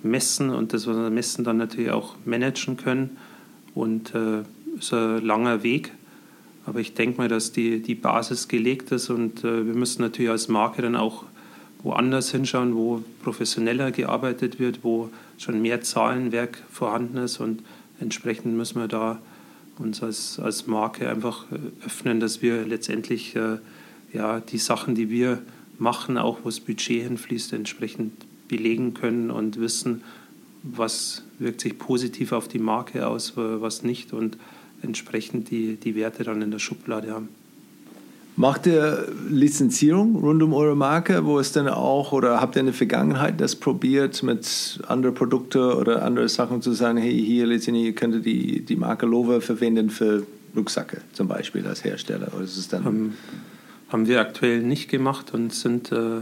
messen 0.04 0.50
und 0.50 0.72
das, 0.72 0.86
was 0.86 0.96
wir 0.96 1.10
messen, 1.10 1.42
dann 1.42 1.56
natürlich 1.56 1.90
auch 1.90 2.14
managen 2.24 2.76
können. 2.76 3.16
Und 3.74 4.14
äh, 4.14 4.42
ist 4.78 4.94
ein 4.94 5.24
langer 5.24 5.64
Weg. 5.64 5.90
Aber 6.66 6.78
ich 6.78 6.94
denke 6.94 7.18
mal, 7.18 7.28
dass 7.28 7.50
die, 7.50 7.82
die 7.82 7.96
Basis 7.96 8.46
gelegt 8.46 8.92
ist 8.92 9.10
und 9.10 9.42
äh, 9.42 9.66
wir 9.66 9.74
müssen 9.74 10.02
natürlich 10.02 10.30
als 10.30 10.46
Marke 10.46 10.82
dann 10.82 10.94
auch 10.94 11.24
woanders 11.82 12.30
hinschauen, 12.30 12.74
wo 12.74 13.02
professioneller 13.22 13.90
gearbeitet 13.90 14.58
wird, 14.58 14.80
wo 14.82 15.10
schon 15.38 15.62
mehr 15.62 15.80
Zahlenwerk 15.80 16.62
vorhanden 16.70 17.18
ist 17.18 17.38
und 17.40 17.62
entsprechend 18.00 18.56
müssen 18.56 18.80
wir 18.80 18.88
da 18.88 19.20
uns 19.78 20.02
als, 20.02 20.38
als 20.38 20.66
Marke 20.66 21.08
einfach 21.08 21.44
äh, 21.52 21.84
öffnen, 21.86 22.20
dass 22.20 22.42
wir 22.42 22.66
letztendlich 22.66 23.36
äh, 23.36 23.58
ja, 24.12 24.40
die 24.40 24.58
Sachen, 24.58 24.94
die 24.94 25.10
wir 25.10 25.40
machen, 25.78 26.18
auch 26.18 26.38
wo 26.42 26.48
das 26.48 26.60
Budget 26.60 27.04
hinfließt, 27.04 27.52
entsprechend 27.52 28.12
belegen 28.48 28.94
können 28.94 29.30
und 29.30 29.60
wissen, 29.60 30.02
was 30.62 31.22
wirkt 31.38 31.60
sich 31.60 31.78
positiv 31.78 32.32
auf 32.32 32.48
die 32.48 32.58
Marke 32.58 33.06
aus, 33.06 33.34
was 33.36 33.84
nicht 33.84 34.12
und 34.12 34.36
entsprechend 34.82 35.50
die, 35.50 35.76
die 35.76 35.94
Werte 35.94 36.24
dann 36.24 36.42
in 36.42 36.50
der 36.50 36.58
Schublade 36.58 37.12
haben. 37.12 37.28
Macht 38.38 38.68
ihr 38.68 39.08
Lizenzierung 39.28 40.14
rund 40.14 40.40
um 40.44 40.54
eure 40.54 40.76
Marke, 40.76 41.24
wo 41.24 41.40
es 41.40 41.50
dann 41.50 41.66
auch, 41.66 42.12
oder 42.12 42.40
habt 42.40 42.54
ihr 42.54 42.60
in 42.60 42.66
der 42.66 42.74
Vergangenheit 42.74 43.40
das 43.40 43.56
probiert, 43.56 44.22
mit 44.22 44.78
anderen 44.86 45.16
Produkten 45.16 45.58
oder 45.58 46.04
anderen 46.04 46.28
Sachen 46.28 46.62
zu 46.62 46.70
sagen, 46.70 46.98
hey, 46.98 47.20
hier 47.20 47.48
letztendlich, 47.48 47.86
ihr 47.86 47.94
könnt 47.96 48.24
die, 48.24 48.64
die 48.64 48.76
Marke 48.76 49.06
Lover 49.06 49.40
verwenden 49.40 49.90
für 49.90 50.24
Rucksäcke 50.54 51.00
zum 51.14 51.26
Beispiel 51.26 51.66
als 51.66 51.82
Hersteller? 51.82 52.28
Oder 52.32 52.44
ist 52.44 52.56
es 52.56 52.68
dann 52.68 52.84
haben, 52.84 53.14
haben 53.88 54.06
wir 54.06 54.20
aktuell 54.20 54.62
nicht 54.62 54.88
gemacht 54.88 55.34
und 55.34 55.52
sind, 55.52 55.90
äh, 55.90 56.20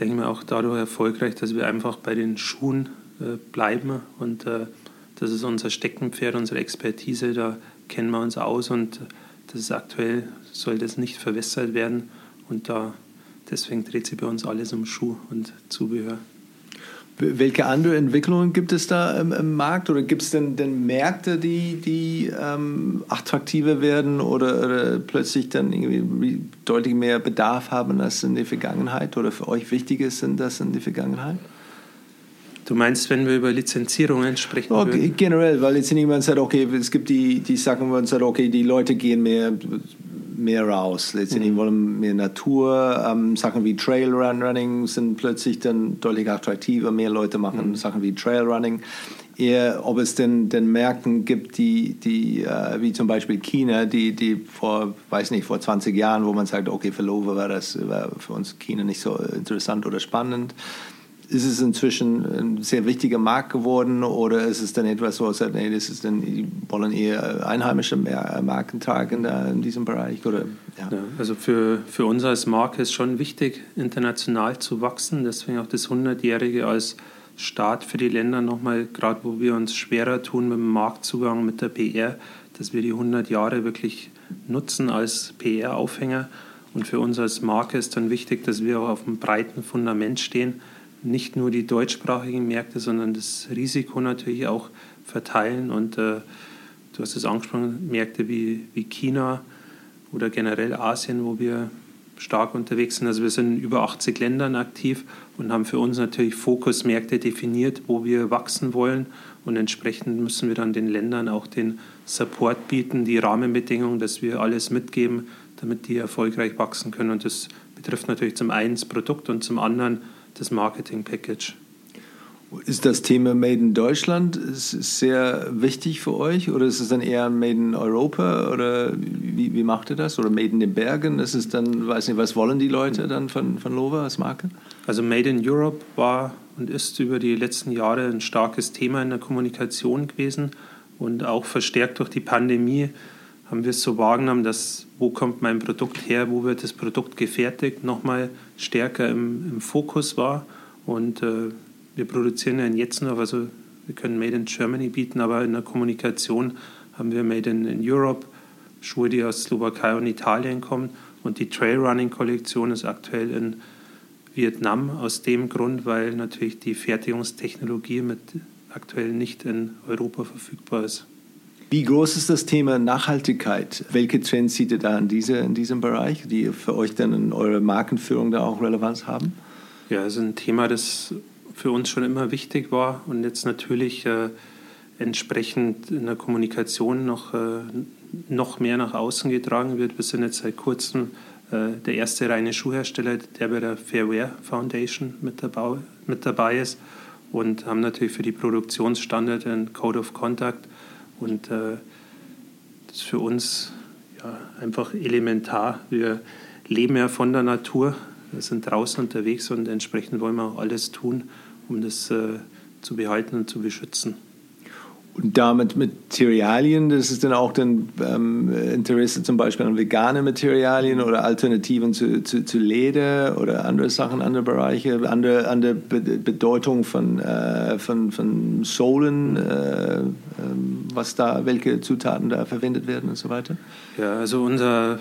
denke 0.00 0.16
ich 0.16 0.22
auch 0.22 0.44
dadurch 0.44 0.78
erfolgreich, 0.78 1.34
dass 1.34 1.54
wir 1.54 1.66
einfach 1.66 1.96
bei 1.96 2.14
den 2.14 2.38
Schuhen 2.38 2.88
äh, 3.20 3.36
bleiben 3.52 4.00
und 4.18 4.46
äh, 4.46 4.60
das 5.16 5.30
ist 5.30 5.44
unser 5.44 5.68
Steckenpferd, 5.68 6.36
unsere 6.36 6.58
Expertise, 6.58 7.34
da 7.34 7.58
kennen 7.88 8.08
wir 8.08 8.20
uns 8.20 8.38
aus 8.38 8.70
und 8.70 9.00
das 9.54 9.62
ist 9.62 9.72
aktuell, 9.72 10.24
soll 10.52 10.78
das 10.78 10.98
nicht 10.98 11.16
verwässert 11.16 11.74
werden 11.74 12.10
und 12.48 12.68
da 12.68 12.92
deswegen 13.48 13.84
dreht 13.84 14.06
sich 14.06 14.18
bei 14.18 14.26
uns 14.26 14.44
alles 14.44 14.72
um 14.72 14.84
Schuh 14.84 15.16
und 15.30 15.52
Zubehör. 15.68 16.18
Welche 17.18 17.66
andere 17.66 17.96
Entwicklungen 17.96 18.52
gibt 18.52 18.72
es 18.72 18.88
da 18.88 19.20
im, 19.20 19.30
im 19.30 19.54
Markt 19.54 19.88
oder 19.88 20.02
gibt 20.02 20.22
es 20.22 20.30
denn, 20.30 20.56
denn, 20.56 20.84
Märkte, 20.84 21.38
die, 21.38 21.76
die 21.76 22.32
ähm, 22.36 23.04
attraktiver 23.08 23.80
werden 23.80 24.20
oder, 24.20 24.64
oder, 24.64 24.98
plötzlich 24.98 25.48
dann 25.50 25.72
irgendwie 25.72 26.40
deutlich 26.64 26.94
mehr 26.94 27.20
Bedarf 27.20 27.70
haben 27.70 28.00
als 28.00 28.24
in 28.24 28.34
der 28.34 28.46
Vergangenheit 28.46 29.16
oder 29.16 29.30
für 29.30 29.46
euch 29.46 29.70
wichtiger 29.70 30.10
sind 30.10 30.40
das 30.40 30.58
in 30.58 30.72
der 30.72 30.82
Vergangenheit? 30.82 31.38
Du 32.64 32.74
meinst, 32.74 33.10
wenn 33.10 33.26
wir 33.26 33.36
über 33.36 33.52
Lizenzierungen 33.52 34.36
sprechen? 34.36 34.72
Okay, 34.72 35.12
generell, 35.14 35.60
weil 35.60 35.76
jetzt 35.76 35.90
jemand 35.90 36.24
sagt, 36.24 36.38
okay, 36.38 36.66
es 36.74 36.90
gibt 36.90 37.08
die, 37.08 37.40
die 37.40 37.56
Sachen, 37.56 37.88
wo 37.88 37.92
man 37.92 38.06
sagt, 38.06 38.22
okay, 38.22 38.48
die 38.48 38.62
Leute 38.62 38.94
gehen 38.94 39.22
mehr, 39.22 39.52
mehr 40.36 40.66
raus. 40.66 41.12
Letztendlich 41.12 41.52
mhm. 41.52 41.56
wollen 41.56 42.00
mehr 42.00 42.14
Natur. 42.14 43.04
Ähm, 43.06 43.36
Sachen 43.36 43.64
wie 43.64 43.76
Trailrunning 43.76 44.86
sind 44.86 45.16
plötzlich 45.16 45.58
dann 45.58 46.00
deutlich 46.00 46.30
attraktiver. 46.30 46.90
Mehr 46.90 47.10
Leute 47.10 47.36
machen 47.36 47.70
mhm. 47.70 47.76
Sachen 47.76 48.00
wie 48.02 48.14
Trailrunning. 48.14 48.80
Eher, 49.36 49.80
ob 49.84 49.98
es 49.98 50.14
denn, 50.14 50.48
denn 50.48 50.70
Märkten 50.70 51.24
gibt, 51.24 51.58
die, 51.58 51.94
die 51.94 52.44
äh, 52.44 52.80
wie 52.80 52.92
zum 52.92 53.08
Beispiel 53.08 53.40
China, 53.40 53.84
die, 53.84 54.12
die 54.12 54.36
vor, 54.36 54.94
weiß 55.10 55.32
nicht, 55.32 55.44
vor 55.44 55.60
20 55.60 55.94
Jahren, 55.94 56.24
wo 56.24 56.32
man 56.32 56.46
sagt, 56.46 56.68
okay, 56.68 56.92
für 56.92 57.02
Lowe 57.02 57.34
war 57.34 57.48
das 57.48 57.76
war 57.88 58.12
für 58.18 58.32
uns 58.32 58.58
China 58.60 58.84
nicht 58.84 59.00
so 59.00 59.16
interessant 59.16 59.86
oder 59.86 59.98
spannend 59.98 60.54
ist 61.34 61.44
es 61.44 61.60
inzwischen 61.60 62.24
ein 62.24 62.62
sehr 62.62 62.86
wichtiger 62.86 63.18
Markt 63.18 63.52
geworden 63.52 64.04
oder 64.04 64.46
ist 64.46 64.62
es 64.62 64.72
dann 64.72 64.86
etwas, 64.86 65.20
wo 65.20 65.28
es 65.28 65.38
sagt, 65.38 65.54
nee, 65.54 65.68
das 65.68 65.88
ist 65.88 66.04
dann, 66.04 66.20
die 66.20 66.46
wollen 66.68 66.92
eher 66.92 67.46
einheimische 67.46 67.96
Marken 67.96 68.80
tragen 68.80 69.24
in 69.24 69.60
diesem 69.60 69.84
Bereich? 69.84 70.24
Oder, 70.24 70.44
ja. 70.78 70.88
Ja, 70.90 70.98
also 71.18 71.34
für, 71.34 71.80
für 71.86 72.06
uns 72.06 72.24
als 72.24 72.46
Marke 72.46 72.80
ist 72.80 72.92
schon 72.92 73.18
wichtig, 73.18 73.60
international 73.76 74.58
zu 74.58 74.80
wachsen. 74.80 75.24
Deswegen 75.24 75.58
auch 75.58 75.66
das 75.66 75.88
100-Jährige 75.88 76.66
als 76.66 76.96
Start 77.36 77.82
für 77.82 77.98
die 77.98 78.08
Länder 78.08 78.40
nochmal, 78.40 78.86
gerade 78.92 79.20
wo 79.24 79.40
wir 79.40 79.54
uns 79.54 79.74
schwerer 79.74 80.22
tun 80.22 80.48
mit 80.48 80.58
dem 80.58 80.68
Marktzugang, 80.68 81.44
mit 81.44 81.60
der 81.60 81.68
PR, 81.68 82.16
dass 82.58 82.72
wir 82.72 82.80
die 82.80 82.92
100 82.92 83.28
Jahre 83.28 83.64
wirklich 83.64 84.10
nutzen 84.46 84.88
als 84.88 85.34
PR-Aufhänger. 85.38 86.28
Und 86.74 86.86
für 86.86 87.00
uns 87.00 87.18
als 87.18 87.42
Marke 87.42 87.76
ist 87.76 87.96
dann 87.96 88.10
wichtig, 88.10 88.44
dass 88.44 88.62
wir 88.62 88.80
auch 88.80 88.88
auf 88.88 89.06
einem 89.06 89.18
breiten 89.18 89.62
Fundament 89.62 90.20
stehen 90.20 90.60
nicht 91.04 91.36
nur 91.36 91.50
die 91.50 91.66
deutschsprachigen 91.66 92.46
Märkte, 92.46 92.80
sondern 92.80 93.14
das 93.14 93.48
Risiko 93.54 94.00
natürlich 94.00 94.46
auch 94.46 94.70
verteilen. 95.04 95.70
Und 95.70 95.98
äh, 95.98 96.20
du 96.92 97.00
hast 97.00 97.16
es 97.16 97.24
angesprochen, 97.24 97.88
Märkte 97.90 98.28
wie, 98.28 98.66
wie 98.74 98.84
China 98.84 99.42
oder 100.12 100.30
generell 100.30 100.74
Asien, 100.74 101.24
wo 101.24 101.38
wir 101.38 101.70
stark 102.16 102.54
unterwegs 102.54 102.96
sind. 102.96 103.06
Also 103.06 103.22
wir 103.22 103.30
sind 103.30 103.56
in 103.56 103.60
über 103.60 103.82
80 103.82 104.18
Ländern 104.18 104.54
aktiv 104.54 105.04
und 105.36 105.52
haben 105.52 105.64
für 105.64 105.78
uns 105.78 105.98
natürlich 105.98 106.34
Fokusmärkte 106.34 107.18
definiert, 107.18 107.82
wo 107.86 108.04
wir 108.04 108.30
wachsen 108.30 108.72
wollen. 108.72 109.06
Und 109.44 109.56
entsprechend 109.56 110.20
müssen 110.20 110.48
wir 110.48 110.54
dann 110.54 110.72
den 110.72 110.88
Ländern 110.88 111.28
auch 111.28 111.46
den 111.46 111.78
Support 112.06 112.68
bieten, 112.68 113.04
die 113.04 113.18
Rahmenbedingungen, 113.18 113.98
dass 113.98 114.22
wir 114.22 114.40
alles 114.40 114.70
mitgeben, 114.70 115.28
damit 115.56 115.88
die 115.88 115.96
erfolgreich 115.96 116.58
wachsen 116.58 116.92
können. 116.92 117.10
Und 117.10 117.24
das 117.24 117.48
betrifft 117.74 118.08
natürlich 118.08 118.36
zum 118.36 118.50
einen 118.50 118.74
das 118.74 118.84
Produkt 118.84 119.28
und 119.28 119.42
zum 119.44 119.58
anderen 119.58 120.02
das 120.34 120.50
Marketing-Package. 120.50 121.56
Ist 122.66 122.84
das 122.84 123.02
Thema 123.02 123.34
Made 123.34 123.54
in 123.54 123.74
Deutschland 123.74 124.38
sehr 124.52 125.48
wichtig 125.50 126.00
für 126.00 126.14
euch 126.14 126.50
oder 126.50 126.66
ist 126.66 126.80
es 126.80 126.88
dann 126.88 127.00
eher 127.00 127.28
Made 127.28 127.52
in 127.52 127.74
Europa 127.74 128.50
oder 128.52 128.92
wie, 128.96 129.52
wie 129.54 129.64
macht 129.64 129.90
ihr 129.90 129.96
das? 129.96 130.18
Oder 130.18 130.30
Made 130.30 130.48
in 130.48 130.60
den 130.60 130.74
Bergen? 130.74 131.18
Ist 131.18 131.34
es 131.34 131.48
dann, 131.48 131.88
weiß 131.88 132.08
nicht, 132.08 132.16
was 132.16 132.36
wollen 132.36 132.58
die 132.58 132.68
Leute 132.68 133.08
dann 133.08 133.28
von, 133.28 133.58
von 133.58 133.74
Lova 133.74 134.04
als 134.04 134.18
Marke? 134.18 134.50
Also 134.86 135.02
Made 135.02 135.28
in 135.28 135.48
Europe 135.48 135.80
war 135.96 136.32
und 136.56 136.70
ist 136.70 137.00
über 137.00 137.18
die 137.18 137.34
letzten 137.34 137.72
Jahre 137.72 138.06
ein 138.06 138.20
starkes 138.20 138.72
Thema 138.72 139.02
in 139.02 139.10
der 139.10 139.18
Kommunikation 139.18 140.06
gewesen 140.06 140.52
und 140.98 141.24
auch 141.24 141.44
verstärkt 141.44 141.98
durch 141.98 142.10
die 142.10 142.20
Pandemie 142.20 142.90
haben 143.54 143.62
wir 143.62 143.70
es 143.70 143.82
so 143.82 143.98
wahrgenommen, 143.98 144.42
dass 144.42 144.86
wo 144.98 145.10
kommt 145.10 145.40
mein 145.40 145.60
Produkt 145.60 146.08
her, 146.08 146.28
wo 146.28 146.42
wird 146.42 146.64
das 146.64 146.72
Produkt 146.72 147.16
gefertigt, 147.16 147.84
nochmal 147.84 148.30
stärker 148.56 149.08
im, 149.08 149.48
im 149.48 149.60
Fokus 149.60 150.16
war. 150.16 150.44
Und 150.86 151.22
äh, 151.22 151.50
wir 151.94 152.04
produzieren 152.04 152.58
ja 152.58 152.66
in 152.66 152.76
Jetzendorf, 152.76 153.20
also 153.20 153.46
wir 153.86 153.94
können 153.94 154.18
Made 154.18 154.34
in 154.34 154.46
Germany 154.46 154.88
bieten, 154.88 155.20
aber 155.20 155.44
in 155.44 155.52
der 155.52 155.62
Kommunikation 155.62 156.56
haben 156.94 157.12
wir 157.12 157.22
Made 157.22 157.48
in, 157.48 157.64
in 157.64 157.88
Europe, 157.88 158.26
Schuhe, 158.80 159.08
die 159.08 159.22
aus 159.22 159.44
Slowakei 159.44 159.94
und 159.94 160.08
Italien 160.08 160.60
kommen. 160.60 160.90
Und 161.22 161.38
die 161.38 161.48
Trailrunning-Kollektion 161.48 162.72
ist 162.72 162.84
aktuell 162.84 163.30
in 163.30 163.56
Vietnam 164.34 164.90
aus 164.90 165.22
dem 165.22 165.48
Grund, 165.48 165.86
weil 165.86 166.16
natürlich 166.16 166.58
die 166.58 166.74
Fertigungstechnologie 166.74 168.02
mit 168.02 168.18
aktuell 168.70 169.12
nicht 169.12 169.44
in 169.44 169.74
Europa 169.86 170.24
verfügbar 170.24 170.82
ist. 170.82 171.06
Wie 171.74 171.82
groß 171.82 172.16
ist 172.16 172.30
das 172.30 172.46
Thema 172.46 172.78
Nachhaltigkeit? 172.78 173.84
Welche 173.90 174.20
Trends 174.20 174.54
seht 174.54 174.70
ihr 174.70 174.78
da 174.78 174.96
in, 174.96 175.08
diese, 175.08 175.38
in 175.38 175.54
diesem 175.54 175.80
Bereich, 175.80 176.22
die 176.24 176.52
für 176.52 176.76
euch 176.76 176.94
dann 176.94 177.12
in 177.12 177.32
eurer 177.32 177.58
Markenführung 177.58 178.30
da 178.30 178.44
auch 178.44 178.62
Relevanz 178.62 179.08
haben? 179.08 179.32
Ja, 179.90 180.06
es 180.06 180.14
ist 180.14 180.22
ein 180.22 180.36
Thema, 180.36 180.68
das 180.68 181.12
für 181.52 181.72
uns 181.72 181.88
schon 181.88 182.04
immer 182.04 182.30
wichtig 182.30 182.70
war 182.70 183.00
und 183.08 183.24
jetzt 183.24 183.44
natürlich 183.44 184.06
äh, 184.06 184.28
entsprechend 185.00 185.90
in 185.90 186.06
der 186.06 186.14
Kommunikation 186.14 187.06
noch 187.06 187.34
äh, 187.34 187.62
noch 188.28 188.60
mehr 188.60 188.76
nach 188.76 188.94
außen 188.94 189.28
getragen 189.28 189.76
wird. 189.76 189.98
Wir 189.98 190.04
sind 190.04 190.22
jetzt 190.22 190.44
seit 190.44 190.54
kurzem 190.54 191.10
äh, 191.50 191.70
der 191.84 191.94
erste 191.94 192.28
reine 192.28 192.52
Schuhhersteller, 192.52 193.16
der 193.16 193.48
bei 193.48 193.58
der 193.58 193.76
Fairwear 193.76 194.30
Foundation 194.42 195.14
mit 195.22 195.42
dabei, 195.42 195.78
mit 196.06 196.24
dabei 196.24 196.56
ist 196.60 196.78
und 197.32 197.66
haben 197.66 197.80
natürlich 197.80 198.12
für 198.12 198.22
die 198.22 198.30
Produktionsstandards 198.30 199.44
einen 199.46 199.72
Code 199.72 199.98
of 199.98 200.14
Conduct 200.14 200.68
und 201.24 201.50
äh, 201.50 201.78
das 202.86 202.96
ist 202.96 203.02
für 203.02 203.18
uns 203.18 203.72
ja, 204.22 204.38
einfach 204.60 204.94
elementar. 204.94 205.80
Wir 205.90 206.20
leben 206.68 206.96
ja 206.96 207.08
von 207.08 207.32
der 207.32 207.42
Natur, 207.42 207.96
wir 208.30 208.42
sind 208.42 208.70
draußen 208.70 209.02
unterwegs 209.02 209.50
und 209.50 209.66
entsprechend 209.66 210.20
wollen 210.20 210.36
wir 210.36 210.44
auch 210.44 210.58
alles 210.58 210.92
tun, 210.92 211.30
um 211.68 211.80
das 211.80 212.10
äh, 212.10 212.38
zu 212.82 212.96
behalten 212.96 213.36
und 213.36 213.50
zu 213.50 213.60
beschützen. 213.60 214.16
Und 215.14 215.38
damit 215.38 215.76
Materialien, 215.76 216.88
das 216.88 217.12
ist 217.12 217.22
dann 217.22 217.32
auch 217.32 217.52
dann 217.52 217.88
ähm, 218.04 218.52
Interesse 218.52 219.22
zum 219.22 219.36
Beispiel 219.36 219.64
an 219.64 219.76
vegane 219.76 220.22
Materialien 220.22 221.00
oder 221.00 221.24
Alternativen 221.24 221.94
zu, 221.94 222.24
zu, 222.24 222.44
zu 222.44 222.58
Leder 222.58 223.36
oder 223.40 223.64
andere 223.64 223.90
Sachen, 223.90 224.20
andere 224.20 224.42
Bereiche, 224.42 225.08
andere, 225.08 225.46
andere 225.46 225.74
Bedeutung 225.74 226.82
von, 226.82 227.20
äh, 227.20 227.78
von, 227.78 228.10
von 228.10 228.64
Sohlen, 228.64 229.36
äh, 229.36 230.00
äh, 230.00 230.02
was 230.92 231.14
da, 231.14 231.46
welche 231.46 231.80
Zutaten 231.80 232.28
da 232.28 232.44
verwendet 232.44 232.88
werden 232.88 233.08
und 233.08 233.16
so 233.16 233.28
weiter? 233.28 233.56
Ja, 233.96 234.18
also 234.18 234.42
unsere 234.42 234.98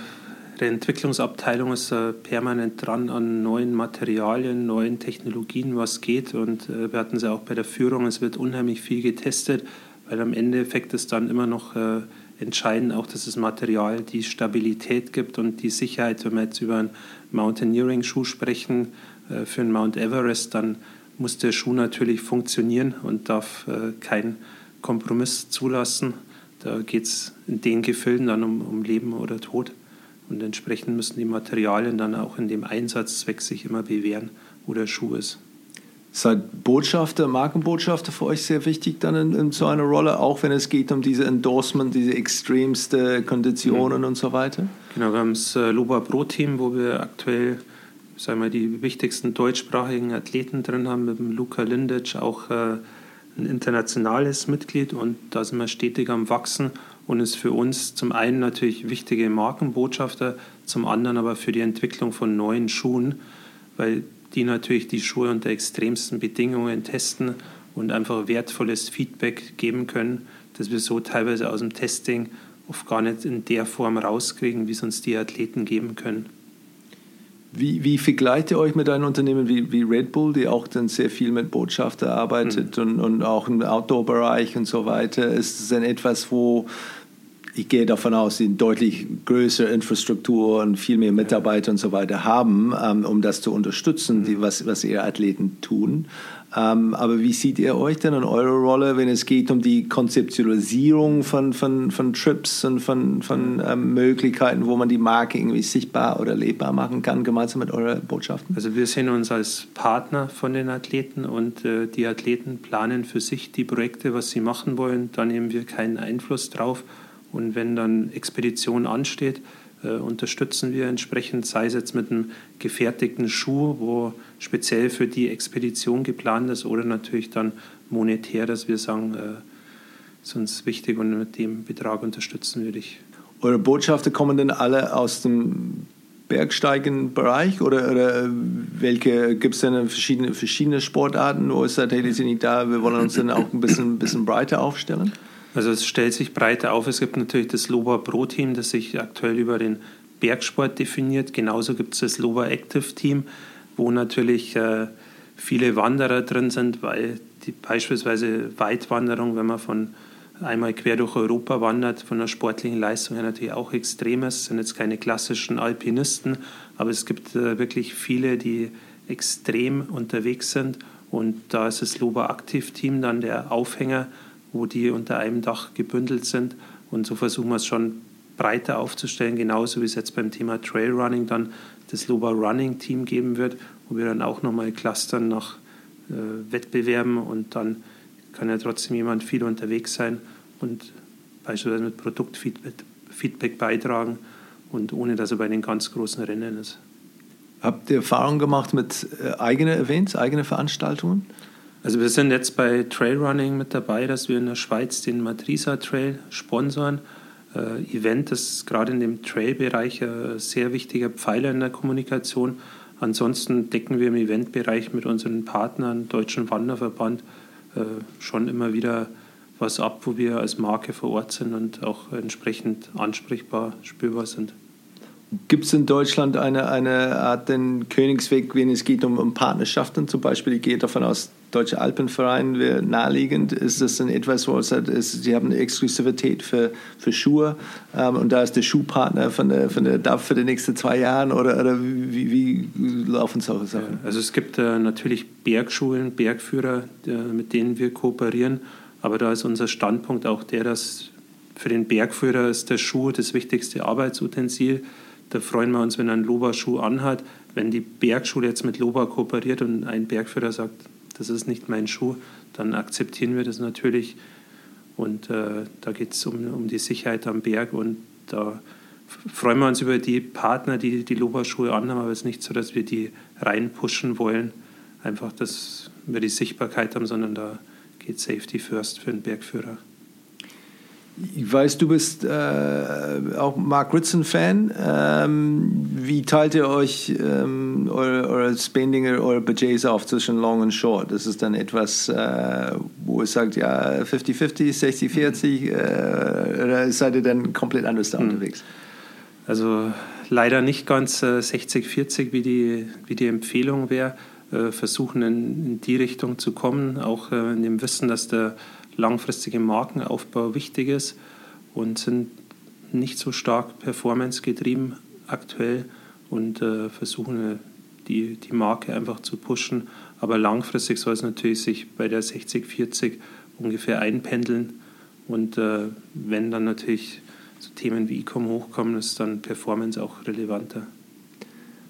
Entwicklungsabteilung 0.59 1.73
ist 1.73 1.91
äh, 1.91 2.13
permanent 2.13 2.85
dran 2.85 3.09
an 3.09 3.41
neuen 3.41 3.73
Materialien, 3.73 4.67
neuen 4.67 4.99
Technologien, 4.99 5.75
was 5.75 6.01
geht. 6.01 6.35
Und 6.35 6.69
äh, 6.69 6.91
wir 6.91 6.99
hatten 6.99 7.17
sie 7.17 7.31
auch 7.31 7.39
bei 7.39 7.55
der 7.55 7.65
Führung, 7.65 8.05
es 8.05 8.21
wird 8.21 8.37
unheimlich 8.37 8.81
viel 8.81 9.01
getestet 9.01 9.63
weil 10.07 10.21
am 10.21 10.33
Endeffekt 10.33 10.93
ist 10.93 11.11
dann 11.11 11.29
immer 11.29 11.47
noch 11.47 11.75
äh, 11.75 12.01
entscheidend 12.39 12.93
auch, 12.93 13.07
dass 13.07 13.25
das 13.25 13.37
Material 13.37 14.01
die 14.01 14.23
Stabilität 14.23 15.13
gibt 15.13 15.37
und 15.37 15.61
die 15.63 15.69
Sicherheit. 15.69 16.23
Wenn 16.25 16.35
wir 16.35 16.43
jetzt 16.43 16.61
über 16.61 16.77
einen 16.77 16.89
Mountaineering-Schuh 17.31 18.23
sprechen, 18.23 18.89
äh, 19.29 19.45
für 19.45 19.61
einen 19.61 19.71
Mount 19.71 19.97
Everest, 19.97 20.53
dann 20.53 20.77
muss 21.17 21.37
der 21.37 21.51
Schuh 21.51 21.73
natürlich 21.73 22.21
funktionieren 22.21 22.95
und 23.03 23.29
darf 23.29 23.67
äh, 23.67 23.91
keinen 23.99 24.37
Kompromiss 24.81 25.49
zulassen. 25.49 26.13
Da 26.59 26.79
geht 26.79 27.03
es 27.03 27.33
in 27.47 27.61
den 27.61 27.81
Gefilden 27.81 28.27
dann 28.27 28.43
um, 28.43 28.61
um 28.61 28.83
Leben 28.83 29.13
oder 29.13 29.39
Tod. 29.39 29.71
Und 30.29 30.41
entsprechend 30.41 30.95
müssen 30.95 31.17
die 31.17 31.25
Materialien 31.25 31.97
dann 31.97 32.15
auch 32.15 32.37
in 32.37 32.47
dem 32.47 32.63
Einsatzzweck 32.63 33.41
sich 33.41 33.65
immer 33.65 33.83
bewähren, 33.83 34.31
wo 34.65 34.73
der 34.73 34.87
Schuh 34.87 35.15
ist. 35.15 35.39
Seid 36.15 36.63
Botschafter, 36.63 37.27
Markenbotschafter 37.27 38.11
für 38.11 38.25
euch 38.25 38.43
sehr 38.43 38.67
wichtig 38.67 38.99
dann 38.99 39.15
in, 39.15 39.33
in, 39.33 39.51
so 39.51 39.65
einer 39.65 39.81
Rolle, 39.81 40.19
auch 40.19 40.43
wenn 40.43 40.51
es 40.51 40.69
geht 40.69 40.91
um 40.91 41.01
diese 41.01 41.25
Endorsement, 41.25 41.95
diese 41.95 42.13
extremste 42.13 43.23
Konditionen 43.23 44.01
mhm. 44.01 44.07
und 44.09 44.15
so 44.15 44.31
weiter? 44.31 44.67
Genau, 44.93 45.11
wir 45.11 45.19
haben 45.19 45.33
das 45.33 45.55
äh, 45.55 45.71
Loba 45.71 46.01
Pro 46.01 46.23
Team, 46.23 46.59
wo 46.59 46.75
wir 46.75 47.01
aktuell 47.01 47.57
sagen 48.15 48.41
wir, 48.41 48.51
die 48.51 48.83
wichtigsten 48.83 49.33
deutschsprachigen 49.33 50.13
Athleten 50.13 50.61
drin 50.61 50.87
haben, 50.87 51.05
mit 51.05 51.17
dem 51.17 51.31
Luca 51.31 51.63
Lindic 51.63 52.15
auch 52.15 52.51
äh, 52.51 52.77
ein 53.35 53.47
internationales 53.47 54.47
Mitglied 54.47 54.93
und 54.93 55.17
da 55.31 55.43
sind 55.43 55.57
wir 55.57 55.67
stetig 55.67 56.11
am 56.11 56.29
Wachsen 56.29 56.69
und 57.07 57.21
ist 57.21 57.35
für 57.35 57.51
uns 57.51 57.95
zum 57.95 58.11
einen 58.11 58.37
natürlich 58.37 58.87
wichtige 58.87 59.31
Markenbotschafter, 59.31 60.37
zum 60.65 60.85
anderen 60.85 61.17
aber 61.17 61.35
für 61.35 61.51
die 61.51 61.61
Entwicklung 61.61 62.11
von 62.11 62.37
neuen 62.37 62.69
Schuhen, 62.69 63.15
weil 63.77 64.03
die 64.35 64.43
natürlich 64.43 64.87
die 64.87 65.01
Schuhe 65.01 65.29
unter 65.29 65.49
extremsten 65.49 66.19
Bedingungen 66.19 66.83
testen 66.83 67.35
und 67.75 67.91
einfach 67.91 68.27
wertvolles 68.27 68.89
Feedback 68.89 69.57
geben 69.57 69.87
können, 69.87 70.27
das 70.57 70.71
wir 70.71 70.79
so 70.79 70.99
teilweise 70.99 71.49
aus 71.49 71.59
dem 71.59 71.73
Testing 71.73 72.29
oft 72.67 72.87
gar 72.87 73.01
nicht 73.01 73.25
in 73.25 73.45
der 73.45 73.65
Form 73.65 73.97
rauskriegen, 73.97 74.67
wie 74.67 74.71
es 74.71 74.83
uns 74.83 75.01
die 75.01 75.17
Athleten 75.17 75.65
geben 75.65 75.95
können. 75.95 76.27
Wie, 77.55 77.83
wie 77.83 77.99
vergleicht 77.99 78.49
ihr 78.49 78.57
euch 78.57 78.73
mit 78.73 78.89
einem 78.89 79.05
Unternehmen 79.05 79.47
wie, 79.47 79.71
wie 79.71 79.83
Red 79.83 80.11
Bull, 80.11 80.33
die 80.33 80.47
auch 80.47 80.67
dann 80.67 80.87
sehr 80.87 81.11
viel 81.11 81.31
mit 81.31 81.51
Botschafter 81.51 82.15
arbeitet 82.15 82.77
mhm. 82.77 82.83
und, 82.83 82.99
und 82.99 83.23
auch 83.23 83.47
im 83.47 83.61
Outdoor-Bereich 83.61 84.55
und 84.57 84.65
so 84.65 84.87
weiter? 84.87 85.27
Ist 85.27 85.59
es 85.59 85.69
denn 85.69 85.83
etwas, 85.83 86.31
wo 86.31 86.65
ich 87.55 87.69
gehe 87.69 87.85
davon 87.85 88.13
aus, 88.13 88.37
sie 88.37 88.57
deutlich 88.57 89.05
größere 89.25 89.69
Infrastruktur 89.69 90.61
und 90.61 90.77
viel 90.77 90.97
mehr 90.97 91.11
Mitarbeiter 91.11 91.71
und 91.71 91.77
so 91.77 91.91
weiter 91.91 92.23
haben, 92.23 92.73
ähm, 92.81 93.05
um 93.05 93.21
das 93.21 93.41
zu 93.41 93.53
unterstützen, 93.53 94.23
die, 94.23 94.41
was, 94.41 94.65
was 94.65 94.83
ihre 94.83 95.03
Athleten 95.03 95.57
tun. 95.61 96.05
Ähm, 96.55 96.93
aber 96.93 97.19
wie 97.19 97.33
seht 97.33 97.57
ihr 97.59 97.75
euch 97.75 97.97
denn 97.97 98.13
in 98.13 98.23
eurer 98.23 98.51
Rolle, 98.51 98.97
wenn 98.97 99.07
es 99.07 99.25
geht 99.25 99.49
um 99.49 99.61
die 99.61 99.87
Konzeptualisierung 99.87 101.23
von, 101.23 101.53
von, 101.53 101.89
von 101.89 102.13
Trips 102.13 102.63
und 102.65 102.79
von, 102.79 103.21
von 103.21 103.61
ähm, 103.65 103.93
Möglichkeiten, 103.93 104.65
wo 104.65 104.75
man 104.75 104.89
die 104.89 104.99
Marke 104.99 105.37
irgendwie 105.37 105.63
sichtbar 105.63 106.19
oder 106.19 106.35
lebbar 106.35 106.71
machen 106.71 107.01
kann, 107.01 107.23
gemeinsam 107.23 107.59
mit 107.59 107.71
euren 107.71 108.01
Botschaften? 108.05 108.55
Also 108.55 108.75
wir 108.75 108.85
sehen 108.87 109.09
uns 109.09 109.31
als 109.31 109.67
Partner 109.73 110.27
von 110.29 110.53
den 110.53 110.69
Athleten 110.69 111.25
und 111.25 111.65
äh, 111.65 111.87
die 111.87 112.05
Athleten 112.05 112.59
planen 112.59 113.03
für 113.03 113.19
sich 113.19 113.51
die 113.51 113.63
Projekte, 113.63 114.13
was 114.13 114.29
sie 114.29 114.41
machen 114.41 114.77
wollen. 114.77 115.09
Da 115.11 115.25
nehmen 115.25 115.51
wir 115.51 115.65
keinen 115.65 115.97
Einfluss 115.97 116.49
drauf. 116.51 116.83
Und 117.33 117.55
wenn 117.55 117.75
dann 117.75 118.11
Expedition 118.13 118.87
ansteht, 118.87 119.41
äh, 119.83 119.89
unterstützen 119.89 120.71
wir 120.73 120.87
entsprechend, 120.87 121.45
sei 121.45 121.65
es 121.65 121.73
jetzt 121.73 121.93
mit 121.93 122.09
einem 122.09 122.31
gefertigten 122.59 123.27
Schuh, 123.27 123.75
wo 123.79 124.13
speziell 124.39 124.89
für 124.89 125.07
die 125.07 125.29
Expedition 125.29 126.03
geplant 126.03 126.49
ist, 126.49 126.65
oder 126.65 126.85
natürlich 126.85 127.29
dann 127.29 127.51
monetär, 127.89 128.45
dass 128.45 128.67
wir 128.67 128.77
sagen, 128.77 129.15
äh, 129.15 130.23
ist 130.23 130.35
uns 130.35 130.65
wichtig 130.65 130.97
und 130.97 131.17
mit 131.17 131.37
dem 131.37 131.65
Betrag 131.65 132.01
unterstützen 132.01 132.63
würde 132.63 132.79
ich. 132.79 132.99
Eure 133.41 133.59
Botschafter 133.59 134.09
kommen 134.09 134.37
denn 134.37 134.51
alle 134.51 134.95
aus 134.95 135.21
dem 135.21 135.85
Bergsteigen-Bereich 136.29 137.61
oder, 137.61 137.91
oder 137.91 138.29
welche 138.29 139.35
gibt 139.35 139.55
es 139.55 139.61
denn 139.61 139.89
verschiedene, 139.89 140.33
verschiedene 140.33 140.79
Sportarten, 140.79 141.51
wo 141.51 141.65
es 141.65 141.75
sagt, 141.75 141.91
hey, 141.91 142.01
nicht 142.01 142.43
da, 142.43 142.69
wir 142.69 142.81
wollen 142.81 142.95
uns 142.95 143.15
dann 143.15 143.29
auch 143.29 143.51
ein 143.51 143.59
bisschen, 143.59 143.99
bisschen 143.99 144.23
breiter 144.23 144.61
aufstellen? 144.61 145.11
Also 145.55 145.71
es 145.71 145.85
stellt 145.85 146.13
sich 146.13 146.33
breiter 146.33 146.73
auf. 146.73 146.87
Es 146.87 146.99
gibt 146.99 147.17
natürlich 147.17 147.47
das 147.47 147.69
Loba 147.69 147.97
Pro 147.99 148.25
Team, 148.25 148.53
das 148.53 148.71
sich 148.71 148.99
aktuell 148.99 149.37
über 149.37 149.59
den 149.59 149.77
Bergsport 150.19 150.79
definiert. 150.79 151.33
Genauso 151.33 151.75
gibt 151.75 151.93
es 151.93 151.99
das 151.99 152.17
Loba 152.17 152.47
Active 152.47 152.95
Team, 152.95 153.23
wo 153.77 153.91
natürlich 153.91 154.55
äh, 154.55 154.87
viele 155.35 155.75
Wanderer 155.75 156.21
drin 156.21 156.49
sind, 156.49 156.81
weil 156.81 157.19
die, 157.45 157.51
beispielsweise 157.51 158.57
Weitwanderung, 158.57 159.35
wenn 159.35 159.45
man 159.45 159.59
von 159.59 159.93
einmal 160.41 160.73
quer 160.73 160.95
durch 160.95 161.15
Europa 161.15 161.61
wandert, 161.61 162.01
von 162.01 162.17
der 162.19 162.27
sportlichen 162.27 162.79
Leistung 162.79 163.15
her 163.17 163.23
natürlich 163.23 163.53
auch 163.53 163.73
extrem 163.73 164.23
ist. 164.23 164.35
Es 164.35 164.45
sind 164.45 164.57
jetzt 164.57 164.75
keine 164.75 164.97
klassischen 164.97 165.59
Alpinisten, 165.59 166.37
aber 166.77 166.89
es 166.89 167.05
gibt 167.05 167.35
äh, 167.35 167.59
wirklich 167.59 167.93
viele, 167.93 168.37
die 168.37 168.71
extrem 169.07 169.81
unterwegs 169.81 170.51
sind. 170.51 170.79
Und 171.11 171.41
da 171.49 171.67
ist 171.67 171.81
das 171.81 171.99
Loba 171.99 172.27
Active 172.27 172.71
Team 172.71 173.01
dann 173.01 173.21
der 173.21 173.51
Aufhänger, 173.51 174.07
wo 174.53 174.65
die 174.65 174.91
unter 174.91 175.17
einem 175.17 175.41
Dach 175.41 175.73
gebündelt 175.73 176.25
sind. 176.25 176.55
Und 176.91 177.05
so 177.05 177.15
versuchen 177.15 177.49
wir 177.49 177.57
es 177.57 177.65
schon 177.65 178.01
breiter 178.37 178.79
aufzustellen, 178.79 179.35
genauso 179.35 179.81
wie 179.81 179.85
es 179.85 179.95
jetzt 179.95 180.15
beim 180.15 180.31
Thema 180.31 180.61
Trailrunning 180.61 181.27
dann 181.27 181.53
das 181.91 182.07
Loba 182.07 182.29
Running 182.29 182.79
Team 182.79 183.05
geben 183.05 183.37
wird, 183.37 183.57
wo 183.89 183.97
wir 183.97 184.05
dann 184.05 184.21
auch 184.21 184.41
nochmal 184.41 184.71
clustern 184.71 185.27
nach 185.27 185.57
äh, 186.09 186.51
Wettbewerben 186.51 187.17
und 187.17 187.55
dann 187.55 187.83
kann 188.31 188.49
ja 188.49 188.57
trotzdem 188.57 188.95
jemand 188.95 189.23
viel 189.23 189.43
unterwegs 189.43 189.93
sein 189.93 190.19
und 190.59 190.91
beispielsweise 191.43 191.83
mit 191.83 191.97
Produktfeedback 191.97 193.57
beitragen 193.57 194.17
und 194.71 194.91
ohne 194.93 195.15
dass 195.15 195.31
er 195.31 195.37
bei 195.37 195.47
den 195.47 195.61
ganz 195.61 195.91
großen 195.91 196.23
Rennen 196.23 196.57
ist. 196.57 196.79
Habt 197.61 197.89
ihr 197.89 197.97
Erfahrungen 197.97 198.39
gemacht 198.39 198.73
mit 198.73 199.07
äh, 199.23 199.39
eigenen 199.39 199.79
Events, 199.79 200.15
eigenen 200.15 200.45
Veranstaltungen? 200.45 201.27
Also 201.83 201.99
wir 201.99 202.07
sind 202.07 202.31
jetzt 202.31 202.55
bei 202.55 202.83
Trailrunning 202.83 203.57
mit 203.57 203.73
dabei, 203.73 204.07
dass 204.07 204.29
wir 204.29 204.37
in 204.37 204.45
der 204.45 204.55
Schweiz 204.55 205.01
den 205.01 205.21
Matrisa 205.21 205.75
Trail 205.75 206.17
sponsoren. 206.29 206.99
Äh, 207.53 207.83
Event 207.93 208.31
ist 208.31 208.65
gerade 208.65 208.93
in 208.93 209.01
dem 209.01 209.21
Trail-Bereich 209.21 210.01
ein 210.01 210.39
sehr 210.39 210.71
wichtiger 210.71 211.09
Pfeiler 211.09 211.51
in 211.51 211.59
der 211.59 211.69
Kommunikation. 211.69 212.59
Ansonsten 213.01 213.69
decken 213.69 213.99
wir 213.99 214.07
im 214.07 214.15
Eventbereich 214.15 214.93
mit 214.93 215.05
unseren 215.05 215.43
Partnern, 215.43 216.07
Deutschen 216.07 216.49
Wanderverband, 216.49 217.21
äh, 217.75 217.81
schon 218.19 218.47
immer 218.47 218.71
wieder 218.71 219.07
was 219.59 219.81
ab, 219.81 220.01
wo 220.03 220.15
wir 220.15 220.37
als 220.39 220.57
Marke 220.57 220.93
vor 220.93 221.09
Ort 221.09 221.33
sind 221.33 221.53
und 221.53 221.83
auch 221.83 222.13
entsprechend 222.13 222.89
ansprechbar, 222.95 223.73
spürbar 223.83 224.25
sind. 224.25 224.53
Gibt 225.49 225.65
es 225.65 225.73
in 225.73 225.85
Deutschland 225.85 226.37
eine, 226.37 226.69
eine 226.69 227.17
Art 227.17 227.49
den 227.49 227.89
Königsweg, 227.89 228.55
wenn 228.55 228.69
es 228.69 228.85
geht 228.85 229.03
um, 229.03 229.17
um 229.17 229.33
Partnerschaften 229.33 230.07
zum 230.07 230.21
Beispiel? 230.21 230.53
Ich 230.53 230.61
gehe 230.61 230.77
davon 230.77 231.03
aus, 231.03 231.29
Deutsche 231.53 231.79
Alpenverein 231.79 232.57
wäre 232.57 232.81
naheliegend. 232.81 233.53
Ist 233.53 233.81
das 233.81 233.97
dann 233.97 234.09
etwas, 234.09 234.47
wo 234.47 234.57
es 234.57 234.71
halt 234.71 234.87
ist, 234.87 235.23
Sie 235.23 235.35
haben 235.35 235.47
eine 235.47 235.57
Exklusivität 235.57 236.41
für, 236.41 236.71
für 236.97 237.11
Schuhe 237.11 237.55
ähm, 237.95 238.15
und 238.15 238.31
da 238.31 238.41
ist 238.41 238.53
der 238.53 238.61
Schuhpartner 238.61 239.29
von 239.29 239.49
der, 239.49 239.69
von 239.69 239.83
der 239.83 239.97
DAF 239.97 240.23
für 240.23 240.35
die 240.35 240.43
nächsten 240.43 240.75
zwei 240.75 240.97
Jahre 240.97 241.33
oder, 241.33 241.59
oder 241.59 241.77
wie, 241.79 242.31
wie 242.31 242.69
laufen 243.07 243.41
solche 243.41 243.67
Sachen? 243.67 243.99
Also 244.03 244.19
es 244.19 244.33
gibt 244.33 244.57
äh, 244.57 244.79
natürlich 244.79 245.29
Bergschulen, 245.29 246.11
Bergführer, 246.11 246.83
äh, 247.05 247.11
mit 247.11 247.53
denen 247.53 247.77
wir 247.77 247.93
kooperieren, 247.93 248.61
aber 249.01 249.17
da 249.17 249.31
ist 249.31 249.43
unser 249.43 249.67
Standpunkt 249.67 250.25
auch 250.25 250.43
der, 250.43 250.63
dass 250.63 251.09
für 251.55 251.69
den 251.69 251.85
Bergführer 251.85 252.49
ist 252.49 252.69
der 252.69 252.77
Schuh 252.77 253.11
das 253.11 253.33
wichtigste 253.33 253.85
Arbeitsutensil. 253.85 254.83
Da 255.29 255.39
freuen 255.39 255.71
wir 255.71 255.81
uns, 255.81 255.97
wenn 255.97 256.07
er 256.07 256.13
einen 256.13 256.23
Loba-Schuh 256.23 256.79
anhat. 256.79 257.23
Wenn 257.53 257.71
die 257.71 257.79
Bergschule 257.79 258.47
jetzt 258.47 258.65
mit 258.65 258.79
Loba 258.79 259.05
kooperiert 259.05 259.61
und 259.61 259.83
ein 259.83 260.07
Bergführer 260.07 260.51
sagt, 260.51 260.89
das 261.15 261.29
ist 261.29 261.47
nicht 261.47 261.69
mein 261.69 261.87
Schuh, 261.87 262.15
dann 262.53 262.73
akzeptieren 262.73 263.35
wir 263.35 263.43
das 263.43 263.59
natürlich. 263.59 264.15
Und 264.95 265.29
äh, 265.29 265.65
da 265.81 265.91
geht 265.91 266.13
es 266.13 266.25
um, 266.25 266.53
um 266.53 266.67
die 266.67 266.77
Sicherheit 266.77 267.25
am 267.27 267.41
Berg 267.41 267.73
und 267.73 267.97
da 268.27 268.61
freuen 269.07 269.59
wir 269.59 269.67
uns 269.67 269.81
über 269.81 269.97
die 269.97 270.19
Partner, 270.21 270.77
die 270.77 271.03
die 271.03 271.15
Loba-Schuhe 271.15 271.73
anhaben, 271.73 271.99
aber 271.99 272.11
es 272.11 272.19
ist 272.19 272.25
nicht 272.25 272.43
so, 272.43 272.53
dass 272.53 272.75
wir 272.75 272.83
die 272.83 273.11
reinpushen 273.39 274.17
wollen, 274.17 274.53
einfach, 275.03 275.31
dass 275.31 275.91
wir 276.05 276.19
die 276.19 276.29
Sichtbarkeit 276.29 276.95
haben, 276.95 277.05
sondern 277.05 277.35
da 277.35 277.59
geht 277.99 278.19
Safety 278.19 278.59
First 278.59 278.99
für 278.99 279.11
den 279.11 279.21
Bergführer. 279.21 279.77
Ich 281.35 281.51
weiß, 281.51 281.77
du 281.77 281.87
bist 281.87 282.23
äh, 282.23 282.27
auch 283.37 283.55
Mark 283.55 283.93
Ritson-Fan. 283.93 284.73
Ähm, 284.83 285.85
wie 285.93 286.23
teilt 286.23 286.55
ihr 286.55 286.67
euch 286.67 287.13
ähm, 287.19 287.87
eure, 287.91 288.27
eure 288.27 288.57
Spending, 288.57 289.05
eure 289.05 289.39
Budgets 289.39 289.85
auf 289.85 290.07
zwischen 290.07 290.37
Long 290.37 290.61
und 290.61 290.71
Short? 290.71 291.11
Das 291.11 291.27
ist 291.27 291.43
dann 291.43 291.53
etwas, 291.53 292.09
äh, 292.09 292.71
wo 293.05 293.21
ihr 293.21 293.27
sagt, 293.27 293.55
ja, 293.55 294.01
50-50, 294.01 294.73
60-40, 294.73 295.69
äh, 295.69 296.63
oder 296.63 296.91
seid 296.91 297.13
ihr 297.13 297.21
dann 297.21 297.53
komplett 297.53 297.85
anders 297.85 298.09
da 298.09 298.17
hm. 298.17 298.29
unterwegs? 298.29 298.63
Also 299.45 299.91
leider 300.29 300.61
nicht 300.61 300.87
ganz 300.87 301.21
60-40, 301.21 302.21
äh, 302.21 302.33
wie 302.33 302.41
die, 302.41 302.87
wie 303.05 303.15
die 303.15 303.27
Empfehlung 303.27 303.91
wäre. 303.91 304.15
Äh, 304.53 304.71
versuchen 304.71 305.23
in, 305.23 305.65
in, 305.65 305.81
die 305.81 305.95
Richtung 305.95 306.37
zu 306.37 306.51
kommen, 306.51 306.99
auch 306.99 307.31
äh, 307.31 307.53
in 307.53 307.63
dem 307.63 307.81
Wissen, 307.81 308.07
dass 308.07 308.27
der 308.27 308.55
langfristige 308.97 309.59
Markenaufbau 309.59 310.55
wichtig 310.55 310.89
ist 310.89 311.17
und 311.73 311.99
sind 311.99 312.31
nicht 312.91 313.17
so 313.17 313.31
stark 313.31 313.79
performance 313.79 314.41
getrieben 314.41 314.97
aktuell 315.27 315.85
und 316.29 316.61
äh, 316.61 316.89
versuchen 316.89 317.59
die, 318.07 318.35
die 318.35 318.53
Marke 318.53 318.93
einfach 318.95 319.21
zu 319.21 319.37
pushen. 319.37 319.87
Aber 320.19 320.37
langfristig 320.37 320.99
soll 320.99 321.13
es 321.13 321.21
natürlich 321.21 321.61
sich 321.61 321.91
bei 321.91 322.07
der 322.07 322.21
60-40 322.21 323.13
ungefähr 323.57 323.99
einpendeln. 323.99 324.79
Und 325.27 325.57
äh, 325.57 325.87
wenn 326.13 326.51
dann 326.51 326.65
natürlich 326.65 327.21
so 327.59 327.71
Themen 327.73 328.09
wie 328.09 328.19
E-Com 328.19 328.47
hochkommen, 328.47 328.97
ist 328.97 329.19
dann 329.19 329.41
Performance 329.41 330.01
auch 330.01 330.27
relevanter. 330.27 330.87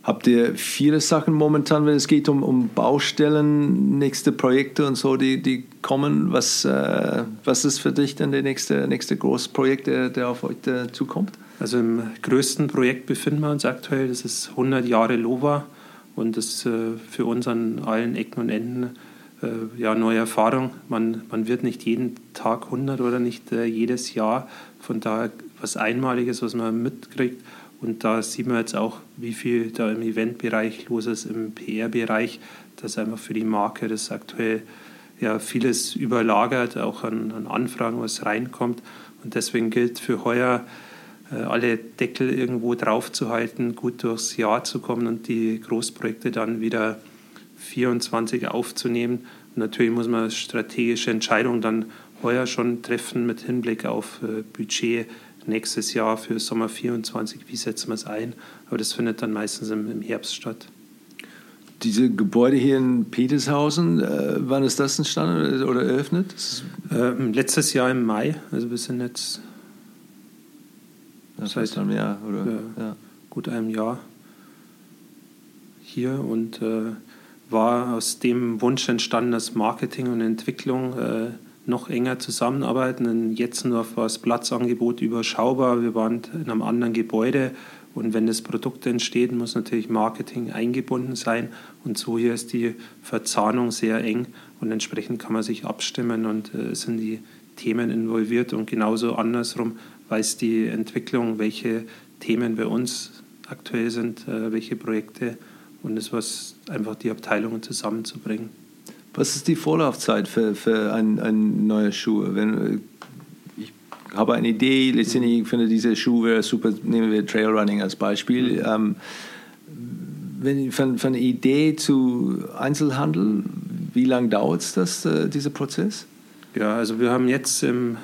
Habt 0.04 0.28
ihr 0.28 0.56
viele 0.56 0.99
Sachen 0.99 1.34
momentan, 1.34 1.86
wenn 1.86 1.95
es 1.95 2.10
geht 2.10 2.28
um, 2.28 2.43
um 2.43 2.68
Baustellen, 2.68 3.97
nächste 3.99 4.34
Projekte 4.34 4.86
und 4.86 4.95
so, 4.95 5.16
die, 5.16 5.41
die 5.41 5.64
kommen? 5.82 6.34
Was, 6.34 6.66
äh, 6.66 7.24
was 7.45 7.64
ist 7.64 7.80
für 7.80 7.93
dich 7.93 8.16
denn 8.16 8.34
der 8.34 8.43
nächste, 8.43 8.86
nächste 8.89 9.16
große 9.16 9.49
Projekt, 9.49 9.88
der, 9.88 10.10
der 10.10 10.28
auf 10.28 10.43
euch 10.43 10.58
zukommt? 10.91 11.32
Also 11.62 11.80
im 11.80 12.04
größten 12.22 12.68
Projekt 12.68 13.06
befinden 13.06 13.39
wir 13.39 13.49
uns 13.49 13.64
aktuell. 13.64 14.10
Das 14.10 14.26
ist 14.26 14.49
100 14.49 14.86
Jahre 14.86 15.16
Lova 15.16 15.66
und 16.18 16.36
das 16.36 16.47
ist 16.47 16.66
äh, 16.66 16.97
für 17.10 17.24
uns 17.26 17.47
an 17.47 17.80
allen 17.86 18.18
Ecken 18.18 18.41
und 18.41 18.49
Enden 18.49 18.97
äh, 19.41 19.47
ja, 19.78 19.95
neue 19.95 20.18
Erfahrung. 20.18 20.72
Man, 20.89 21.22
man 21.32 21.47
wird 21.47 21.64
nicht 21.64 21.84
jeden 21.84 22.16
Tag 22.34 22.66
100 22.66 22.99
oder 22.99 23.20
nicht 23.20 23.54
äh, 23.54 23.64
jedes 23.64 24.14
Jahr. 24.14 24.49
Von 24.82 24.99
daher 24.99 25.32
was 25.62 25.78
Einmaliges, 25.78 26.41
was 26.41 26.56
man 26.56 26.84
mitkriegt. 26.84 27.41
Und 27.84 28.03
da 28.03 28.21
sieht 28.21 28.47
man 28.47 28.57
jetzt 28.57 28.75
auch, 28.75 28.99
wie 29.17 29.34
viel 29.34 29.71
da 29.71 29.91
im 29.91 30.01
Eventbereich 30.01 30.88
los 30.88 31.05
ist, 31.05 31.25
im 31.25 31.51
PR-Bereich, 31.51 32.39
dass 32.77 32.97
einfach 32.97 33.19
für 33.19 33.34
die 33.34 33.43
Marke 33.43 33.88
das 33.88 34.09
aktuell 34.09 34.63
ja 35.19 35.38
vieles 35.39 35.95
überlagert, 35.95 36.77
auch 36.77 37.03
an, 37.03 37.31
an 37.31 37.45
Anfragen, 37.45 37.99
was 37.99 38.25
reinkommt. 38.25 38.81
Und 39.23 39.36
deswegen 39.36 39.69
gilt 39.69 39.99
für 39.99 40.23
heuer, 40.23 40.65
äh, 41.31 41.36
alle 41.36 41.77
Deckel 41.77 42.29
irgendwo 42.29 42.75
drauf 42.75 43.11
zu 43.11 43.29
halten, 43.29 43.75
gut 43.75 44.03
durchs 44.03 44.38
Jahr 44.38 44.63
zu 44.63 44.79
kommen 44.79 45.05
und 45.05 45.27
die 45.27 45.59
Großprojekte 45.59 46.31
dann 46.31 46.61
wieder 46.61 46.99
24 47.57 48.47
aufzunehmen. 48.47 49.25
Und 49.55 49.57
natürlich 49.57 49.91
muss 49.91 50.07
man 50.07 50.31
strategische 50.31 51.11
Entscheidungen 51.11 51.61
dann 51.61 51.86
heuer 52.21 52.47
schon 52.47 52.81
treffen 52.81 53.25
mit 53.25 53.41
Hinblick 53.41 53.86
auf 53.86 54.21
äh, 54.23 54.41
Budget, 54.41 55.07
nächstes 55.48 55.94
Jahr 55.94 56.18
für 56.18 56.39
Sommer 56.39 56.70
24, 56.70 57.41
wie 57.48 57.56
setzen 57.56 57.89
wir 57.89 57.96
es 57.96 58.06
ein? 58.06 58.34
Aber 58.68 58.78
das 58.78 58.94
findet 58.94 59.22
dann 59.22 59.32
meistens 59.32 59.70
im, 59.70 59.89
im 59.89 60.02
Herbst 60.02 60.36
statt. 60.36 60.68
Diese 61.84 62.10
Gebäude 62.10 62.56
hier 62.56 62.78
in 62.78 63.06
Petershausen, 63.06 64.00
äh, 64.00 64.36
wann 64.38 64.64
ist 64.64 64.80
das 64.80 64.98
entstanden 64.98 65.64
oder 65.64 65.84
eröffnet? 65.84 66.34
Ähm, 66.91 67.34
letztes 67.34 67.74
Jahr 67.74 67.91
im 67.91 68.06
Mai, 68.06 68.36
also 68.52 68.70
wir 68.70 68.78
sind 68.78 69.02
jetzt 69.02 69.41
das 71.38 71.56
heißt 71.56 71.78
einem 71.78 71.91
Jahr 71.91 72.20
oder 72.28 72.46
ja, 72.46 72.60
ja. 72.78 72.96
gut 73.30 73.50
einem 73.50 73.70
Jahr 73.70 74.00
hier 75.82 76.20
und 76.20 76.62
äh, 76.62 76.91
war 77.50 77.96
aus 77.96 78.20
dem 78.20 78.62
Wunsch 78.62 78.88
entstanden, 78.88 79.32
dass 79.32 79.54
Marketing 79.54 80.12
und 80.12 80.22
Entwicklung 80.22 80.98
äh, 80.98 81.28
noch 81.66 81.89
enger 81.89 82.20
zusammenarbeiten. 82.20 83.05
In 83.05 83.36
Jetzendorf 83.36 83.95
war 83.95 84.05
das 84.05 84.20
Platzangebot 84.20 85.01
überschaubar. 85.01 85.82
Wir 85.82 85.95
waren 85.95 86.22
in 86.34 86.49
einem 86.49 86.61
anderen 86.61 86.93
Gebäude 86.93 87.51
und 87.95 88.14
wenn 88.14 88.26
das 88.26 88.41
Produkt 88.41 88.86
entsteht, 88.86 89.32
muss 89.32 89.55
natürlich 89.55 89.89
Marketing 89.89 90.51
eingebunden 90.51 91.16
sein. 91.16 91.49
Und 91.84 91.97
so 91.97 92.18
hier 92.18 92.34
ist 92.34 92.53
die 92.53 92.76
Verzahnung 93.01 93.72
sehr 93.72 94.03
eng 94.03 94.28
und 94.59 94.72
entsprechend 94.72 95.20
kann 95.20 95.34
man 95.34 95.43
sich 95.43 95.66
abstimmen 95.66 96.26
und 96.26 96.53
äh, 96.55 96.74
sind 96.76 96.97
die 96.97 97.20
Themen 97.55 97.91
involviert. 97.91 98.53
Und 98.53 98.70
genauso 98.70 99.16
andersrum 99.16 99.78
weiß 100.09 100.38
die 100.38 100.68
Entwicklung, 100.68 101.38
welche 101.38 101.84
Themen 102.20 102.55
bei 102.55 102.66
uns 102.66 103.24
aktuell 103.47 103.91
sind, 103.91 104.28
äh, 104.28 104.51
welche 104.51 104.76
Projekte 104.76 105.38
und 105.84 105.97
es 105.97 106.11
was 106.11 106.55
einfach 106.70 106.95
die 106.95 107.11
Abteilungen 107.11 107.61
zusammenzubringen. 107.61 108.62
Was 109.14 109.36
ist 109.36 109.47
die 109.47 109.55
Vorlaufzeit 109.55 110.28
für, 110.28 110.55
für 110.55 110.93
ein, 110.93 111.20
ein 111.20 111.68
neuer 111.68 111.91
Schuh? 111.91 112.26
Wenn, 112.30 112.82
ich 113.57 113.72
habe 114.16 114.34
eine 114.34 114.47
Idee, 114.47 114.91
letztendlich 114.91 115.41
ich 115.41 115.47
finde 115.47 115.68
diese 115.68 115.95
Schuhe 115.95 116.32
wäre 116.32 116.43
super, 116.43 116.74
nehmen 116.84 117.11
wir 117.11 117.26
Trailrunning 117.26 117.82
als 117.82 117.95
Beispiel. 117.95 118.53
Mhm. 118.53 118.66
Ähm, 118.66 118.95
wenn, 120.41 120.72
von, 120.72 120.97
von 120.97 121.14
Idee 121.14 121.76
zu 121.76 122.43
Einzelhandel, 122.57 123.43
wie 123.93 124.05
lange 124.05 124.30
dauert 124.30 124.76
das, 124.76 125.05
äh, 125.05 125.30
dieser 125.30 125.51
Prozess? 125.51 126.05
Ja, 126.55 126.76
also 126.76 126.99
wir 126.99 127.11
haben 127.11 127.28
jetzt 127.28 127.64
im 127.64 127.97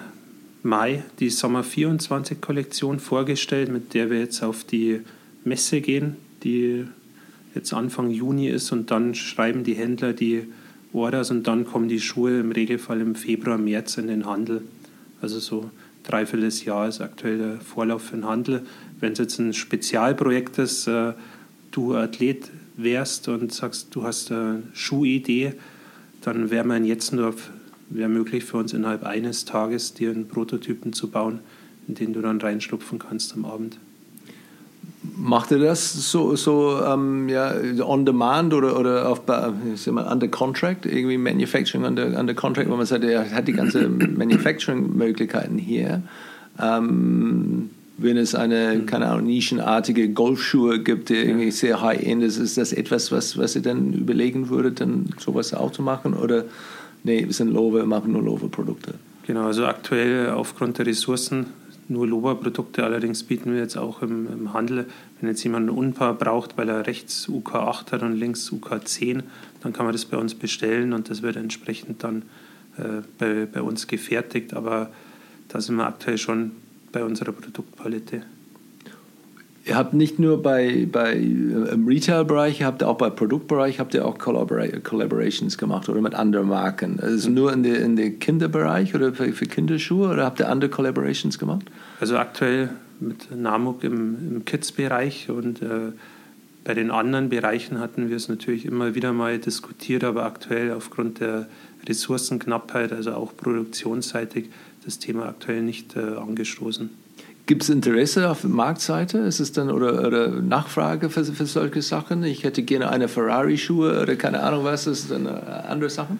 Mai 0.63 1.03
die 1.19 1.29
Sommer 1.29 1.63
24 1.63 2.41
Kollektion 2.41 2.99
vorgestellt, 2.99 3.71
mit 3.71 3.93
der 3.93 4.09
wir 4.09 4.19
jetzt 4.19 4.43
auf 4.43 4.63
die 4.63 5.01
Messe 5.43 5.81
gehen, 5.81 6.15
die 6.43 6.85
jetzt 7.55 7.73
Anfang 7.73 8.11
Juni 8.11 8.47
ist 8.47 8.71
und 8.71 8.91
dann 8.91 9.15
schreiben 9.15 9.63
die 9.63 9.73
Händler 9.73 10.13
die 10.13 10.47
Orders 10.93 11.31
und 11.31 11.47
dann 11.47 11.65
kommen 11.65 11.87
die 11.87 11.99
Schuhe 11.99 12.39
im 12.39 12.51
Regelfall 12.51 13.01
im 13.01 13.15
Februar, 13.15 13.57
März 13.57 13.97
in 13.97 14.07
den 14.07 14.25
Handel. 14.25 14.63
Also 15.21 15.39
so 15.39 15.69
dreiviertel 16.03 16.49
Jahr 16.65 16.87
ist 16.87 17.01
aktuell 17.01 17.37
der 17.37 17.61
Vorlauf 17.61 18.03
für 18.03 18.15
den 18.15 18.25
Handel. 18.25 18.63
Wenn 18.99 19.13
es 19.13 19.19
jetzt 19.19 19.39
ein 19.39 19.53
Spezialprojekt 19.53 20.57
ist, 20.57 20.87
äh, 20.87 21.13
du 21.71 21.95
Athlet 21.95 22.49
wärst 22.77 23.27
und 23.27 23.53
sagst, 23.53 23.89
du 23.91 24.03
hast 24.03 24.31
eine 24.31 24.63
Schuhidee, 24.73 25.53
dann 26.21 26.49
wäre 26.49 26.65
man 26.65 26.85
jetzt 26.85 27.13
nur 27.13 27.33
wäre 27.89 28.09
möglich 28.09 28.45
für 28.45 28.57
uns 28.57 28.73
innerhalb 28.73 29.03
eines 29.03 29.45
Tages 29.45 29.93
dir 29.93 30.11
einen 30.11 30.27
Prototypen 30.27 30.93
zu 30.93 31.09
bauen, 31.09 31.39
in 31.87 31.95
den 31.95 32.13
du 32.13 32.21
dann 32.21 32.39
reinschlupfen 32.39 32.99
kannst 32.99 33.33
am 33.33 33.45
Abend. 33.45 33.79
Macht 35.21 35.51
er 35.51 35.59
das 35.59 36.11
so, 36.11 36.35
so 36.37 36.79
ähm, 36.81 37.27
ja, 37.27 37.53
on 37.83 38.05
demand 38.05 38.53
oder, 38.53 38.79
oder 38.79 39.09
auf, 39.09 39.21
ich 39.73 39.81
sag 39.81 39.93
mal, 39.93 40.09
under 40.09 40.29
contract, 40.29 40.85
irgendwie 40.85 41.17
Manufacturing 41.17 41.85
under, 41.85 42.17
under 42.17 42.33
contract, 42.33 42.69
wo 42.69 42.75
man 42.77 42.85
sagt, 42.85 43.03
er 43.03 43.29
hat 43.31 43.47
die 43.47 43.53
ganzen 43.53 44.17
Manufacturing-Möglichkeiten 44.17 45.57
hier. 45.57 46.01
Ähm, 46.61 47.69
wenn 47.97 48.17
es 48.17 48.33
eine, 48.33 48.83
keine 48.85 49.07
Ahnung, 49.07 49.25
nischenartige 49.25 50.09
Golfschuhe 50.09 50.79
gibt, 50.79 51.09
die 51.09 51.15
irgendwie 51.15 51.51
sehr 51.51 51.81
high-end 51.81 52.23
ist, 52.23 52.37
ist 52.37 52.57
das 52.57 52.71
etwas, 52.71 53.11
was, 53.11 53.37
was 53.37 53.55
ihr 53.55 53.61
dann 53.61 53.93
überlegen 53.93 54.49
würdet, 54.49 54.79
dann 54.79 55.09
sowas 55.17 55.53
auch 55.53 55.71
zu 55.71 55.81
machen? 55.81 56.13
Oder 56.13 56.45
nee, 57.03 57.25
wir 57.25 57.33
sind 57.33 57.51
Lowe, 57.51 57.85
machen 57.85 58.13
nur 58.13 58.23
Lowe-Produkte? 58.23 58.93
Genau, 59.27 59.47
also 59.47 59.65
aktuell 59.65 60.29
aufgrund 60.29 60.77
der 60.77 60.85
Ressourcen 60.85 61.47
nur 61.89 62.07
Loba-Produkte. 62.07 62.83
Allerdings 62.83 63.23
bieten 63.23 63.51
wir 63.51 63.59
jetzt 63.59 63.77
auch 63.77 64.01
im, 64.01 64.27
im, 64.31 64.53
Handel, 64.53 64.85
wenn 65.19 65.29
jetzt 65.29 65.43
jemand 65.43 65.67
ein 65.67 65.75
Unpaar 65.75 66.13
braucht, 66.13 66.57
weil 66.57 66.69
er 66.69 66.87
rechts 66.87 67.27
UK8 67.27 67.91
hat 67.91 68.03
und 68.03 68.15
links 68.15 68.51
UK10, 68.51 69.23
dann 69.61 69.73
kann 69.73 69.85
man 69.85 69.93
das 69.93 70.05
bei 70.05 70.17
uns 70.17 70.35
bestellen 70.35 70.93
und 70.93 71.09
das 71.09 71.21
wird 71.21 71.35
entsprechend 71.35 72.03
dann 72.03 72.23
äh, 72.77 73.01
bei, 73.17 73.45
bei 73.45 73.61
uns 73.61 73.87
gefertigt. 73.87 74.53
Aber 74.53 74.91
da 75.47 75.59
sind 75.61 75.75
wir 75.75 75.87
aktuell 75.87 76.17
schon 76.17 76.51
bei 76.91 77.03
unserer 77.03 77.31
Produktpalette. 77.31 78.23
Ihr 79.69 79.75
habt 79.75 79.93
nicht 79.93 80.17
nur 80.17 80.41
bei, 80.41 80.87
bei 80.91 81.13
äh, 81.13 81.19
im 81.19 81.87
Retail-Bereich, 81.87 82.61
ihr 82.61 82.65
habt 82.65 82.83
auch 82.83 82.97
bei 82.97 83.11
Produktbereich 83.11 83.79
habt 83.79 83.93
ihr 83.93 84.03
auch 84.03 84.17
Collabora 84.17 84.65
Collaborations 84.83 85.59
gemacht 85.59 85.87
oder 85.89 86.01
mit 86.01 86.15
anderen 86.15 86.47
Marken. 86.47 86.99
Also 86.99 87.29
nur 87.29 87.53
in 87.53 87.61
der 87.61 87.79
in 87.81 87.95
der 87.95 88.09
Kinderbereich 88.09 88.95
oder 88.95 89.13
für, 89.13 89.31
für 89.31 89.45
Kinderschuhe 89.45 90.09
oder 90.09 90.25
habt 90.25 90.39
ihr 90.39 90.49
andere 90.49 90.71
Collaborations 90.71 91.37
gemacht? 91.37 91.65
Also 91.99 92.17
aktuell 92.17 92.71
mit 92.99 93.29
Namuk 93.35 93.83
im, 93.83 94.17
im 94.37 94.45
Kids-Bereich 94.45 95.29
und 95.29 95.61
äh, 95.61 95.91
bei 96.63 96.73
den 96.73 96.89
anderen 96.89 97.29
Bereichen 97.29 97.79
hatten 97.79 98.09
wir 98.09 98.17
es 98.17 98.27
natürlich 98.27 98.65
immer 98.65 98.95
wieder 98.95 99.13
mal 99.13 99.37
diskutiert, 99.37 100.03
aber 100.03 100.25
aktuell 100.25 100.71
aufgrund 100.71 101.19
der 101.19 101.47
Ressourcenknappheit, 101.87 102.91
also 102.91 103.13
auch 103.13 103.37
produktionsseitig, 103.37 104.49
das 104.83 104.97
Thema 104.97 105.27
aktuell 105.27 105.61
nicht 105.61 105.95
äh, 105.95 105.99
angestoßen. 105.99 106.89
Gibt 107.49 107.63
es 107.63 107.69
Interesse 107.69 108.29
auf 108.29 108.41
der 108.41 108.51
Marktseite? 108.51 109.17
Ist 109.17 109.39
es 109.39 109.51
dann 109.51 109.71
oder, 109.71 110.05
oder 110.05 110.27
Nachfrage 110.27 111.09
für, 111.09 111.25
für 111.25 111.47
solche 111.47 111.81
Sachen? 111.81 112.23
Ich 112.23 112.43
hätte 112.43 112.61
gerne 112.61 112.91
eine 112.91 113.07
Ferrari-Schuhe 113.07 113.99
oder 114.03 114.15
keine 114.17 114.43
Ahnung 114.43 114.65
was, 114.65 114.83
das 114.83 115.07
dann 115.07 115.25
äh, 115.25 115.29
andere 115.29 115.89
Sachen? 115.89 116.19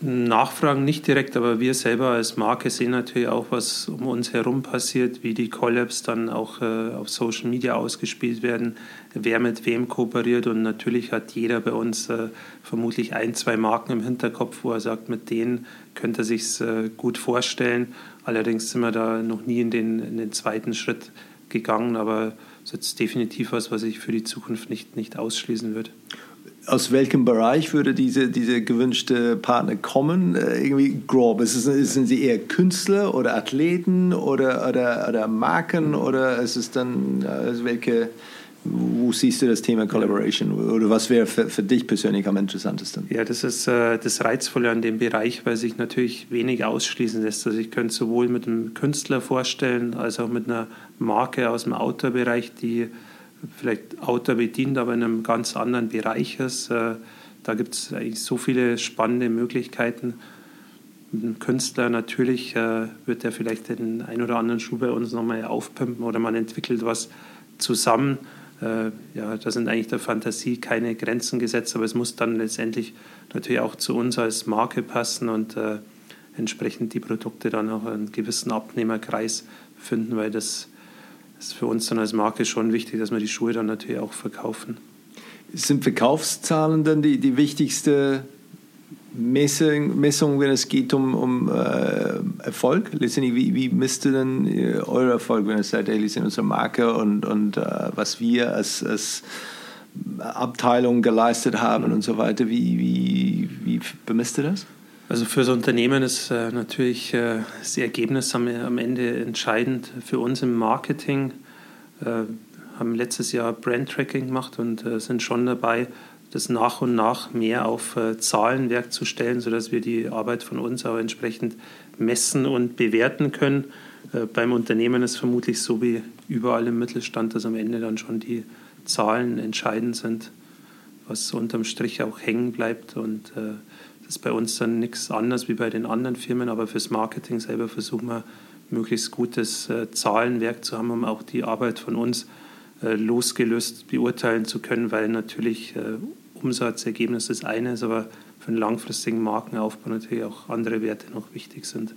Nachfragen 0.00 0.84
nicht 0.84 1.06
direkt, 1.06 1.36
aber 1.36 1.58
wir 1.58 1.74
selber 1.74 2.10
als 2.10 2.36
Marke 2.36 2.70
sehen 2.70 2.92
natürlich 2.92 3.28
auch, 3.28 3.46
was 3.50 3.88
um 3.88 4.06
uns 4.06 4.32
herum 4.32 4.62
passiert, 4.62 5.24
wie 5.24 5.34
die 5.34 5.50
Collabs 5.50 6.02
dann 6.02 6.28
auch 6.28 6.62
äh, 6.62 6.94
auf 6.94 7.08
Social 7.08 7.48
Media 7.48 7.74
ausgespielt 7.74 8.42
werden, 8.42 8.76
wer 9.14 9.40
mit 9.40 9.66
wem 9.66 9.88
kooperiert 9.88 10.46
und 10.46 10.62
natürlich 10.62 11.10
hat 11.10 11.32
jeder 11.32 11.60
bei 11.60 11.72
uns 11.72 12.08
äh, 12.10 12.28
vermutlich 12.62 13.14
ein, 13.14 13.34
zwei 13.34 13.56
Marken 13.56 13.92
im 13.92 14.02
Hinterkopf, 14.02 14.58
wo 14.62 14.72
er 14.72 14.80
sagt, 14.80 15.08
mit 15.08 15.30
denen 15.30 15.66
könnte 15.94 16.22
er 16.22 16.24
sich 16.24 16.60
äh, 16.60 16.90
gut 16.96 17.18
vorstellen 17.18 17.94
Allerdings 18.28 18.70
sind 18.72 18.82
wir 18.82 18.92
da 18.92 19.22
noch 19.22 19.46
nie 19.46 19.62
in 19.62 19.70
den, 19.70 20.00
in 20.00 20.18
den 20.18 20.32
zweiten 20.32 20.74
Schritt 20.74 21.12
gegangen, 21.48 21.96
aber 21.96 22.34
es 22.62 22.74
ist 22.74 23.00
definitiv 23.00 23.52
was, 23.52 23.70
was 23.70 23.84
ich 23.84 24.00
für 24.00 24.12
die 24.12 24.22
Zukunft 24.22 24.68
nicht, 24.68 24.96
nicht 24.96 25.18
ausschließen 25.18 25.74
würde. 25.74 25.90
Aus 26.68 26.92
welchem 26.92 27.24
Bereich 27.24 27.72
würde 27.72 27.94
diese, 27.94 28.28
diese 28.28 28.62
gewünschte 28.62 29.36
Partner 29.36 29.76
kommen? 29.76 30.36
Äh, 30.36 30.62
irgendwie 30.62 31.00
grob. 31.06 31.40
Ist 31.40 31.54
es, 31.54 31.94
sind 31.94 32.06
sie 32.06 32.22
eher 32.22 32.38
Künstler 32.38 33.14
oder 33.14 33.36
Athleten 33.36 34.12
oder, 34.12 34.68
oder, 34.68 35.06
oder 35.08 35.28
Marken 35.28 35.94
oder 35.94 36.38
ist 36.38 36.56
es 36.56 36.70
dann 36.70 37.24
also 37.26 37.64
welche 37.64 38.10
wo 38.70 39.12
siehst 39.12 39.40
du 39.42 39.46
das 39.46 39.62
Thema 39.62 39.86
Collaboration 39.86 40.52
oder 40.52 40.90
was 40.90 41.10
wäre 41.10 41.26
für, 41.26 41.48
für, 41.48 41.62
dich 41.62 41.86
persönlich 41.86 42.26
am 42.26 42.36
interessantesten? 42.36 43.06
Ja, 43.08 43.24
das 43.24 43.44
ist 43.44 43.68
äh, 43.68 43.98
das 43.98 44.24
Reizvolle 44.24 44.70
an 44.70 44.82
dem 44.82 44.98
Bereich, 44.98 45.46
weil 45.46 45.56
sich 45.56 45.76
natürlich 45.76 46.26
wenig 46.30 46.64
ausschließen 46.64 47.22
lässt. 47.22 47.46
Also 47.46 47.58
ich 47.58 47.70
könnte 47.70 47.94
sowohl 47.94 48.28
mit 48.28 48.46
einem 48.46 48.74
Künstler 48.74 49.20
vorstellen, 49.20 49.94
als 49.94 50.18
auch 50.18 50.28
mit 50.28 50.48
einer 50.48 50.66
Marke 50.98 51.50
aus 51.50 51.64
dem 51.64 51.72
Outdoor-Bereich, 51.72 52.52
die 52.54 52.88
vielleicht 53.56 54.00
Outdoor 54.00 54.36
bedient, 54.36 54.78
aber 54.78 54.94
in 54.94 55.02
einem 55.02 55.22
ganz 55.22 55.56
anderen 55.56 55.88
Bereich 55.88 56.40
ist. 56.40 56.70
Äh, 56.70 56.96
da 57.44 57.54
gibt 57.54 57.74
es 57.74 57.92
eigentlich 57.92 58.22
so 58.22 58.36
viele 58.36 58.78
spannende 58.78 59.28
Möglichkeiten. 59.28 60.14
Einem 61.12 61.38
Künstler 61.38 61.88
natürlich 61.88 62.54
äh, 62.56 62.88
wird 63.06 63.24
er 63.24 63.32
vielleicht 63.32 63.68
den 63.68 64.02
ein 64.02 64.22
oder 64.22 64.36
anderen 64.36 64.60
Schuh 64.60 64.78
bei 64.78 64.90
uns 64.90 65.12
nochmal 65.12 65.44
aufpimpen 65.44 66.04
oder 66.04 66.18
man 66.18 66.34
entwickelt 66.34 66.84
was 66.84 67.08
zusammen 67.56 68.18
äh, 68.60 68.90
ja, 69.14 69.36
da 69.36 69.50
sind 69.52 69.68
eigentlich 69.68 69.86
der 69.86 70.00
Fantasie 70.00 70.56
keine 70.56 70.96
Grenzen 70.96 71.38
gesetzt, 71.38 71.76
aber 71.76 71.84
es 71.84 71.94
muss 71.94 72.16
dann 72.16 72.36
letztendlich 72.36 72.92
natürlich 73.32 73.60
auch 73.60 73.76
zu 73.76 73.96
uns 73.96 74.18
als 74.18 74.46
Marke 74.46 74.82
passen 74.82 75.28
und 75.28 75.56
entsprechend 76.36 76.92
die 76.94 77.00
Produkte 77.00 77.50
dann 77.50 77.70
auch 77.70 77.84
einen 77.84 78.10
gewissen 78.10 78.50
Abnehmerkreis 78.50 79.44
finden, 79.76 80.16
weil 80.16 80.30
das 80.30 80.68
ist 81.38 81.54
für 81.54 81.66
uns 81.66 81.86
dann 81.86 81.98
als 81.98 82.12
Marke 82.12 82.44
schon 82.44 82.72
wichtig, 82.72 82.98
dass 82.98 83.10
wir 83.10 83.18
die 83.18 83.28
Schuhe 83.28 83.52
dann 83.52 83.66
natürlich 83.66 84.00
auch 84.00 84.12
verkaufen. 84.12 84.76
Sind 85.54 85.82
Verkaufszahlen 85.82 86.84
dann 86.84 87.00
die, 87.00 87.18
die 87.18 87.36
wichtigste 87.36 88.24
Messung, 89.14 89.98
Messung, 89.98 90.40
wenn 90.40 90.50
es 90.50 90.68
geht 90.68 90.92
um, 90.92 91.14
um 91.14 91.48
äh, 91.48 92.44
Erfolg? 92.44 92.90
Letztendlich, 92.92 93.34
wie, 93.34 93.54
wie 93.54 93.68
misst 93.68 94.04
ihr 94.04 94.12
denn 94.12 94.46
äh, 94.46 94.80
euer 94.86 95.12
Erfolg, 95.12 95.46
wenn 95.46 95.58
es 95.58 95.70
seid, 95.70 95.88
hey, 95.88 96.06
sind 96.08 96.24
unsere 96.24 96.46
Marke 96.46 96.92
und, 96.92 97.24
und 97.24 97.56
äh, 97.56 97.90
was 97.94 98.20
wir 98.20 98.54
als, 98.54 98.84
als 98.84 99.22
Abteilung 100.18 101.02
geleistet 101.02 101.60
haben 101.60 101.86
mhm. 101.86 101.94
und 101.94 102.02
so 102.02 102.18
weiter? 102.18 102.48
Wie, 102.48 102.78
wie, 102.78 103.48
wie 103.64 103.80
bemisst 104.04 104.38
ihr 104.38 104.44
das? 104.44 104.66
Also 105.08 105.24
für 105.24 105.40
das 105.40 105.48
Unternehmen 105.48 106.02
ist 106.02 106.30
äh, 106.30 106.50
natürlich 106.52 107.14
äh, 107.14 107.38
das 107.60 107.78
Ergebnis 107.78 108.34
am, 108.34 108.46
Ende 108.76 109.24
entscheidend. 109.24 109.90
Für 110.04 110.18
uns 110.18 110.42
im 110.42 110.54
Marketing 110.54 111.32
äh, 112.02 112.24
haben 112.78 112.94
letztes 112.94 113.32
Jahr 113.32 113.54
Brand 113.54 113.88
Tracking 113.88 114.26
gemacht 114.26 114.58
und 114.58 114.84
äh, 114.84 115.00
sind 115.00 115.22
schon 115.22 115.46
dabei, 115.46 115.86
das 116.30 116.50
nach 116.50 116.82
und 116.82 116.94
nach 116.94 117.32
mehr 117.32 117.64
auf 117.64 117.96
Zahlenwerk 118.18 118.92
zu 118.92 119.06
stellen, 119.06 119.40
sodass 119.40 119.72
wir 119.72 119.80
die 119.80 120.10
Arbeit 120.10 120.42
von 120.42 120.58
uns 120.58 120.84
auch 120.84 120.98
entsprechend 120.98 121.56
messen 121.96 122.44
und 122.44 122.76
bewerten 122.76 123.32
können. 123.32 123.64
Beim 124.34 124.52
Unternehmen 124.52 125.02
ist 125.02 125.16
vermutlich 125.16 125.62
so 125.62 125.80
wie 125.80 126.02
überall 126.28 126.66
im 126.66 126.78
Mittelstand, 126.78 127.34
dass 127.34 127.46
am 127.46 127.54
Ende 127.54 127.80
dann 127.80 127.96
schon 127.96 128.20
die 128.20 128.44
Zahlen 128.84 129.38
entscheidend 129.38 129.96
sind, 129.96 130.30
was 131.06 131.32
unterm 131.32 131.64
Strich 131.64 132.02
auch 132.02 132.20
hängen 132.20 132.52
bleibt. 132.52 132.98
Und 132.98 133.32
ist 134.08 134.22
bei 134.22 134.32
uns 134.32 134.56
dann 134.56 134.78
nichts 134.80 135.10
anderes 135.10 135.48
wie 135.48 135.54
bei 135.54 135.70
den 135.70 135.86
anderen 135.86 136.16
Firmen, 136.16 136.48
aber 136.48 136.66
fürs 136.66 136.90
Marketing 136.90 137.40
selber 137.40 137.68
versuchen 137.68 138.08
wir, 138.08 138.24
möglichst 138.70 139.10
gutes 139.10 139.70
äh, 139.70 139.90
Zahlenwerk 139.90 140.64
zu 140.64 140.76
haben, 140.76 140.90
um 140.90 141.04
auch 141.04 141.22
die 141.22 141.44
Arbeit 141.44 141.78
von 141.78 141.96
uns 141.96 142.26
äh, 142.82 142.94
losgelöst 142.94 143.88
beurteilen 143.88 144.44
zu 144.44 144.58
können, 144.58 144.90
weil 144.92 145.08
natürlich 145.08 145.74
äh, 145.76 145.96
Umsatzergebnis 146.34 147.28
das 147.28 147.44
eine 147.44 147.72
ist, 147.72 147.82
aber 147.82 148.08
für 148.40 148.48
einen 148.48 148.58
langfristigen 148.58 149.22
Markenaufbau 149.22 149.90
natürlich 149.90 150.24
auch 150.24 150.48
andere 150.48 150.82
Werte 150.82 151.10
noch 151.12 151.34
wichtig 151.34 151.64
sind. 151.64 151.94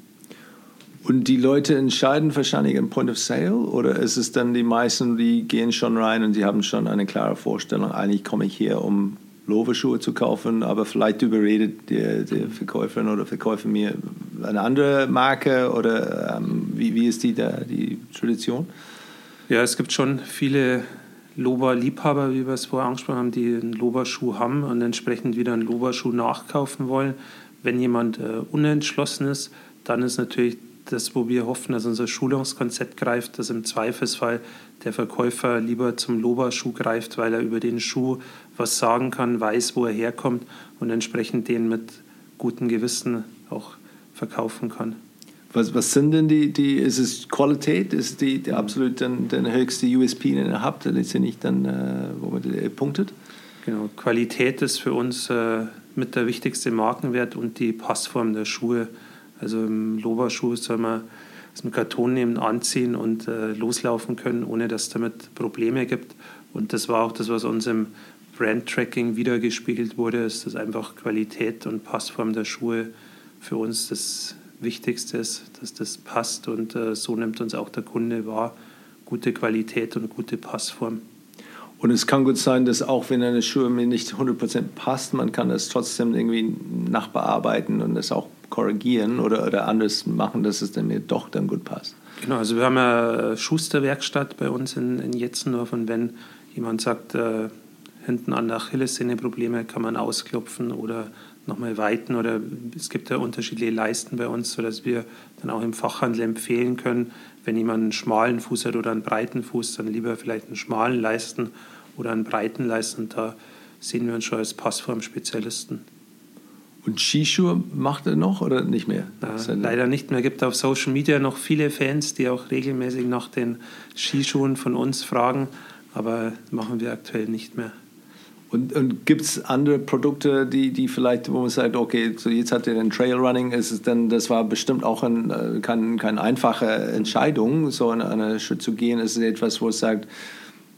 Und 1.03 1.27
die 1.27 1.37
Leute 1.37 1.75
entscheiden 1.75 2.35
wahrscheinlich 2.35 2.75
im 2.75 2.89
Point 2.89 3.09
of 3.09 3.17
Sale 3.17 3.55
oder 3.55 3.97
ist 3.97 4.17
es 4.17 4.31
dann 4.31 4.53
die 4.53 4.63
meisten, 4.63 5.17
die 5.17 5.43
gehen 5.43 5.71
schon 5.71 5.97
rein 5.97 6.23
und 6.23 6.33
sie 6.33 6.45
haben 6.45 6.61
schon 6.61 6.87
eine 6.87 7.05
klare 7.05 7.35
Vorstellung, 7.35 7.91
eigentlich 7.91 8.23
komme 8.23 8.45
ich 8.45 8.55
hier, 8.55 8.81
um 8.81 9.17
Loverschuhe 9.51 9.99
zu 9.99 10.13
kaufen, 10.13 10.63
aber 10.63 10.85
vielleicht 10.85 11.21
überredet 11.21 11.89
der, 11.89 12.23
der 12.23 12.49
Verkäuferin 12.49 13.07
oder 13.09 13.25
Verkäufer 13.25 13.67
mir 13.67 13.93
eine 14.41 14.61
andere 14.61 15.07
Marke 15.07 15.71
oder 15.71 16.37
ähm, 16.37 16.71
wie, 16.73 16.95
wie 16.95 17.07
ist 17.07 17.21
die, 17.23 17.35
da, 17.35 17.61
die 17.61 17.99
Tradition? 18.17 18.67
Ja, 19.49 19.61
es 19.61 19.77
gibt 19.77 19.91
schon 19.91 20.19
viele 20.19 20.83
Lober-Liebhaber, 21.35 22.33
wie 22.33 22.45
wir 22.47 22.53
es 22.53 22.65
vorher 22.65 22.87
angesprochen 22.87 23.17
haben, 23.17 23.31
die 23.31 23.55
einen 23.61 23.73
Lober-Schuh 23.73 24.39
haben 24.39 24.63
und 24.63 24.81
entsprechend 24.81 25.35
wieder 25.35 25.53
einen 25.53 25.63
Lober-Schuh 25.63 26.11
nachkaufen 26.11 26.87
wollen. 26.87 27.13
Wenn 27.63 27.79
jemand 27.79 28.19
äh, 28.19 28.41
unentschlossen 28.51 29.27
ist, 29.27 29.51
dann 29.83 30.01
ist 30.01 30.17
natürlich 30.17 30.57
das, 30.85 31.15
wo 31.15 31.27
wir 31.27 31.45
hoffen, 31.45 31.73
dass 31.73 31.85
unser 31.85 32.07
Schulungskonzept 32.07 32.97
greift, 32.97 33.39
dass 33.39 33.49
im 33.49 33.63
Zweifelsfall 33.63 34.41
der 34.83 34.93
Verkäufer 34.93 35.59
lieber 35.59 35.95
zum 35.97 36.19
Lober-Schuh 36.19 36.71
greift, 36.71 37.17
weil 37.17 37.33
er 37.33 37.39
über 37.39 37.59
den 37.59 37.79
Schuh 37.79 38.17
was 38.57 38.77
sagen 38.77 39.11
kann, 39.11 39.39
weiß, 39.39 39.75
wo 39.75 39.85
er 39.85 39.93
herkommt 39.93 40.45
und 40.79 40.89
entsprechend 40.89 41.47
den 41.47 41.69
mit 41.69 41.93
gutem 42.37 42.67
Gewissen 42.67 43.23
auch 43.49 43.75
verkaufen 44.13 44.69
kann. 44.69 44.95
Was, 45.53 45.73
was 45.73 45.91
sind 45.91 46.11
denn 46.11 46.27
die, 46.27 46.53
die, 46.53 46.77
ist 46.77 46.97
es 46.97 47.27
Qualität, 47.27 47.93
ist 47.93 48.21
die, 48.21 48.39
die 48.39 48.53
absolut 48.53 49.01
dann, 49.01 49.27
dann 49.27 49.51
höchste 49.51 49.85
USP, 49.85 50.33
den 50.33 50.47
ihr 50.47 50.61
habt, 50.61 50.85
letztendlich 50.85 51.39
dann, 51.39 51.65
äh, 51.65 52.07
wo 52.19 52.29
man 52.29 52.41
punktet? 52.75 53.11
Genau, 53.65 53.89
Qualität 53.95 54.61
ist 54.61 54.79
für 54.79 54.93
uns 54.93 55.29
äh, 55.29 55.65
mit 55.95 56.15
der 56.15 56.25
wichtigste 56.25 56.71
Markenwert 56.71 57.35
und 57.35 57.59
die 57.59 57.73
Passform 57.73 58.33
der 58.33 58.45
Schuhe. 58.45 58.87
Also 59.39 59.63
im 59.63 59.99
Loba-Schuh 59.99 60.55
soll 60.55 60.77
man 60.77 61.01
aus 61.53 61.61
dem 61.61 61.71
Karton 61.71 62.13
nehmen, 62.13 62.37
anziehen 62.37 62.95
und 62.95 63.27
äh, 63.27 63.51
loslaufen 63.53 64.15
können, 64.15 64.45
ohne 64.45 64.67
dass 64.69 64.83
es 64.83 64.89
damit 64.89 65.35
Probleme 65.35 65.85
gibt. 65.85 66.15
Und 66.53 66.73
das 66.73 66.87
war 66.87 67.03
auch 67.03 67.11
das, 67.11 67.29
was 67.29 67.43
uns 67.43 67.67
im 67.67 67.87
Brand-Tracking 68.41 69.15
wiedergespiegelt 69.15 69.99
wurde, 69.99 70.23
ist, 70.23 70.47
dass 70.47 70.55
einfach 70.55 70.95
Qualität 70.95 71.67
und 71.67 71.83
Passform 71.83 72.33
der 72.33 72.43
Schuhe 72.43 72.87
für 73.39 73.55
uns 73.57 73.89
das 73.89 74.33
Wichtigste 74.59 75.19
ist, 75.19 75.43
dass 75.61 75.75
das 75.75 75.99
passt 75.99 76.47
und 76.47 76.75
äh, 76.75 76.95
so 76.95 77.15
nimmt 77.15 77.39
uns 77.39 77.53
auch 77.53 77.69
der 77.69 77.83
Kunde 77.83 78.25
wahr. 78.25 78.55
Gute 79.05 79.31
Qualität 79.31 79.95
und 79.95 80.09
gute 80.09 80.37
Passform. 80.37 81.01
Und 81.77 81.91
es 81.91 82.07
kann 82.07 82.23
gut 82.23 82.39
sein, 82.39 82.65
dass 82.65 82.81
auch 82.81 83.11
wenn 83.11 83.21
eine 83.21 83.43
Schuhe 83.43 83.69
mir 83.69 83.85
nicht 83.85 84.15
100% 84.15 84.63
passt, 84.73 85.13
man 85.13 85.31
kann 85.31 85.49
das 85.49 85.69
trotzdem 85.69 86.15
irgendwie 86.15 86.55
nachbearbeiten 86.89 87.83
und 87.83 87.93
das 87.93 88.11
auch 88.11 88.27
korrigieren 88.49 89.19
oder, 89.19 89.45
oder 89.45 89.67
anders 89.67 90.07
machen, 90.07 90.41
dass 90.41 90.63
es 90.63 90.71
dann 90.71 90.87
mir 90.87 90.99
doch 90.99 91.29
dann 91.29 91.45
gut 91.45 91.63
passt. 91.63 91.95
Genau, 92.23 92.37
also 92.37 92.55
wir 92.55 92.65
haben 92.65 92.77
ja 92.77 93.37
Schusterwerkstatt 93.37 94.37
bei 94.37 94.49
uns 94.49 94.77
in, 94.77 94.97
in 94.97 95.13
Jetzendorf 95.13 95.73
und 95.73 95.87
wenn 95.87 96.13
jemand 96.55 96.81
sagt, 96.81 97.13
äh, 97.13 97.49
hinten 98.05 98.33
an 98.33 98.47
der 98.47 98.57
Achillessehne 98.57 99.15
Probleme, 99.15 99.65
kann 99.65 99.81
man 99.81 99.95
ausklopfen 99.95 100.71
oder 100.71 101.11
nochmal 101.47 101.77
weiten 101.77 102.15
oder 102.15 102.39
es 102.75 102.89
gibt 102.89 103.09
ja 103.09 103.17
unterschiedliche 103.17 103.71
Leisten 103.71 104.17
bei 104.17 104.27
uns, 104.27 104.53
sodass 104.53 104.85
wir 104.85 105.05
dann 105.41 105.49
auch 105.49 105.61
im 105.61 105.73
Fachhandel 105.73 106.21
empfehlen 106.21 106.77
können, 106.77 107.11
wenn 107.45 107.57
jemand 107.57 107.81
einen 107.81 107.91
schmalen 107.91 108.39
Fuß 108.39 108.65
hat 108.65 108.75
oder 108.75 108.91
einen 108.91 109.01
breiten 109.01 109.43
Fuß, 109.43 109.75
dann 109.75 109.87
lieber 109.87 110.15
vielleicht 110.15 110.47
einen 110.47 110.55
schmalen 110.55 111.01
Leisten 111.01 111.51
oder 111.97 112.11
einen 112.11 112.23
breiten 112.23 112.67
Leisten. 112.67 113.09
Da 113.09 113.35
sehen 113.79 114.07
wir 114.07 114.13
uns 114.13 114.25
schon 114.25 114.37
als 114.37 114.53
Passform-Spezialisten. 114.53 115.81
Und 116.85 116.99
Skischuhe 116.99 117.61
macht 117.73 118.07
er 118.07 118.15
noch 118.15 118.41
oder 118.41 118.63
nicht 118.63 118.87
mehr? 118.87 119.05
Ja, 119.21 119.53
leider 119.53 119.85
nicht 119.85 120.09
mehr. 120.09 120.19
Es 120.19 120.23
gibt 120.23 120.43
auf 120.43 120.55
Social 120.55 120.91
Media 120.93 121.19
noch 121.19 121.37
viele 121.37 121.69
Fans, 121.69 122.15
die 122.15 122.27
auch 122.27 122.49
regelmäßig 122.49 123.05
nach 123.05 123.27
den 123.27 123.57
Skischuhen 123.95 124.55
von 124.55 124.75
uns 124.75 125.03
fragen, 125.03 125.47
aber 125.93 126.33
machen 126.49 126.79
wir 126.79 126.91
aktuell 126.91 127.25
nicht 127.25 127.55
mehr. 127.55 127.71
Und, 128.51 128.73
und 128.73 129.05
gibt 129.05 129.21
es 129.21 129.45
andere 129.45 129.79
Produkte, 129.79 130.45
die, 130.45 130.71
die 130.71 130.89
vielleicht, 130.89 131.31
wo 131.31 131.39
man 131.39 131.49
sagt, 131.49 131.77
okay, 131.77 132.13
so 132.17 132.29
jetzt 132.29 132.51
hat 132.51 132.67
er 132.67 132.73
den 132.73 132.89
Trailrunning, 132.89 133.53
ist 133.53 133.71
es 133.71 133.81
dann, 133.81 134.09
das 134.09 134.29
war 134.29 134.43
bestimmt 134.43 134.83
auch 134.83 135.03
ein, 135.03 135.31
äh, 135.31 135.59
keine 135.61 135.95
kein 135.95 136.19
einfache 136.19 136.65
Entscheidung, 136.65 137.71
so 137.71 137.93
in 137.93 138.01
eine 138.01 138.41
Schritt 138.41 138.61
zu 138.61 138.73
gehen. 138.73 138.99
Ist 138.99 139.15
es 139.15 139.23
etwas, 139.23 139.61
wo 139.61 139.69
es 139.69 139.79
sagt, 139.79 140.05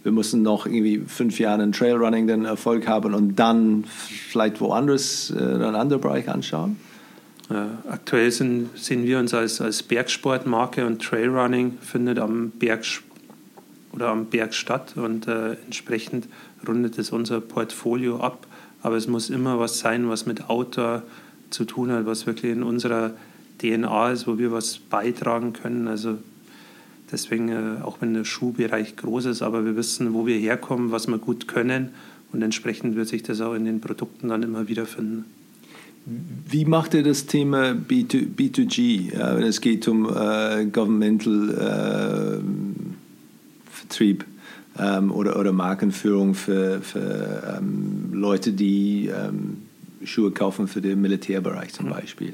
wir 0.03 0.11
müssen 0.11 0.43
noch 0.43 0.67
irgendwie 0.67 1.01
fünf 1.07 1.39
Jahre 1.39 1.63
in 1.63 1.71
Trailrunning 1.71 2.28
den 2.28 2.45
Erfolg 2.45 2.88
haben 2.88 3.15
und 3.15 3.38
dann 3.38 3.86
vielleicht 3.88 4.61
woanders 4.61 5.34
äh, 5.36 5.41
einen 5.41 5.76
anderen 5.76 6.01
Bereich 6.01 6.30
anschauen? 6.30 6.78
Äh, 7.49 7.89
aktuell 7.89 8.30
sind, 8.30 8.69
sehen 8.76 9.03
wir 9.05 9.17
uns 9.17 9.34
als, 9.34 9.61
als 9.61 9.82
Bergsportmarke 9.82 10.86
und 10.86 11.01
Trailrunning 11.01 11.80
findet 11.82 12.19
am 12.19 12.51
Berg 12.51 12.86
oder 13.93 14.09
am 14.09 14.25
Berg 14.25 14.53
statt 14.53 14.93
und 14.95 15.27
äh, 15.27 15.53
entsprechend 15.65 16.27
rundet 16.67 16.97
es 16.97 17.11
unser 17.11 17.39
Portfolio 17.39 18.19
ab. 18.19 18.47
Aber 18.81 18.97
es 18.97 19.07
muss 19.07 19.29
immer 19.29 19.59
was 19.59 19.79
sein, 19.79 20.09
was 20.09 20.25
mit 20.25 20.49
Outdoor 20.49 21.03
zu 21.49 21.65
tun 21.65 21.91
hat, 21.91 22.05
was 22.05 22.25
wirklich 22.25 22.51
in 22.51 22.63
unserer 22.63 23.11
DNA 23.59 24.11
ist, 24.11 24.27
wo 24.27 24.37
wir 24.37 24.51
was 24.51 24.79
beitragen 24.79 25.53
können. 25.53 25.87
Also 25.87 26.17
deswegen, 27.11 27.49
äh, 27.49 27.81
auch 27.83 27.97
wenn 28.01 28.13
der 28.13 28.25
Schuhbereich 28.25 28.95
groß 28.95 29.25
ist, 29.25 29.41
aber 29.41 29.63
wir 29.63 29.75
wissen, 29.75 30.13
wo 30.13 30.25
wir 30.25 30.37
herkommen, 30.37 30.91
was 30.91 31.07
wir 31.07 31.19
gut 31.19 31.47
können 31.47 31.89
und 32.33 32.41
entsprechend 32.41 32.95
wird 32.95 33.07
sich 33.07 33.23
das 33.23 33.39
auch 33.41 33.53
in 33.53 33.65
den 33.65 33.79
Produkten 33.79 34.29
dann 34.29 34.43
immer 34.43 34.67
wiederfinden. 34.67 35.25
Wie 36.05 36.65
macht 36.65 36.95
ihr 36.95 37.03
das 37.03 37.27
Thema 37.27 37.71
B2, 37.71 38.35
B2G, 38.35 39.17
ja, 39.17 39.37
wenn 39.37 39.43
es 39.43 39.61
geht 39.61 39.87
um 39.87 40.05
äh, 40.09 40.65
Governmental 40.65 42.41
äh, 42.41 42.92
Vertrieb? 43.95 44.25
ähm, 44.79 45.11
oder, 45.11 45.39
oder 45.39 45.51
Markenführung 45.51 46.33
für, 46.33 46.81
für 46.81 47.57
ähm, 47.57 48.09
Leute, 48.13 48.53
die 48.53 49.07
ähm, 49.07 49.57
Schuhe 50.03 50.31
kaufen 50.31 50.67
für 50.67 50.81
den 50.81 51.01
Militärbereich 51.01 51.73
zum 51.73 51.87
mhm. 51.87 51.91
Beispiel. 51.91 52.33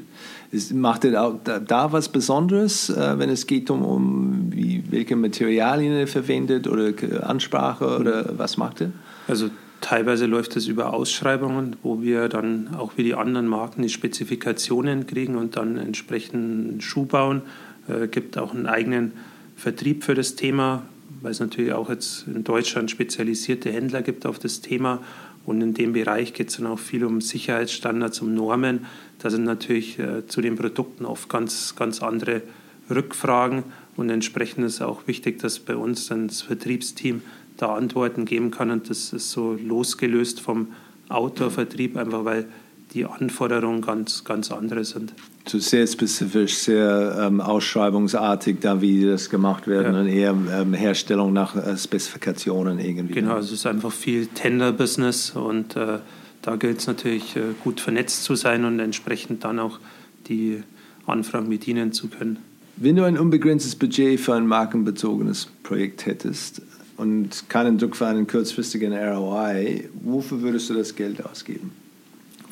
Ist, 0.51 0.73
macht 0.73 1.03
ihr 1.03 1.11
da, 1.11 1.59
da, 1.59 1.91
was 1.91 2.09
Besonderes, 2.09 2.89
äh, 2.89 3.19
wenn 3.19 3.29
es 3.29 3.45
geht 3.45 3.69
um, 3.69 3.83
um 3.83 4.47
wie, 4.51 4.83
welche 4.89 5.15
Materialien 5.15 5.97
ihr 5.97 6.07
verwendet 6.07 6.67
oder 6.67 6.93
Ansprache 7.27 7.97
oder 7.99 8.37
was 8.37 8.57
macht 8.57 8.81
ihr? 8.81 8.91
Also 9.27 9.49
teilweise 9.81 10.25
läuft 10.25 10.55
es 10.55 10.67
über 10.67 10.93
Ausschreibungen, 10.93 11.75
wo 11.83 12.01
wir 12.01 12.29
dann 12.29 12.69
auch 12.75 12.93
wie 12.95 13.03
die 13.03 13.13
anderen 13.13 13.47
Marken 13.47 13.83
die 13.83 13.89
Spezifikationen 13.89 15.05
kriegen 15.05 15.35
und 15.35 15.55
dann 15.55 15.77
entsprechend 15.77 16.71
einen 16.71 16.81
Schuh 16.81 17.05
bauen. 17.05 17.43
Äh, 17.87 18.07
gibt 18.07 18.37
auch 18.37 18.53
einen 18.55 18.65
eigenen 18.65 19.11
Vertrieb 19.55 20.05
für 20.05 20.15
das 20.15 20.35
Thema, 20.35 20.83
weil 21.21 21.31
es 21.31 21.39
natürlich 21.39 21.73
auch 21.73 21.89
jetzt 21.89 22.27
in 22.27 22.43
Deutschland 22.43 22.91
spezialisierte 22.91 23.71
Händler 23.71 24.01
gibt 24.01 24.25
auf 24.25 24.39
das 24.39 24.61
Thema. 24.61 25.01
Und 25.45 25.61
in 25.61 25.73
dem 25.73 25.93
Bereich 25.93 26.33
geht 26.33 26.49
es 26.49 26.57
dann 26.57 26.67
auch 26.67 26.79
viel 26.79 27.03
um 27.03 27.21
Sicherheitsstandards, 27.21 28.21
um 28.21 28.33
Normen. 28.33 28.85
Da 29.19 29.29
sind 29.29 29.43
natürlich 29.43 29.97
äh, 29.97 30.27
zu 30.27 30.41
den 30.41 30.55
Produkten 30.55 31.05
oft 31.05 31.29
ganz, 31.29 31.75
ganz 31.75 32.03
andere 32.03 32.41
Rückfragen. 32.89 33.63
Und 33.95 34.09
entsprechend 34.09 34.65
ist 34.65 34.81
auch 34.81 35.07
wichtig, 35.07 35.39
dass 35.39 35.59
bei 35.59 35.75
uns 35.75 36.07
dann 36.07 36.27
das 36.27 36.41
Vertriebsteam 36.41 37.21
da 37.57 37.73
Antworten 37.75 38.25
geben 38.25 38.51
kann. 38.51 38.71
Und 38.71 38.89
das 38.89 39.11
ist 39.13 39.31
so 39.31 39.53
losgelöst 39.53 40.39
vom 40.39 40.67
Outdoor-Vertrieb, 41.09 41.97
einfach 41.97 42.25
weil 42.25 42.45
die 42.93 43.05
Anforderungen 43.05 43.81
ganz, 43.81 44.23
ganz 44.23 44.51
andere 44.51 44.83
sind. 44.83 45.13
So 45.47 45.59
sehr 45.59 45.85
spezifisch, 45.85 46.55
sehr 46.55 47.17
ähm, 47.19 47.41
ausschreibungsartig, 47.41 48.57
da 48.61 48.81
wie 48.81 49.05
das 49.05 49.29
gemacht 49.29 49.67
wird 49.67 49.85
ja. 49.85 49.99
und 49.99 50.07
eher 50.07 50.31
ähm, 50.31 50.73
Herstellung 50.73 51.33
nach 51.33 51.55
äh, 51.55 51.77
Spezifikationen 51.77 52.79
irgendwie. 52.79 53.15
Genau, 53.15 53.35
also 53.35 53.53
es 53.53 53.59
ist 53.61 53.65
einfach 53.65 53.91
viel 53.91 54.27
Tender-Business 54.27 55.31
und 55.31 55.75
äh, 55.75 55.99
da 56.41 56.55
gilt 56.55 56.79
es 56.79 56.87
natürlich 56.87 57.35
äh, 57.35 57.41
gut 57.63 57.79
vernetzt 57.79 58.23
zu 58.23 58.35
sein 58.35 58.65
und 58.65 58.79
entsprechend 58.79 59.43
dann 59.43 59.59
auch 59.59 59.79
die 60.27 60.63
Anfragen 61.05 61.49
bedienen 61.49 61.91
zu 61.91 62.07
können. 62.07 62.39
Wenn 62.75 62.95
du 62.95 63.03
ein 63.03 63.17
unbegrenztes 63.17 63.75
Budget 63.75 64.19
für 64.19 64.35
ein 64.35 64.47
markenbezogenes 64.47 65.49
Projekt 65.63 66.05
hättest 66.05 66.61
und 66.97 67.49
keinen 67.49 67.77
Druck 67.77 67.95
für 67.95 68.07
einen 68.07 68.25
kurzfristigen 68.25 68.93
ROI, 68.93 69.89
wofür 70.01 70.41
würdest 70.41 70.69
du 70.69 70.75
das 70.75 70.95
Geld 70.95 71.25
ausgeben? 71.25 71.71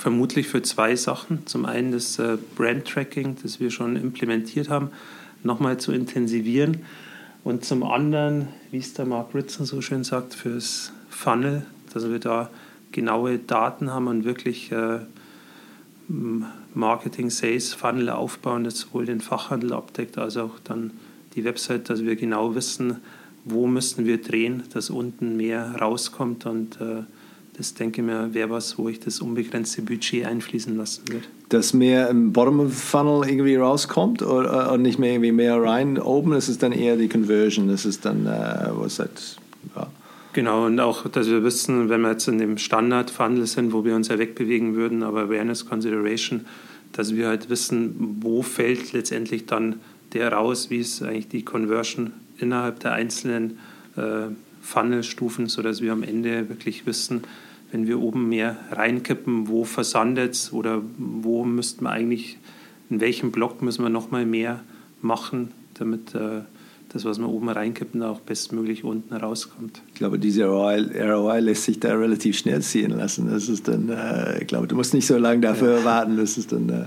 Vermutlich 0.07 0.47
für 0.47 0.61
zwei 0.61 0.95
Sachen. 0.95 1.45
Zum 1.47 1.65
einen 1.65 1.91
das 1.91 2.17
äh, 2.17 2.37
Brand-Tracking, 2.55 3.39
das 3.43 3.59
wir 3.59 3.71
schon 3.71 3.97
implementiert 3.97 4.69
haben, 4.69 4.91
nochmal 5.43 5.81
zu 5.81 5.91
intensivieren. 5.91 6.85
Und 7.43 7.65
zum 7.65 7.83
anderen, 7.83 8.47
wie 8.71 8.77
es 8.77 8.93
der 8.93 9.05
Mark 9.05 9.35
Ritson 9.35 9.65
so 9.65 9.81
schön 9.81 10.05
sagt, 10.05 10.33
fürs 10.33 10.93
Funnel, 11.09 11.65
dass 11.93 12.09
wir 12.09 12.19
da 12.19 12.49
genaue 12.93 13.37
Daten 13.37 13.91
haben 13.91 14.07
und 14.07 14.23
wirklich 14.23 14.71
äh, 14.71 14.99
Marketing, 16.73 17.29
Sales, 17.29 17.73
Funnel 17.73 18.09
aufbauen, 18.09 18.63
das 18.63 18.79
sowohl 18.79 19.07
den 19.07 19.19
Fachhandel 19.19 19.73
abdeckt, 19.73 20.17
als 20.17 20.37
auch 20.37 20.57
dann 20.63 20.91
die 21.35 21.43
Website, 21.43 21.89
dass 21.89 22.05
wir 22.05 22.15
genau 22.15 22.55
wissen, 22.55 23.01
wo 23.43 23.67
müssen 23.67 24.05
wir 24.05 24.21
drehen, 24.21 24.63
dass 24.71 24.89
unten 24.89 25.35
mehr 25.35 25.75
rauskommt 25.81 26.45
und 26.45 26.79
äh, 26.79 27.03
das 27.57 27.73
denke 27.73 28.01
ich 28.01 28.07
mir, 28.07 28.33
wäre 28.33 28.49
was, 28.51 28.77
wo 28.77 28.87
ich 28.87 28.99
das 28.99 29.19
unbegrenzte 29.19 29.81
Budget 29.81 30.25
einfließen 30.25 30.77
lassen 30.77 31.03
würde. 31.07 31.25
Dass 31.49 31.73
mehr 31.73 32.09
im 32.09 32.31
Bottom 32.31 32.59
of 32.59 32.73
Funnel 32.73 33.27
irgendwie 33.27 33.55
rauskommt 33.55 34.21
oder, 34.21 34.67
oder 34.67 34.77
nicht 34.77 34.99
mehr 34.99 35.13
irgendwie 35.13 35.31
mehr 35.31 35.61
rein 35.61 35.97
oben, 35.97 36.31
das 36.31 36.49
ist 36.49 36.61
dann 36.61 36.71
eher 36.71 36.97
die 36.97 37.09
Conversion, 37.09 37.67
das 37.67 37.85
ist 37.85 38.05
dann, 38.05 38.27
äh, 38.27 38.69
was 38.73 38.99
halt, 38.99 39.37
ja. 39.75 39.87
Genau, 40.33 40.67
und 40.67 40.79
auch, 40.79 41.07
dass 41.07 41.27
wir 41.27 41.43
wissen, 41.43 41.89
wenn 41.89 42.01
wir 42.01 42.11
jetzt 42.11 42.27
in 42.27 42.37
dem 42.37 42.59
Standard-Funnel 42.59 43.47
sind, 43.47 43.73
wo 43.73 43.83
wir 43.83 43.95
uns 43.95 44.07
ja 44.09 44.19
wegbewegen 44.19 44.75
würden, 44.75 45.01
aber 45.01 45.21
Awareness 45.21 45.65
Consideration, 45.65 46.45
dass 46.93 47.15
wir 47.15 47.27
halt 47.27 47.49
wissen, 47.49 48.17
wo 48.21 48.43
fällt 48.43 48.93
letztendlich 48.93 49.47
dann 49.47 49.79
der 50.13 50.31
raus, 50.33 50.69
wie 50.69 50.77
ist 50.77 51.01
eigentlich 51.01 51.27
die 51.27 51.43
Conversion 51.43 52.13
innerhalb 52.37 52.79
der 52.81 52.93
einzelnen 52.93 53.57
äh, 53.95 54.27
Funnel-Stufen, 54.61 55.47
sodass 55.47 55.81
wir 55.81 55.91
am 55.91 56.03
Ende 56.03 56.49
wirklich 56.49 56.85
wissen, 56.85 57.23
wenn 57.72 57.88
wir 57.88 57.99
oben 58.01 58.30
mehr 58.30 58.57
reinkippen, 58.72 59.47
wo 59.47 59.63
versandet 59.63 60.34
es 60.34 60.53
oder 60.53 60.82
wo 60.97 61.43
müssten 61.43 61.84
wir 61.84 61.91
eigentlich, 61.91 62.38
in 62.89 62.99
welchem 63.01 63.32
Block 63.32 63.61
müssen 63.61 63.84
wir 63.84 63.89
nochmal 63.89 64.26
mehr 64.26 64.61
machen, 65.01 65.51
damit 65.74 66.15
äh, 66.15 66.41
das, 66.89 67.05
was 67.05 67.20
wir 67.20 67.28
oben 67.28 67.49
reinkippen, 67.49 68.01
auch 68.01 68.22
bestmöglich 68.22 68.84
unten 68.84 69.13
rauskommt. 69.13 69.82
Ich 69.89 69.95
glaube, 69.95 70.20
diese 70.20 70.45
ROI, 70.45 70.80
ROI 70.97 71.39
lässt 71.39 71.65
sich 71.65 71.80
da 71.80 71.93
relativ 71.93 72.38
schnell 72.38 72.61
ziehen 72.61 72.91
lassen. 72.91 73.30
Das 73.30 73.49
ist 73.49 73.68
dann, 73.68 73.89
äh, 73.89 74.41
ich 74.41 74.47
glaube, 74.47 74.68
du 74.68 74.76
musst 74.76 74.93
nicht 74.93 75.05
so 75.05 75.18
lange 75.18 75.41
dafür 75.41 75.80
ja. 75.80 75.86
warten. 75.86 76.18
Das 76.18 76.38
ist 76.38 76.51
dann. 76.51 76.70
Äh, 76.70 76.86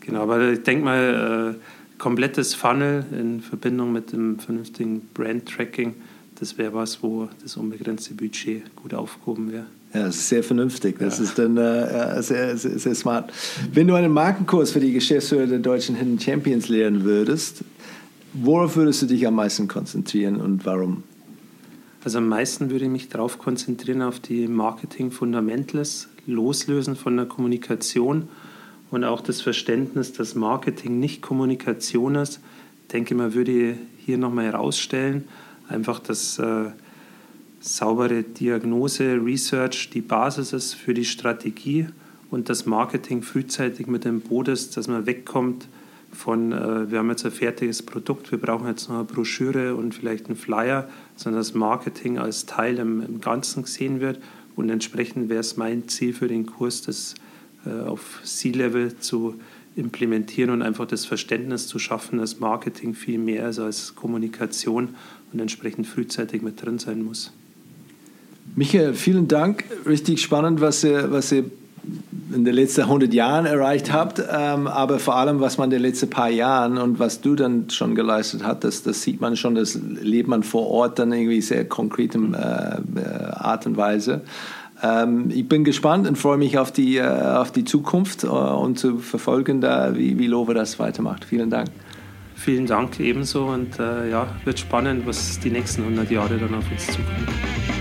genau, 0.00 0.22
aber 0.22 0.52
ich 0.52 0.62
denke 0.62 0.84
mal, 0.84 1.54
äh, 1.54 1.60
komplettes 1.98 2.54
Funnel 2.54 3.04
in 3.12 3.40
Verbindung 3.40 3.92
mit 3.92 4.12
dem 4.12 4.38
vernünftigen 4.38 5.02
Brand-Tracking, 5.14 5.94
das 6.40 6.58
wäre 6.58 6.74
was, 6.74 7.02
wo 7.02 7.28
das 7.42 7.56
unbegrenzte 7.56 8.14
Budget 8.14 8.74
gut 8.76 8.94
aufgehoben 8.94 9.52
wäre. 9.52 9.66
Ja, 9.94 10.02
das 10.06 10.16
ist 10.16 10.28
sehr 10.28 10.42
vernünftig. 10.42 10.98
Das 10.98 11.18
ja. 11.18 11.24
ist 11.24 11.38
dann 11.38 11.56
äh, 11.56 12.20
sehr, 12.20 12.56
sehr, 12.56 12.78
sehr, 12.78 12.94
smart. 12.96 13.32
Wenn 13.72 13.86
du 13.86 13.94
einen 13.94 14.12
Markenkurs 14.12 14.72
für 14.72 14.80
die 14.80 14.92
Geschäftsführer 14.92 15.46
der 15.46 15.60
deutschen 15.60 15.94
Hidden 15.94 16.18
Champions 16.18 16.68
lehren 16.68 17.04
würdest, 17.04 17.62
worauf 18.32 18.74
würdest 18.74 19.02
du 19.02 19.06
dich 19.06 19.24
am 19.24 19.36
meisten 19.36 19.68
konzentrieren 19.68 20.40
und 20.40 20.66
warum? 20.66 21.04
Also 22.02 22.18
am 22.18 22.28
meisten 22.28 22.70
würde 22.70 22.86
ich 22.86 22.90
mich 22.90 23.08
darauf 23.08 23.38
konzentrieren, 23.38 24.02
auf 24.02 24.18
die 24.18 24.48
Marketing 24.48 25.12
Fundamentals, 25.12 26.08
loslösen 26.26 26.96
von 26.96 27.16
der 27.16 27.26
Kommunikation 27.26 28.28
und 28.90 29.04
auch 29.04 29.20
das 29.20 29.40
Verständnis, 29.40 30.12
dass 30.12 30.34
Marketing 30.34 30.98
nicht 30.98 31.22
Kommunikation 31.22 32.16
ist. 32.16 32.40
Ich 32.82 32.88
denke, 32.88 33.14
man 33.14 33.32
würde 33.34 33.76
hier 33.98 34.18
nochmal 34.18 34.46
herausstellen, 34.46 35.24
einfach, 35.68 36.00
dass 36.00 36.38
äh, 36.40 36.66
saubere 37.64 38.22
Diagnose, 38.22 39.18
Research 39.24 39.88
die 39.88 40.02
Basis 40.02 40.52
ist 40.52 40.74
für 40.74 40.92
die 40.92 41.06
Strategie 41.06 41.86
und 42.30 42.50
das 42.50 42.66
Marketing 42.66 43.22
frühzeitig 43.22 43.86
mit 43.86 44.04
dem 44.04 44.20
Boot 44.20 44.48
ist, 44.48 44.76
dass 44.76 44.86
man 44.86 45.06
wegkommt 45.06 45.66
von, 46.12 46.52
äh, 46.52 46.90
wir 46.90 46.98
haben 46.98 47.08
jetzt 47.08 47.24
ein 47.24 47.32
fertiges 47.32 47.80
Produkt, 47.82 48.30
wir 48.30 48.38
brauchen 48.38 48.68
jetzt 48.68 48.90
noch 48.90 48.96
eine 48.96 49.04
Broschüre 49.04 49.76
und 49.76 49.94
vielleicht 49.94 50.26
einen 50.26 50.36
Flyer, 50.36 50.90
sondern 51.16 51.40
das 51.40 51.54
Marketing 51.54 52.18
als 52.18 52.44
Teil 52.44 52.78
im, 52.78 53.00
im 53.00 53.22
Ganzen 53.22 53.62
gesehen 53.62 54.00
wird 54.00 54.20
Und 54.56 54.68
entsprechend 54.68 55.30
wäre 55.30 55.40
es 55.40 55.56
mein 55.56 55.88
Ziel 55.88 56.12
für 56.12 56.28
den 56.28 56.44
Kurs, 56.44 56.82
das 56.82 57.14
äh, 57.64 57.70
auf 57.70 58.20
C-Level 58.24 58.98
zu 58.98 59.36
implementieren 59.74 60.50
und 60.50 60.60
einfach 60.60 60.86
das 60.86 61.06
Verständnis 61.06 61.66
zu 61.66 61.78
schaffen, 61.78 62.18
dass 62.18 62.40
Marketing 62.40 62.92
viel 62.92 63.18
mehr 63.18 63.48
ist 63.48 63.58
als 63.58 63.94
Kommunikation 63.94 64.90
und 65.32 65.40
entsprechend 65.40 65.86
frühzeitig 65.86 66.42
mit 66.42 66.62
drin 66.62 66.78
sein 66.78 67.02
muss. 67.02 67.32
Michael, 68.56 68.94
vielen 68.94 69.28
Dank. 69.28 69.64
Richtig 69.86 70.22
spannend, 70.22 70.60
was 70.60 70.84
ihr, 70.84 71.10
was 71.10 71.32
ihr 71.32 71.44
in 72.34 72.44
den 72.44 72.54
letzten 72.54 72.82
100 72.82 73.12
Jahren 73.14 73.46
erreicht 73.46 73.92
habt, 73.92 74.18
ähm, 74.18 74.66
aber 74.66 74.98
vor 74.98 75.16
allem, 75.16 75.40
was 75.40 75.58
man 75.58 75.66
in 75.66 75.70
den 75.70 75.82
letzten 75.82 76.10
paar 76.10 76.30
Jahren 76.30 76.78
und 76.78 76.98
was 76.98 77.20
du 77.20 77.36
dann 77.36 77.70
schon 77.70 77.94
geleistet 77.94 78.42
hast, 78.44 78.64
das, 78.64 78.82
das 78.82 79.02
sieht 79.02 79.20
man 79.20 79.36
schon, 79.36 79.54
das 79.54 79.74
lebt 79.74 80.28
man 80.28 80.42
vor 80.42 80.68
Ort 80.68 80.98
dann 80.98 81.12
irgendwie 81.12 81.40
sehr 81.40 81.64
konkretem 81.68 82.34
äh, 82.34 82.38
äh, 82.38 83.24
Art 83.32 83.66
und 83.66 83.76
Weise. 83.76 84.22
Ähm, 84.82 85.30
ich 85.32 85.48
bin 85.48 85.64
gespannt 85.64 86.08
und 86.08 86.16
freue 86.16 86.38
mich 86.38 86.58
auf 86.58 86.72
die, 86.72 86.96
äh, 86.96 87.06
auf 87.06 87.52
die 87.52 87.64
Zukunft 87.64 88.24
äh, 88.24 88.28
und 88.28 88.78
zu 88.78 88.98
verfolgen, 88.98 89.60
da, 89.60 89.96
wie, 89.96 90.18
wie 90.18 90.26
Lowe 90.26 90.54
das 90.54 90.78
weitermacht. 90.78 91.24
Vielen 91.24 91.50
Dank. 91.50 91.68
Vielen 92.34 92.66
Dank 92.66 92.98
ebenso 92.98 93.46
und 93.46 93.78
äh, 93.78 94.10
ja, 94.10 94.26
wird 94.44 94.58
spannend, 94.58 95.06
was 95.06 95.38
die 95.38 95.50
nächsten 95.50 95.82
100 95.82 96.10
Jahre 96.10 96.36
dann 96.36 96.54
auf 96.54 96.70
uns 96.70 96.86
zukommt. 96.86 97.73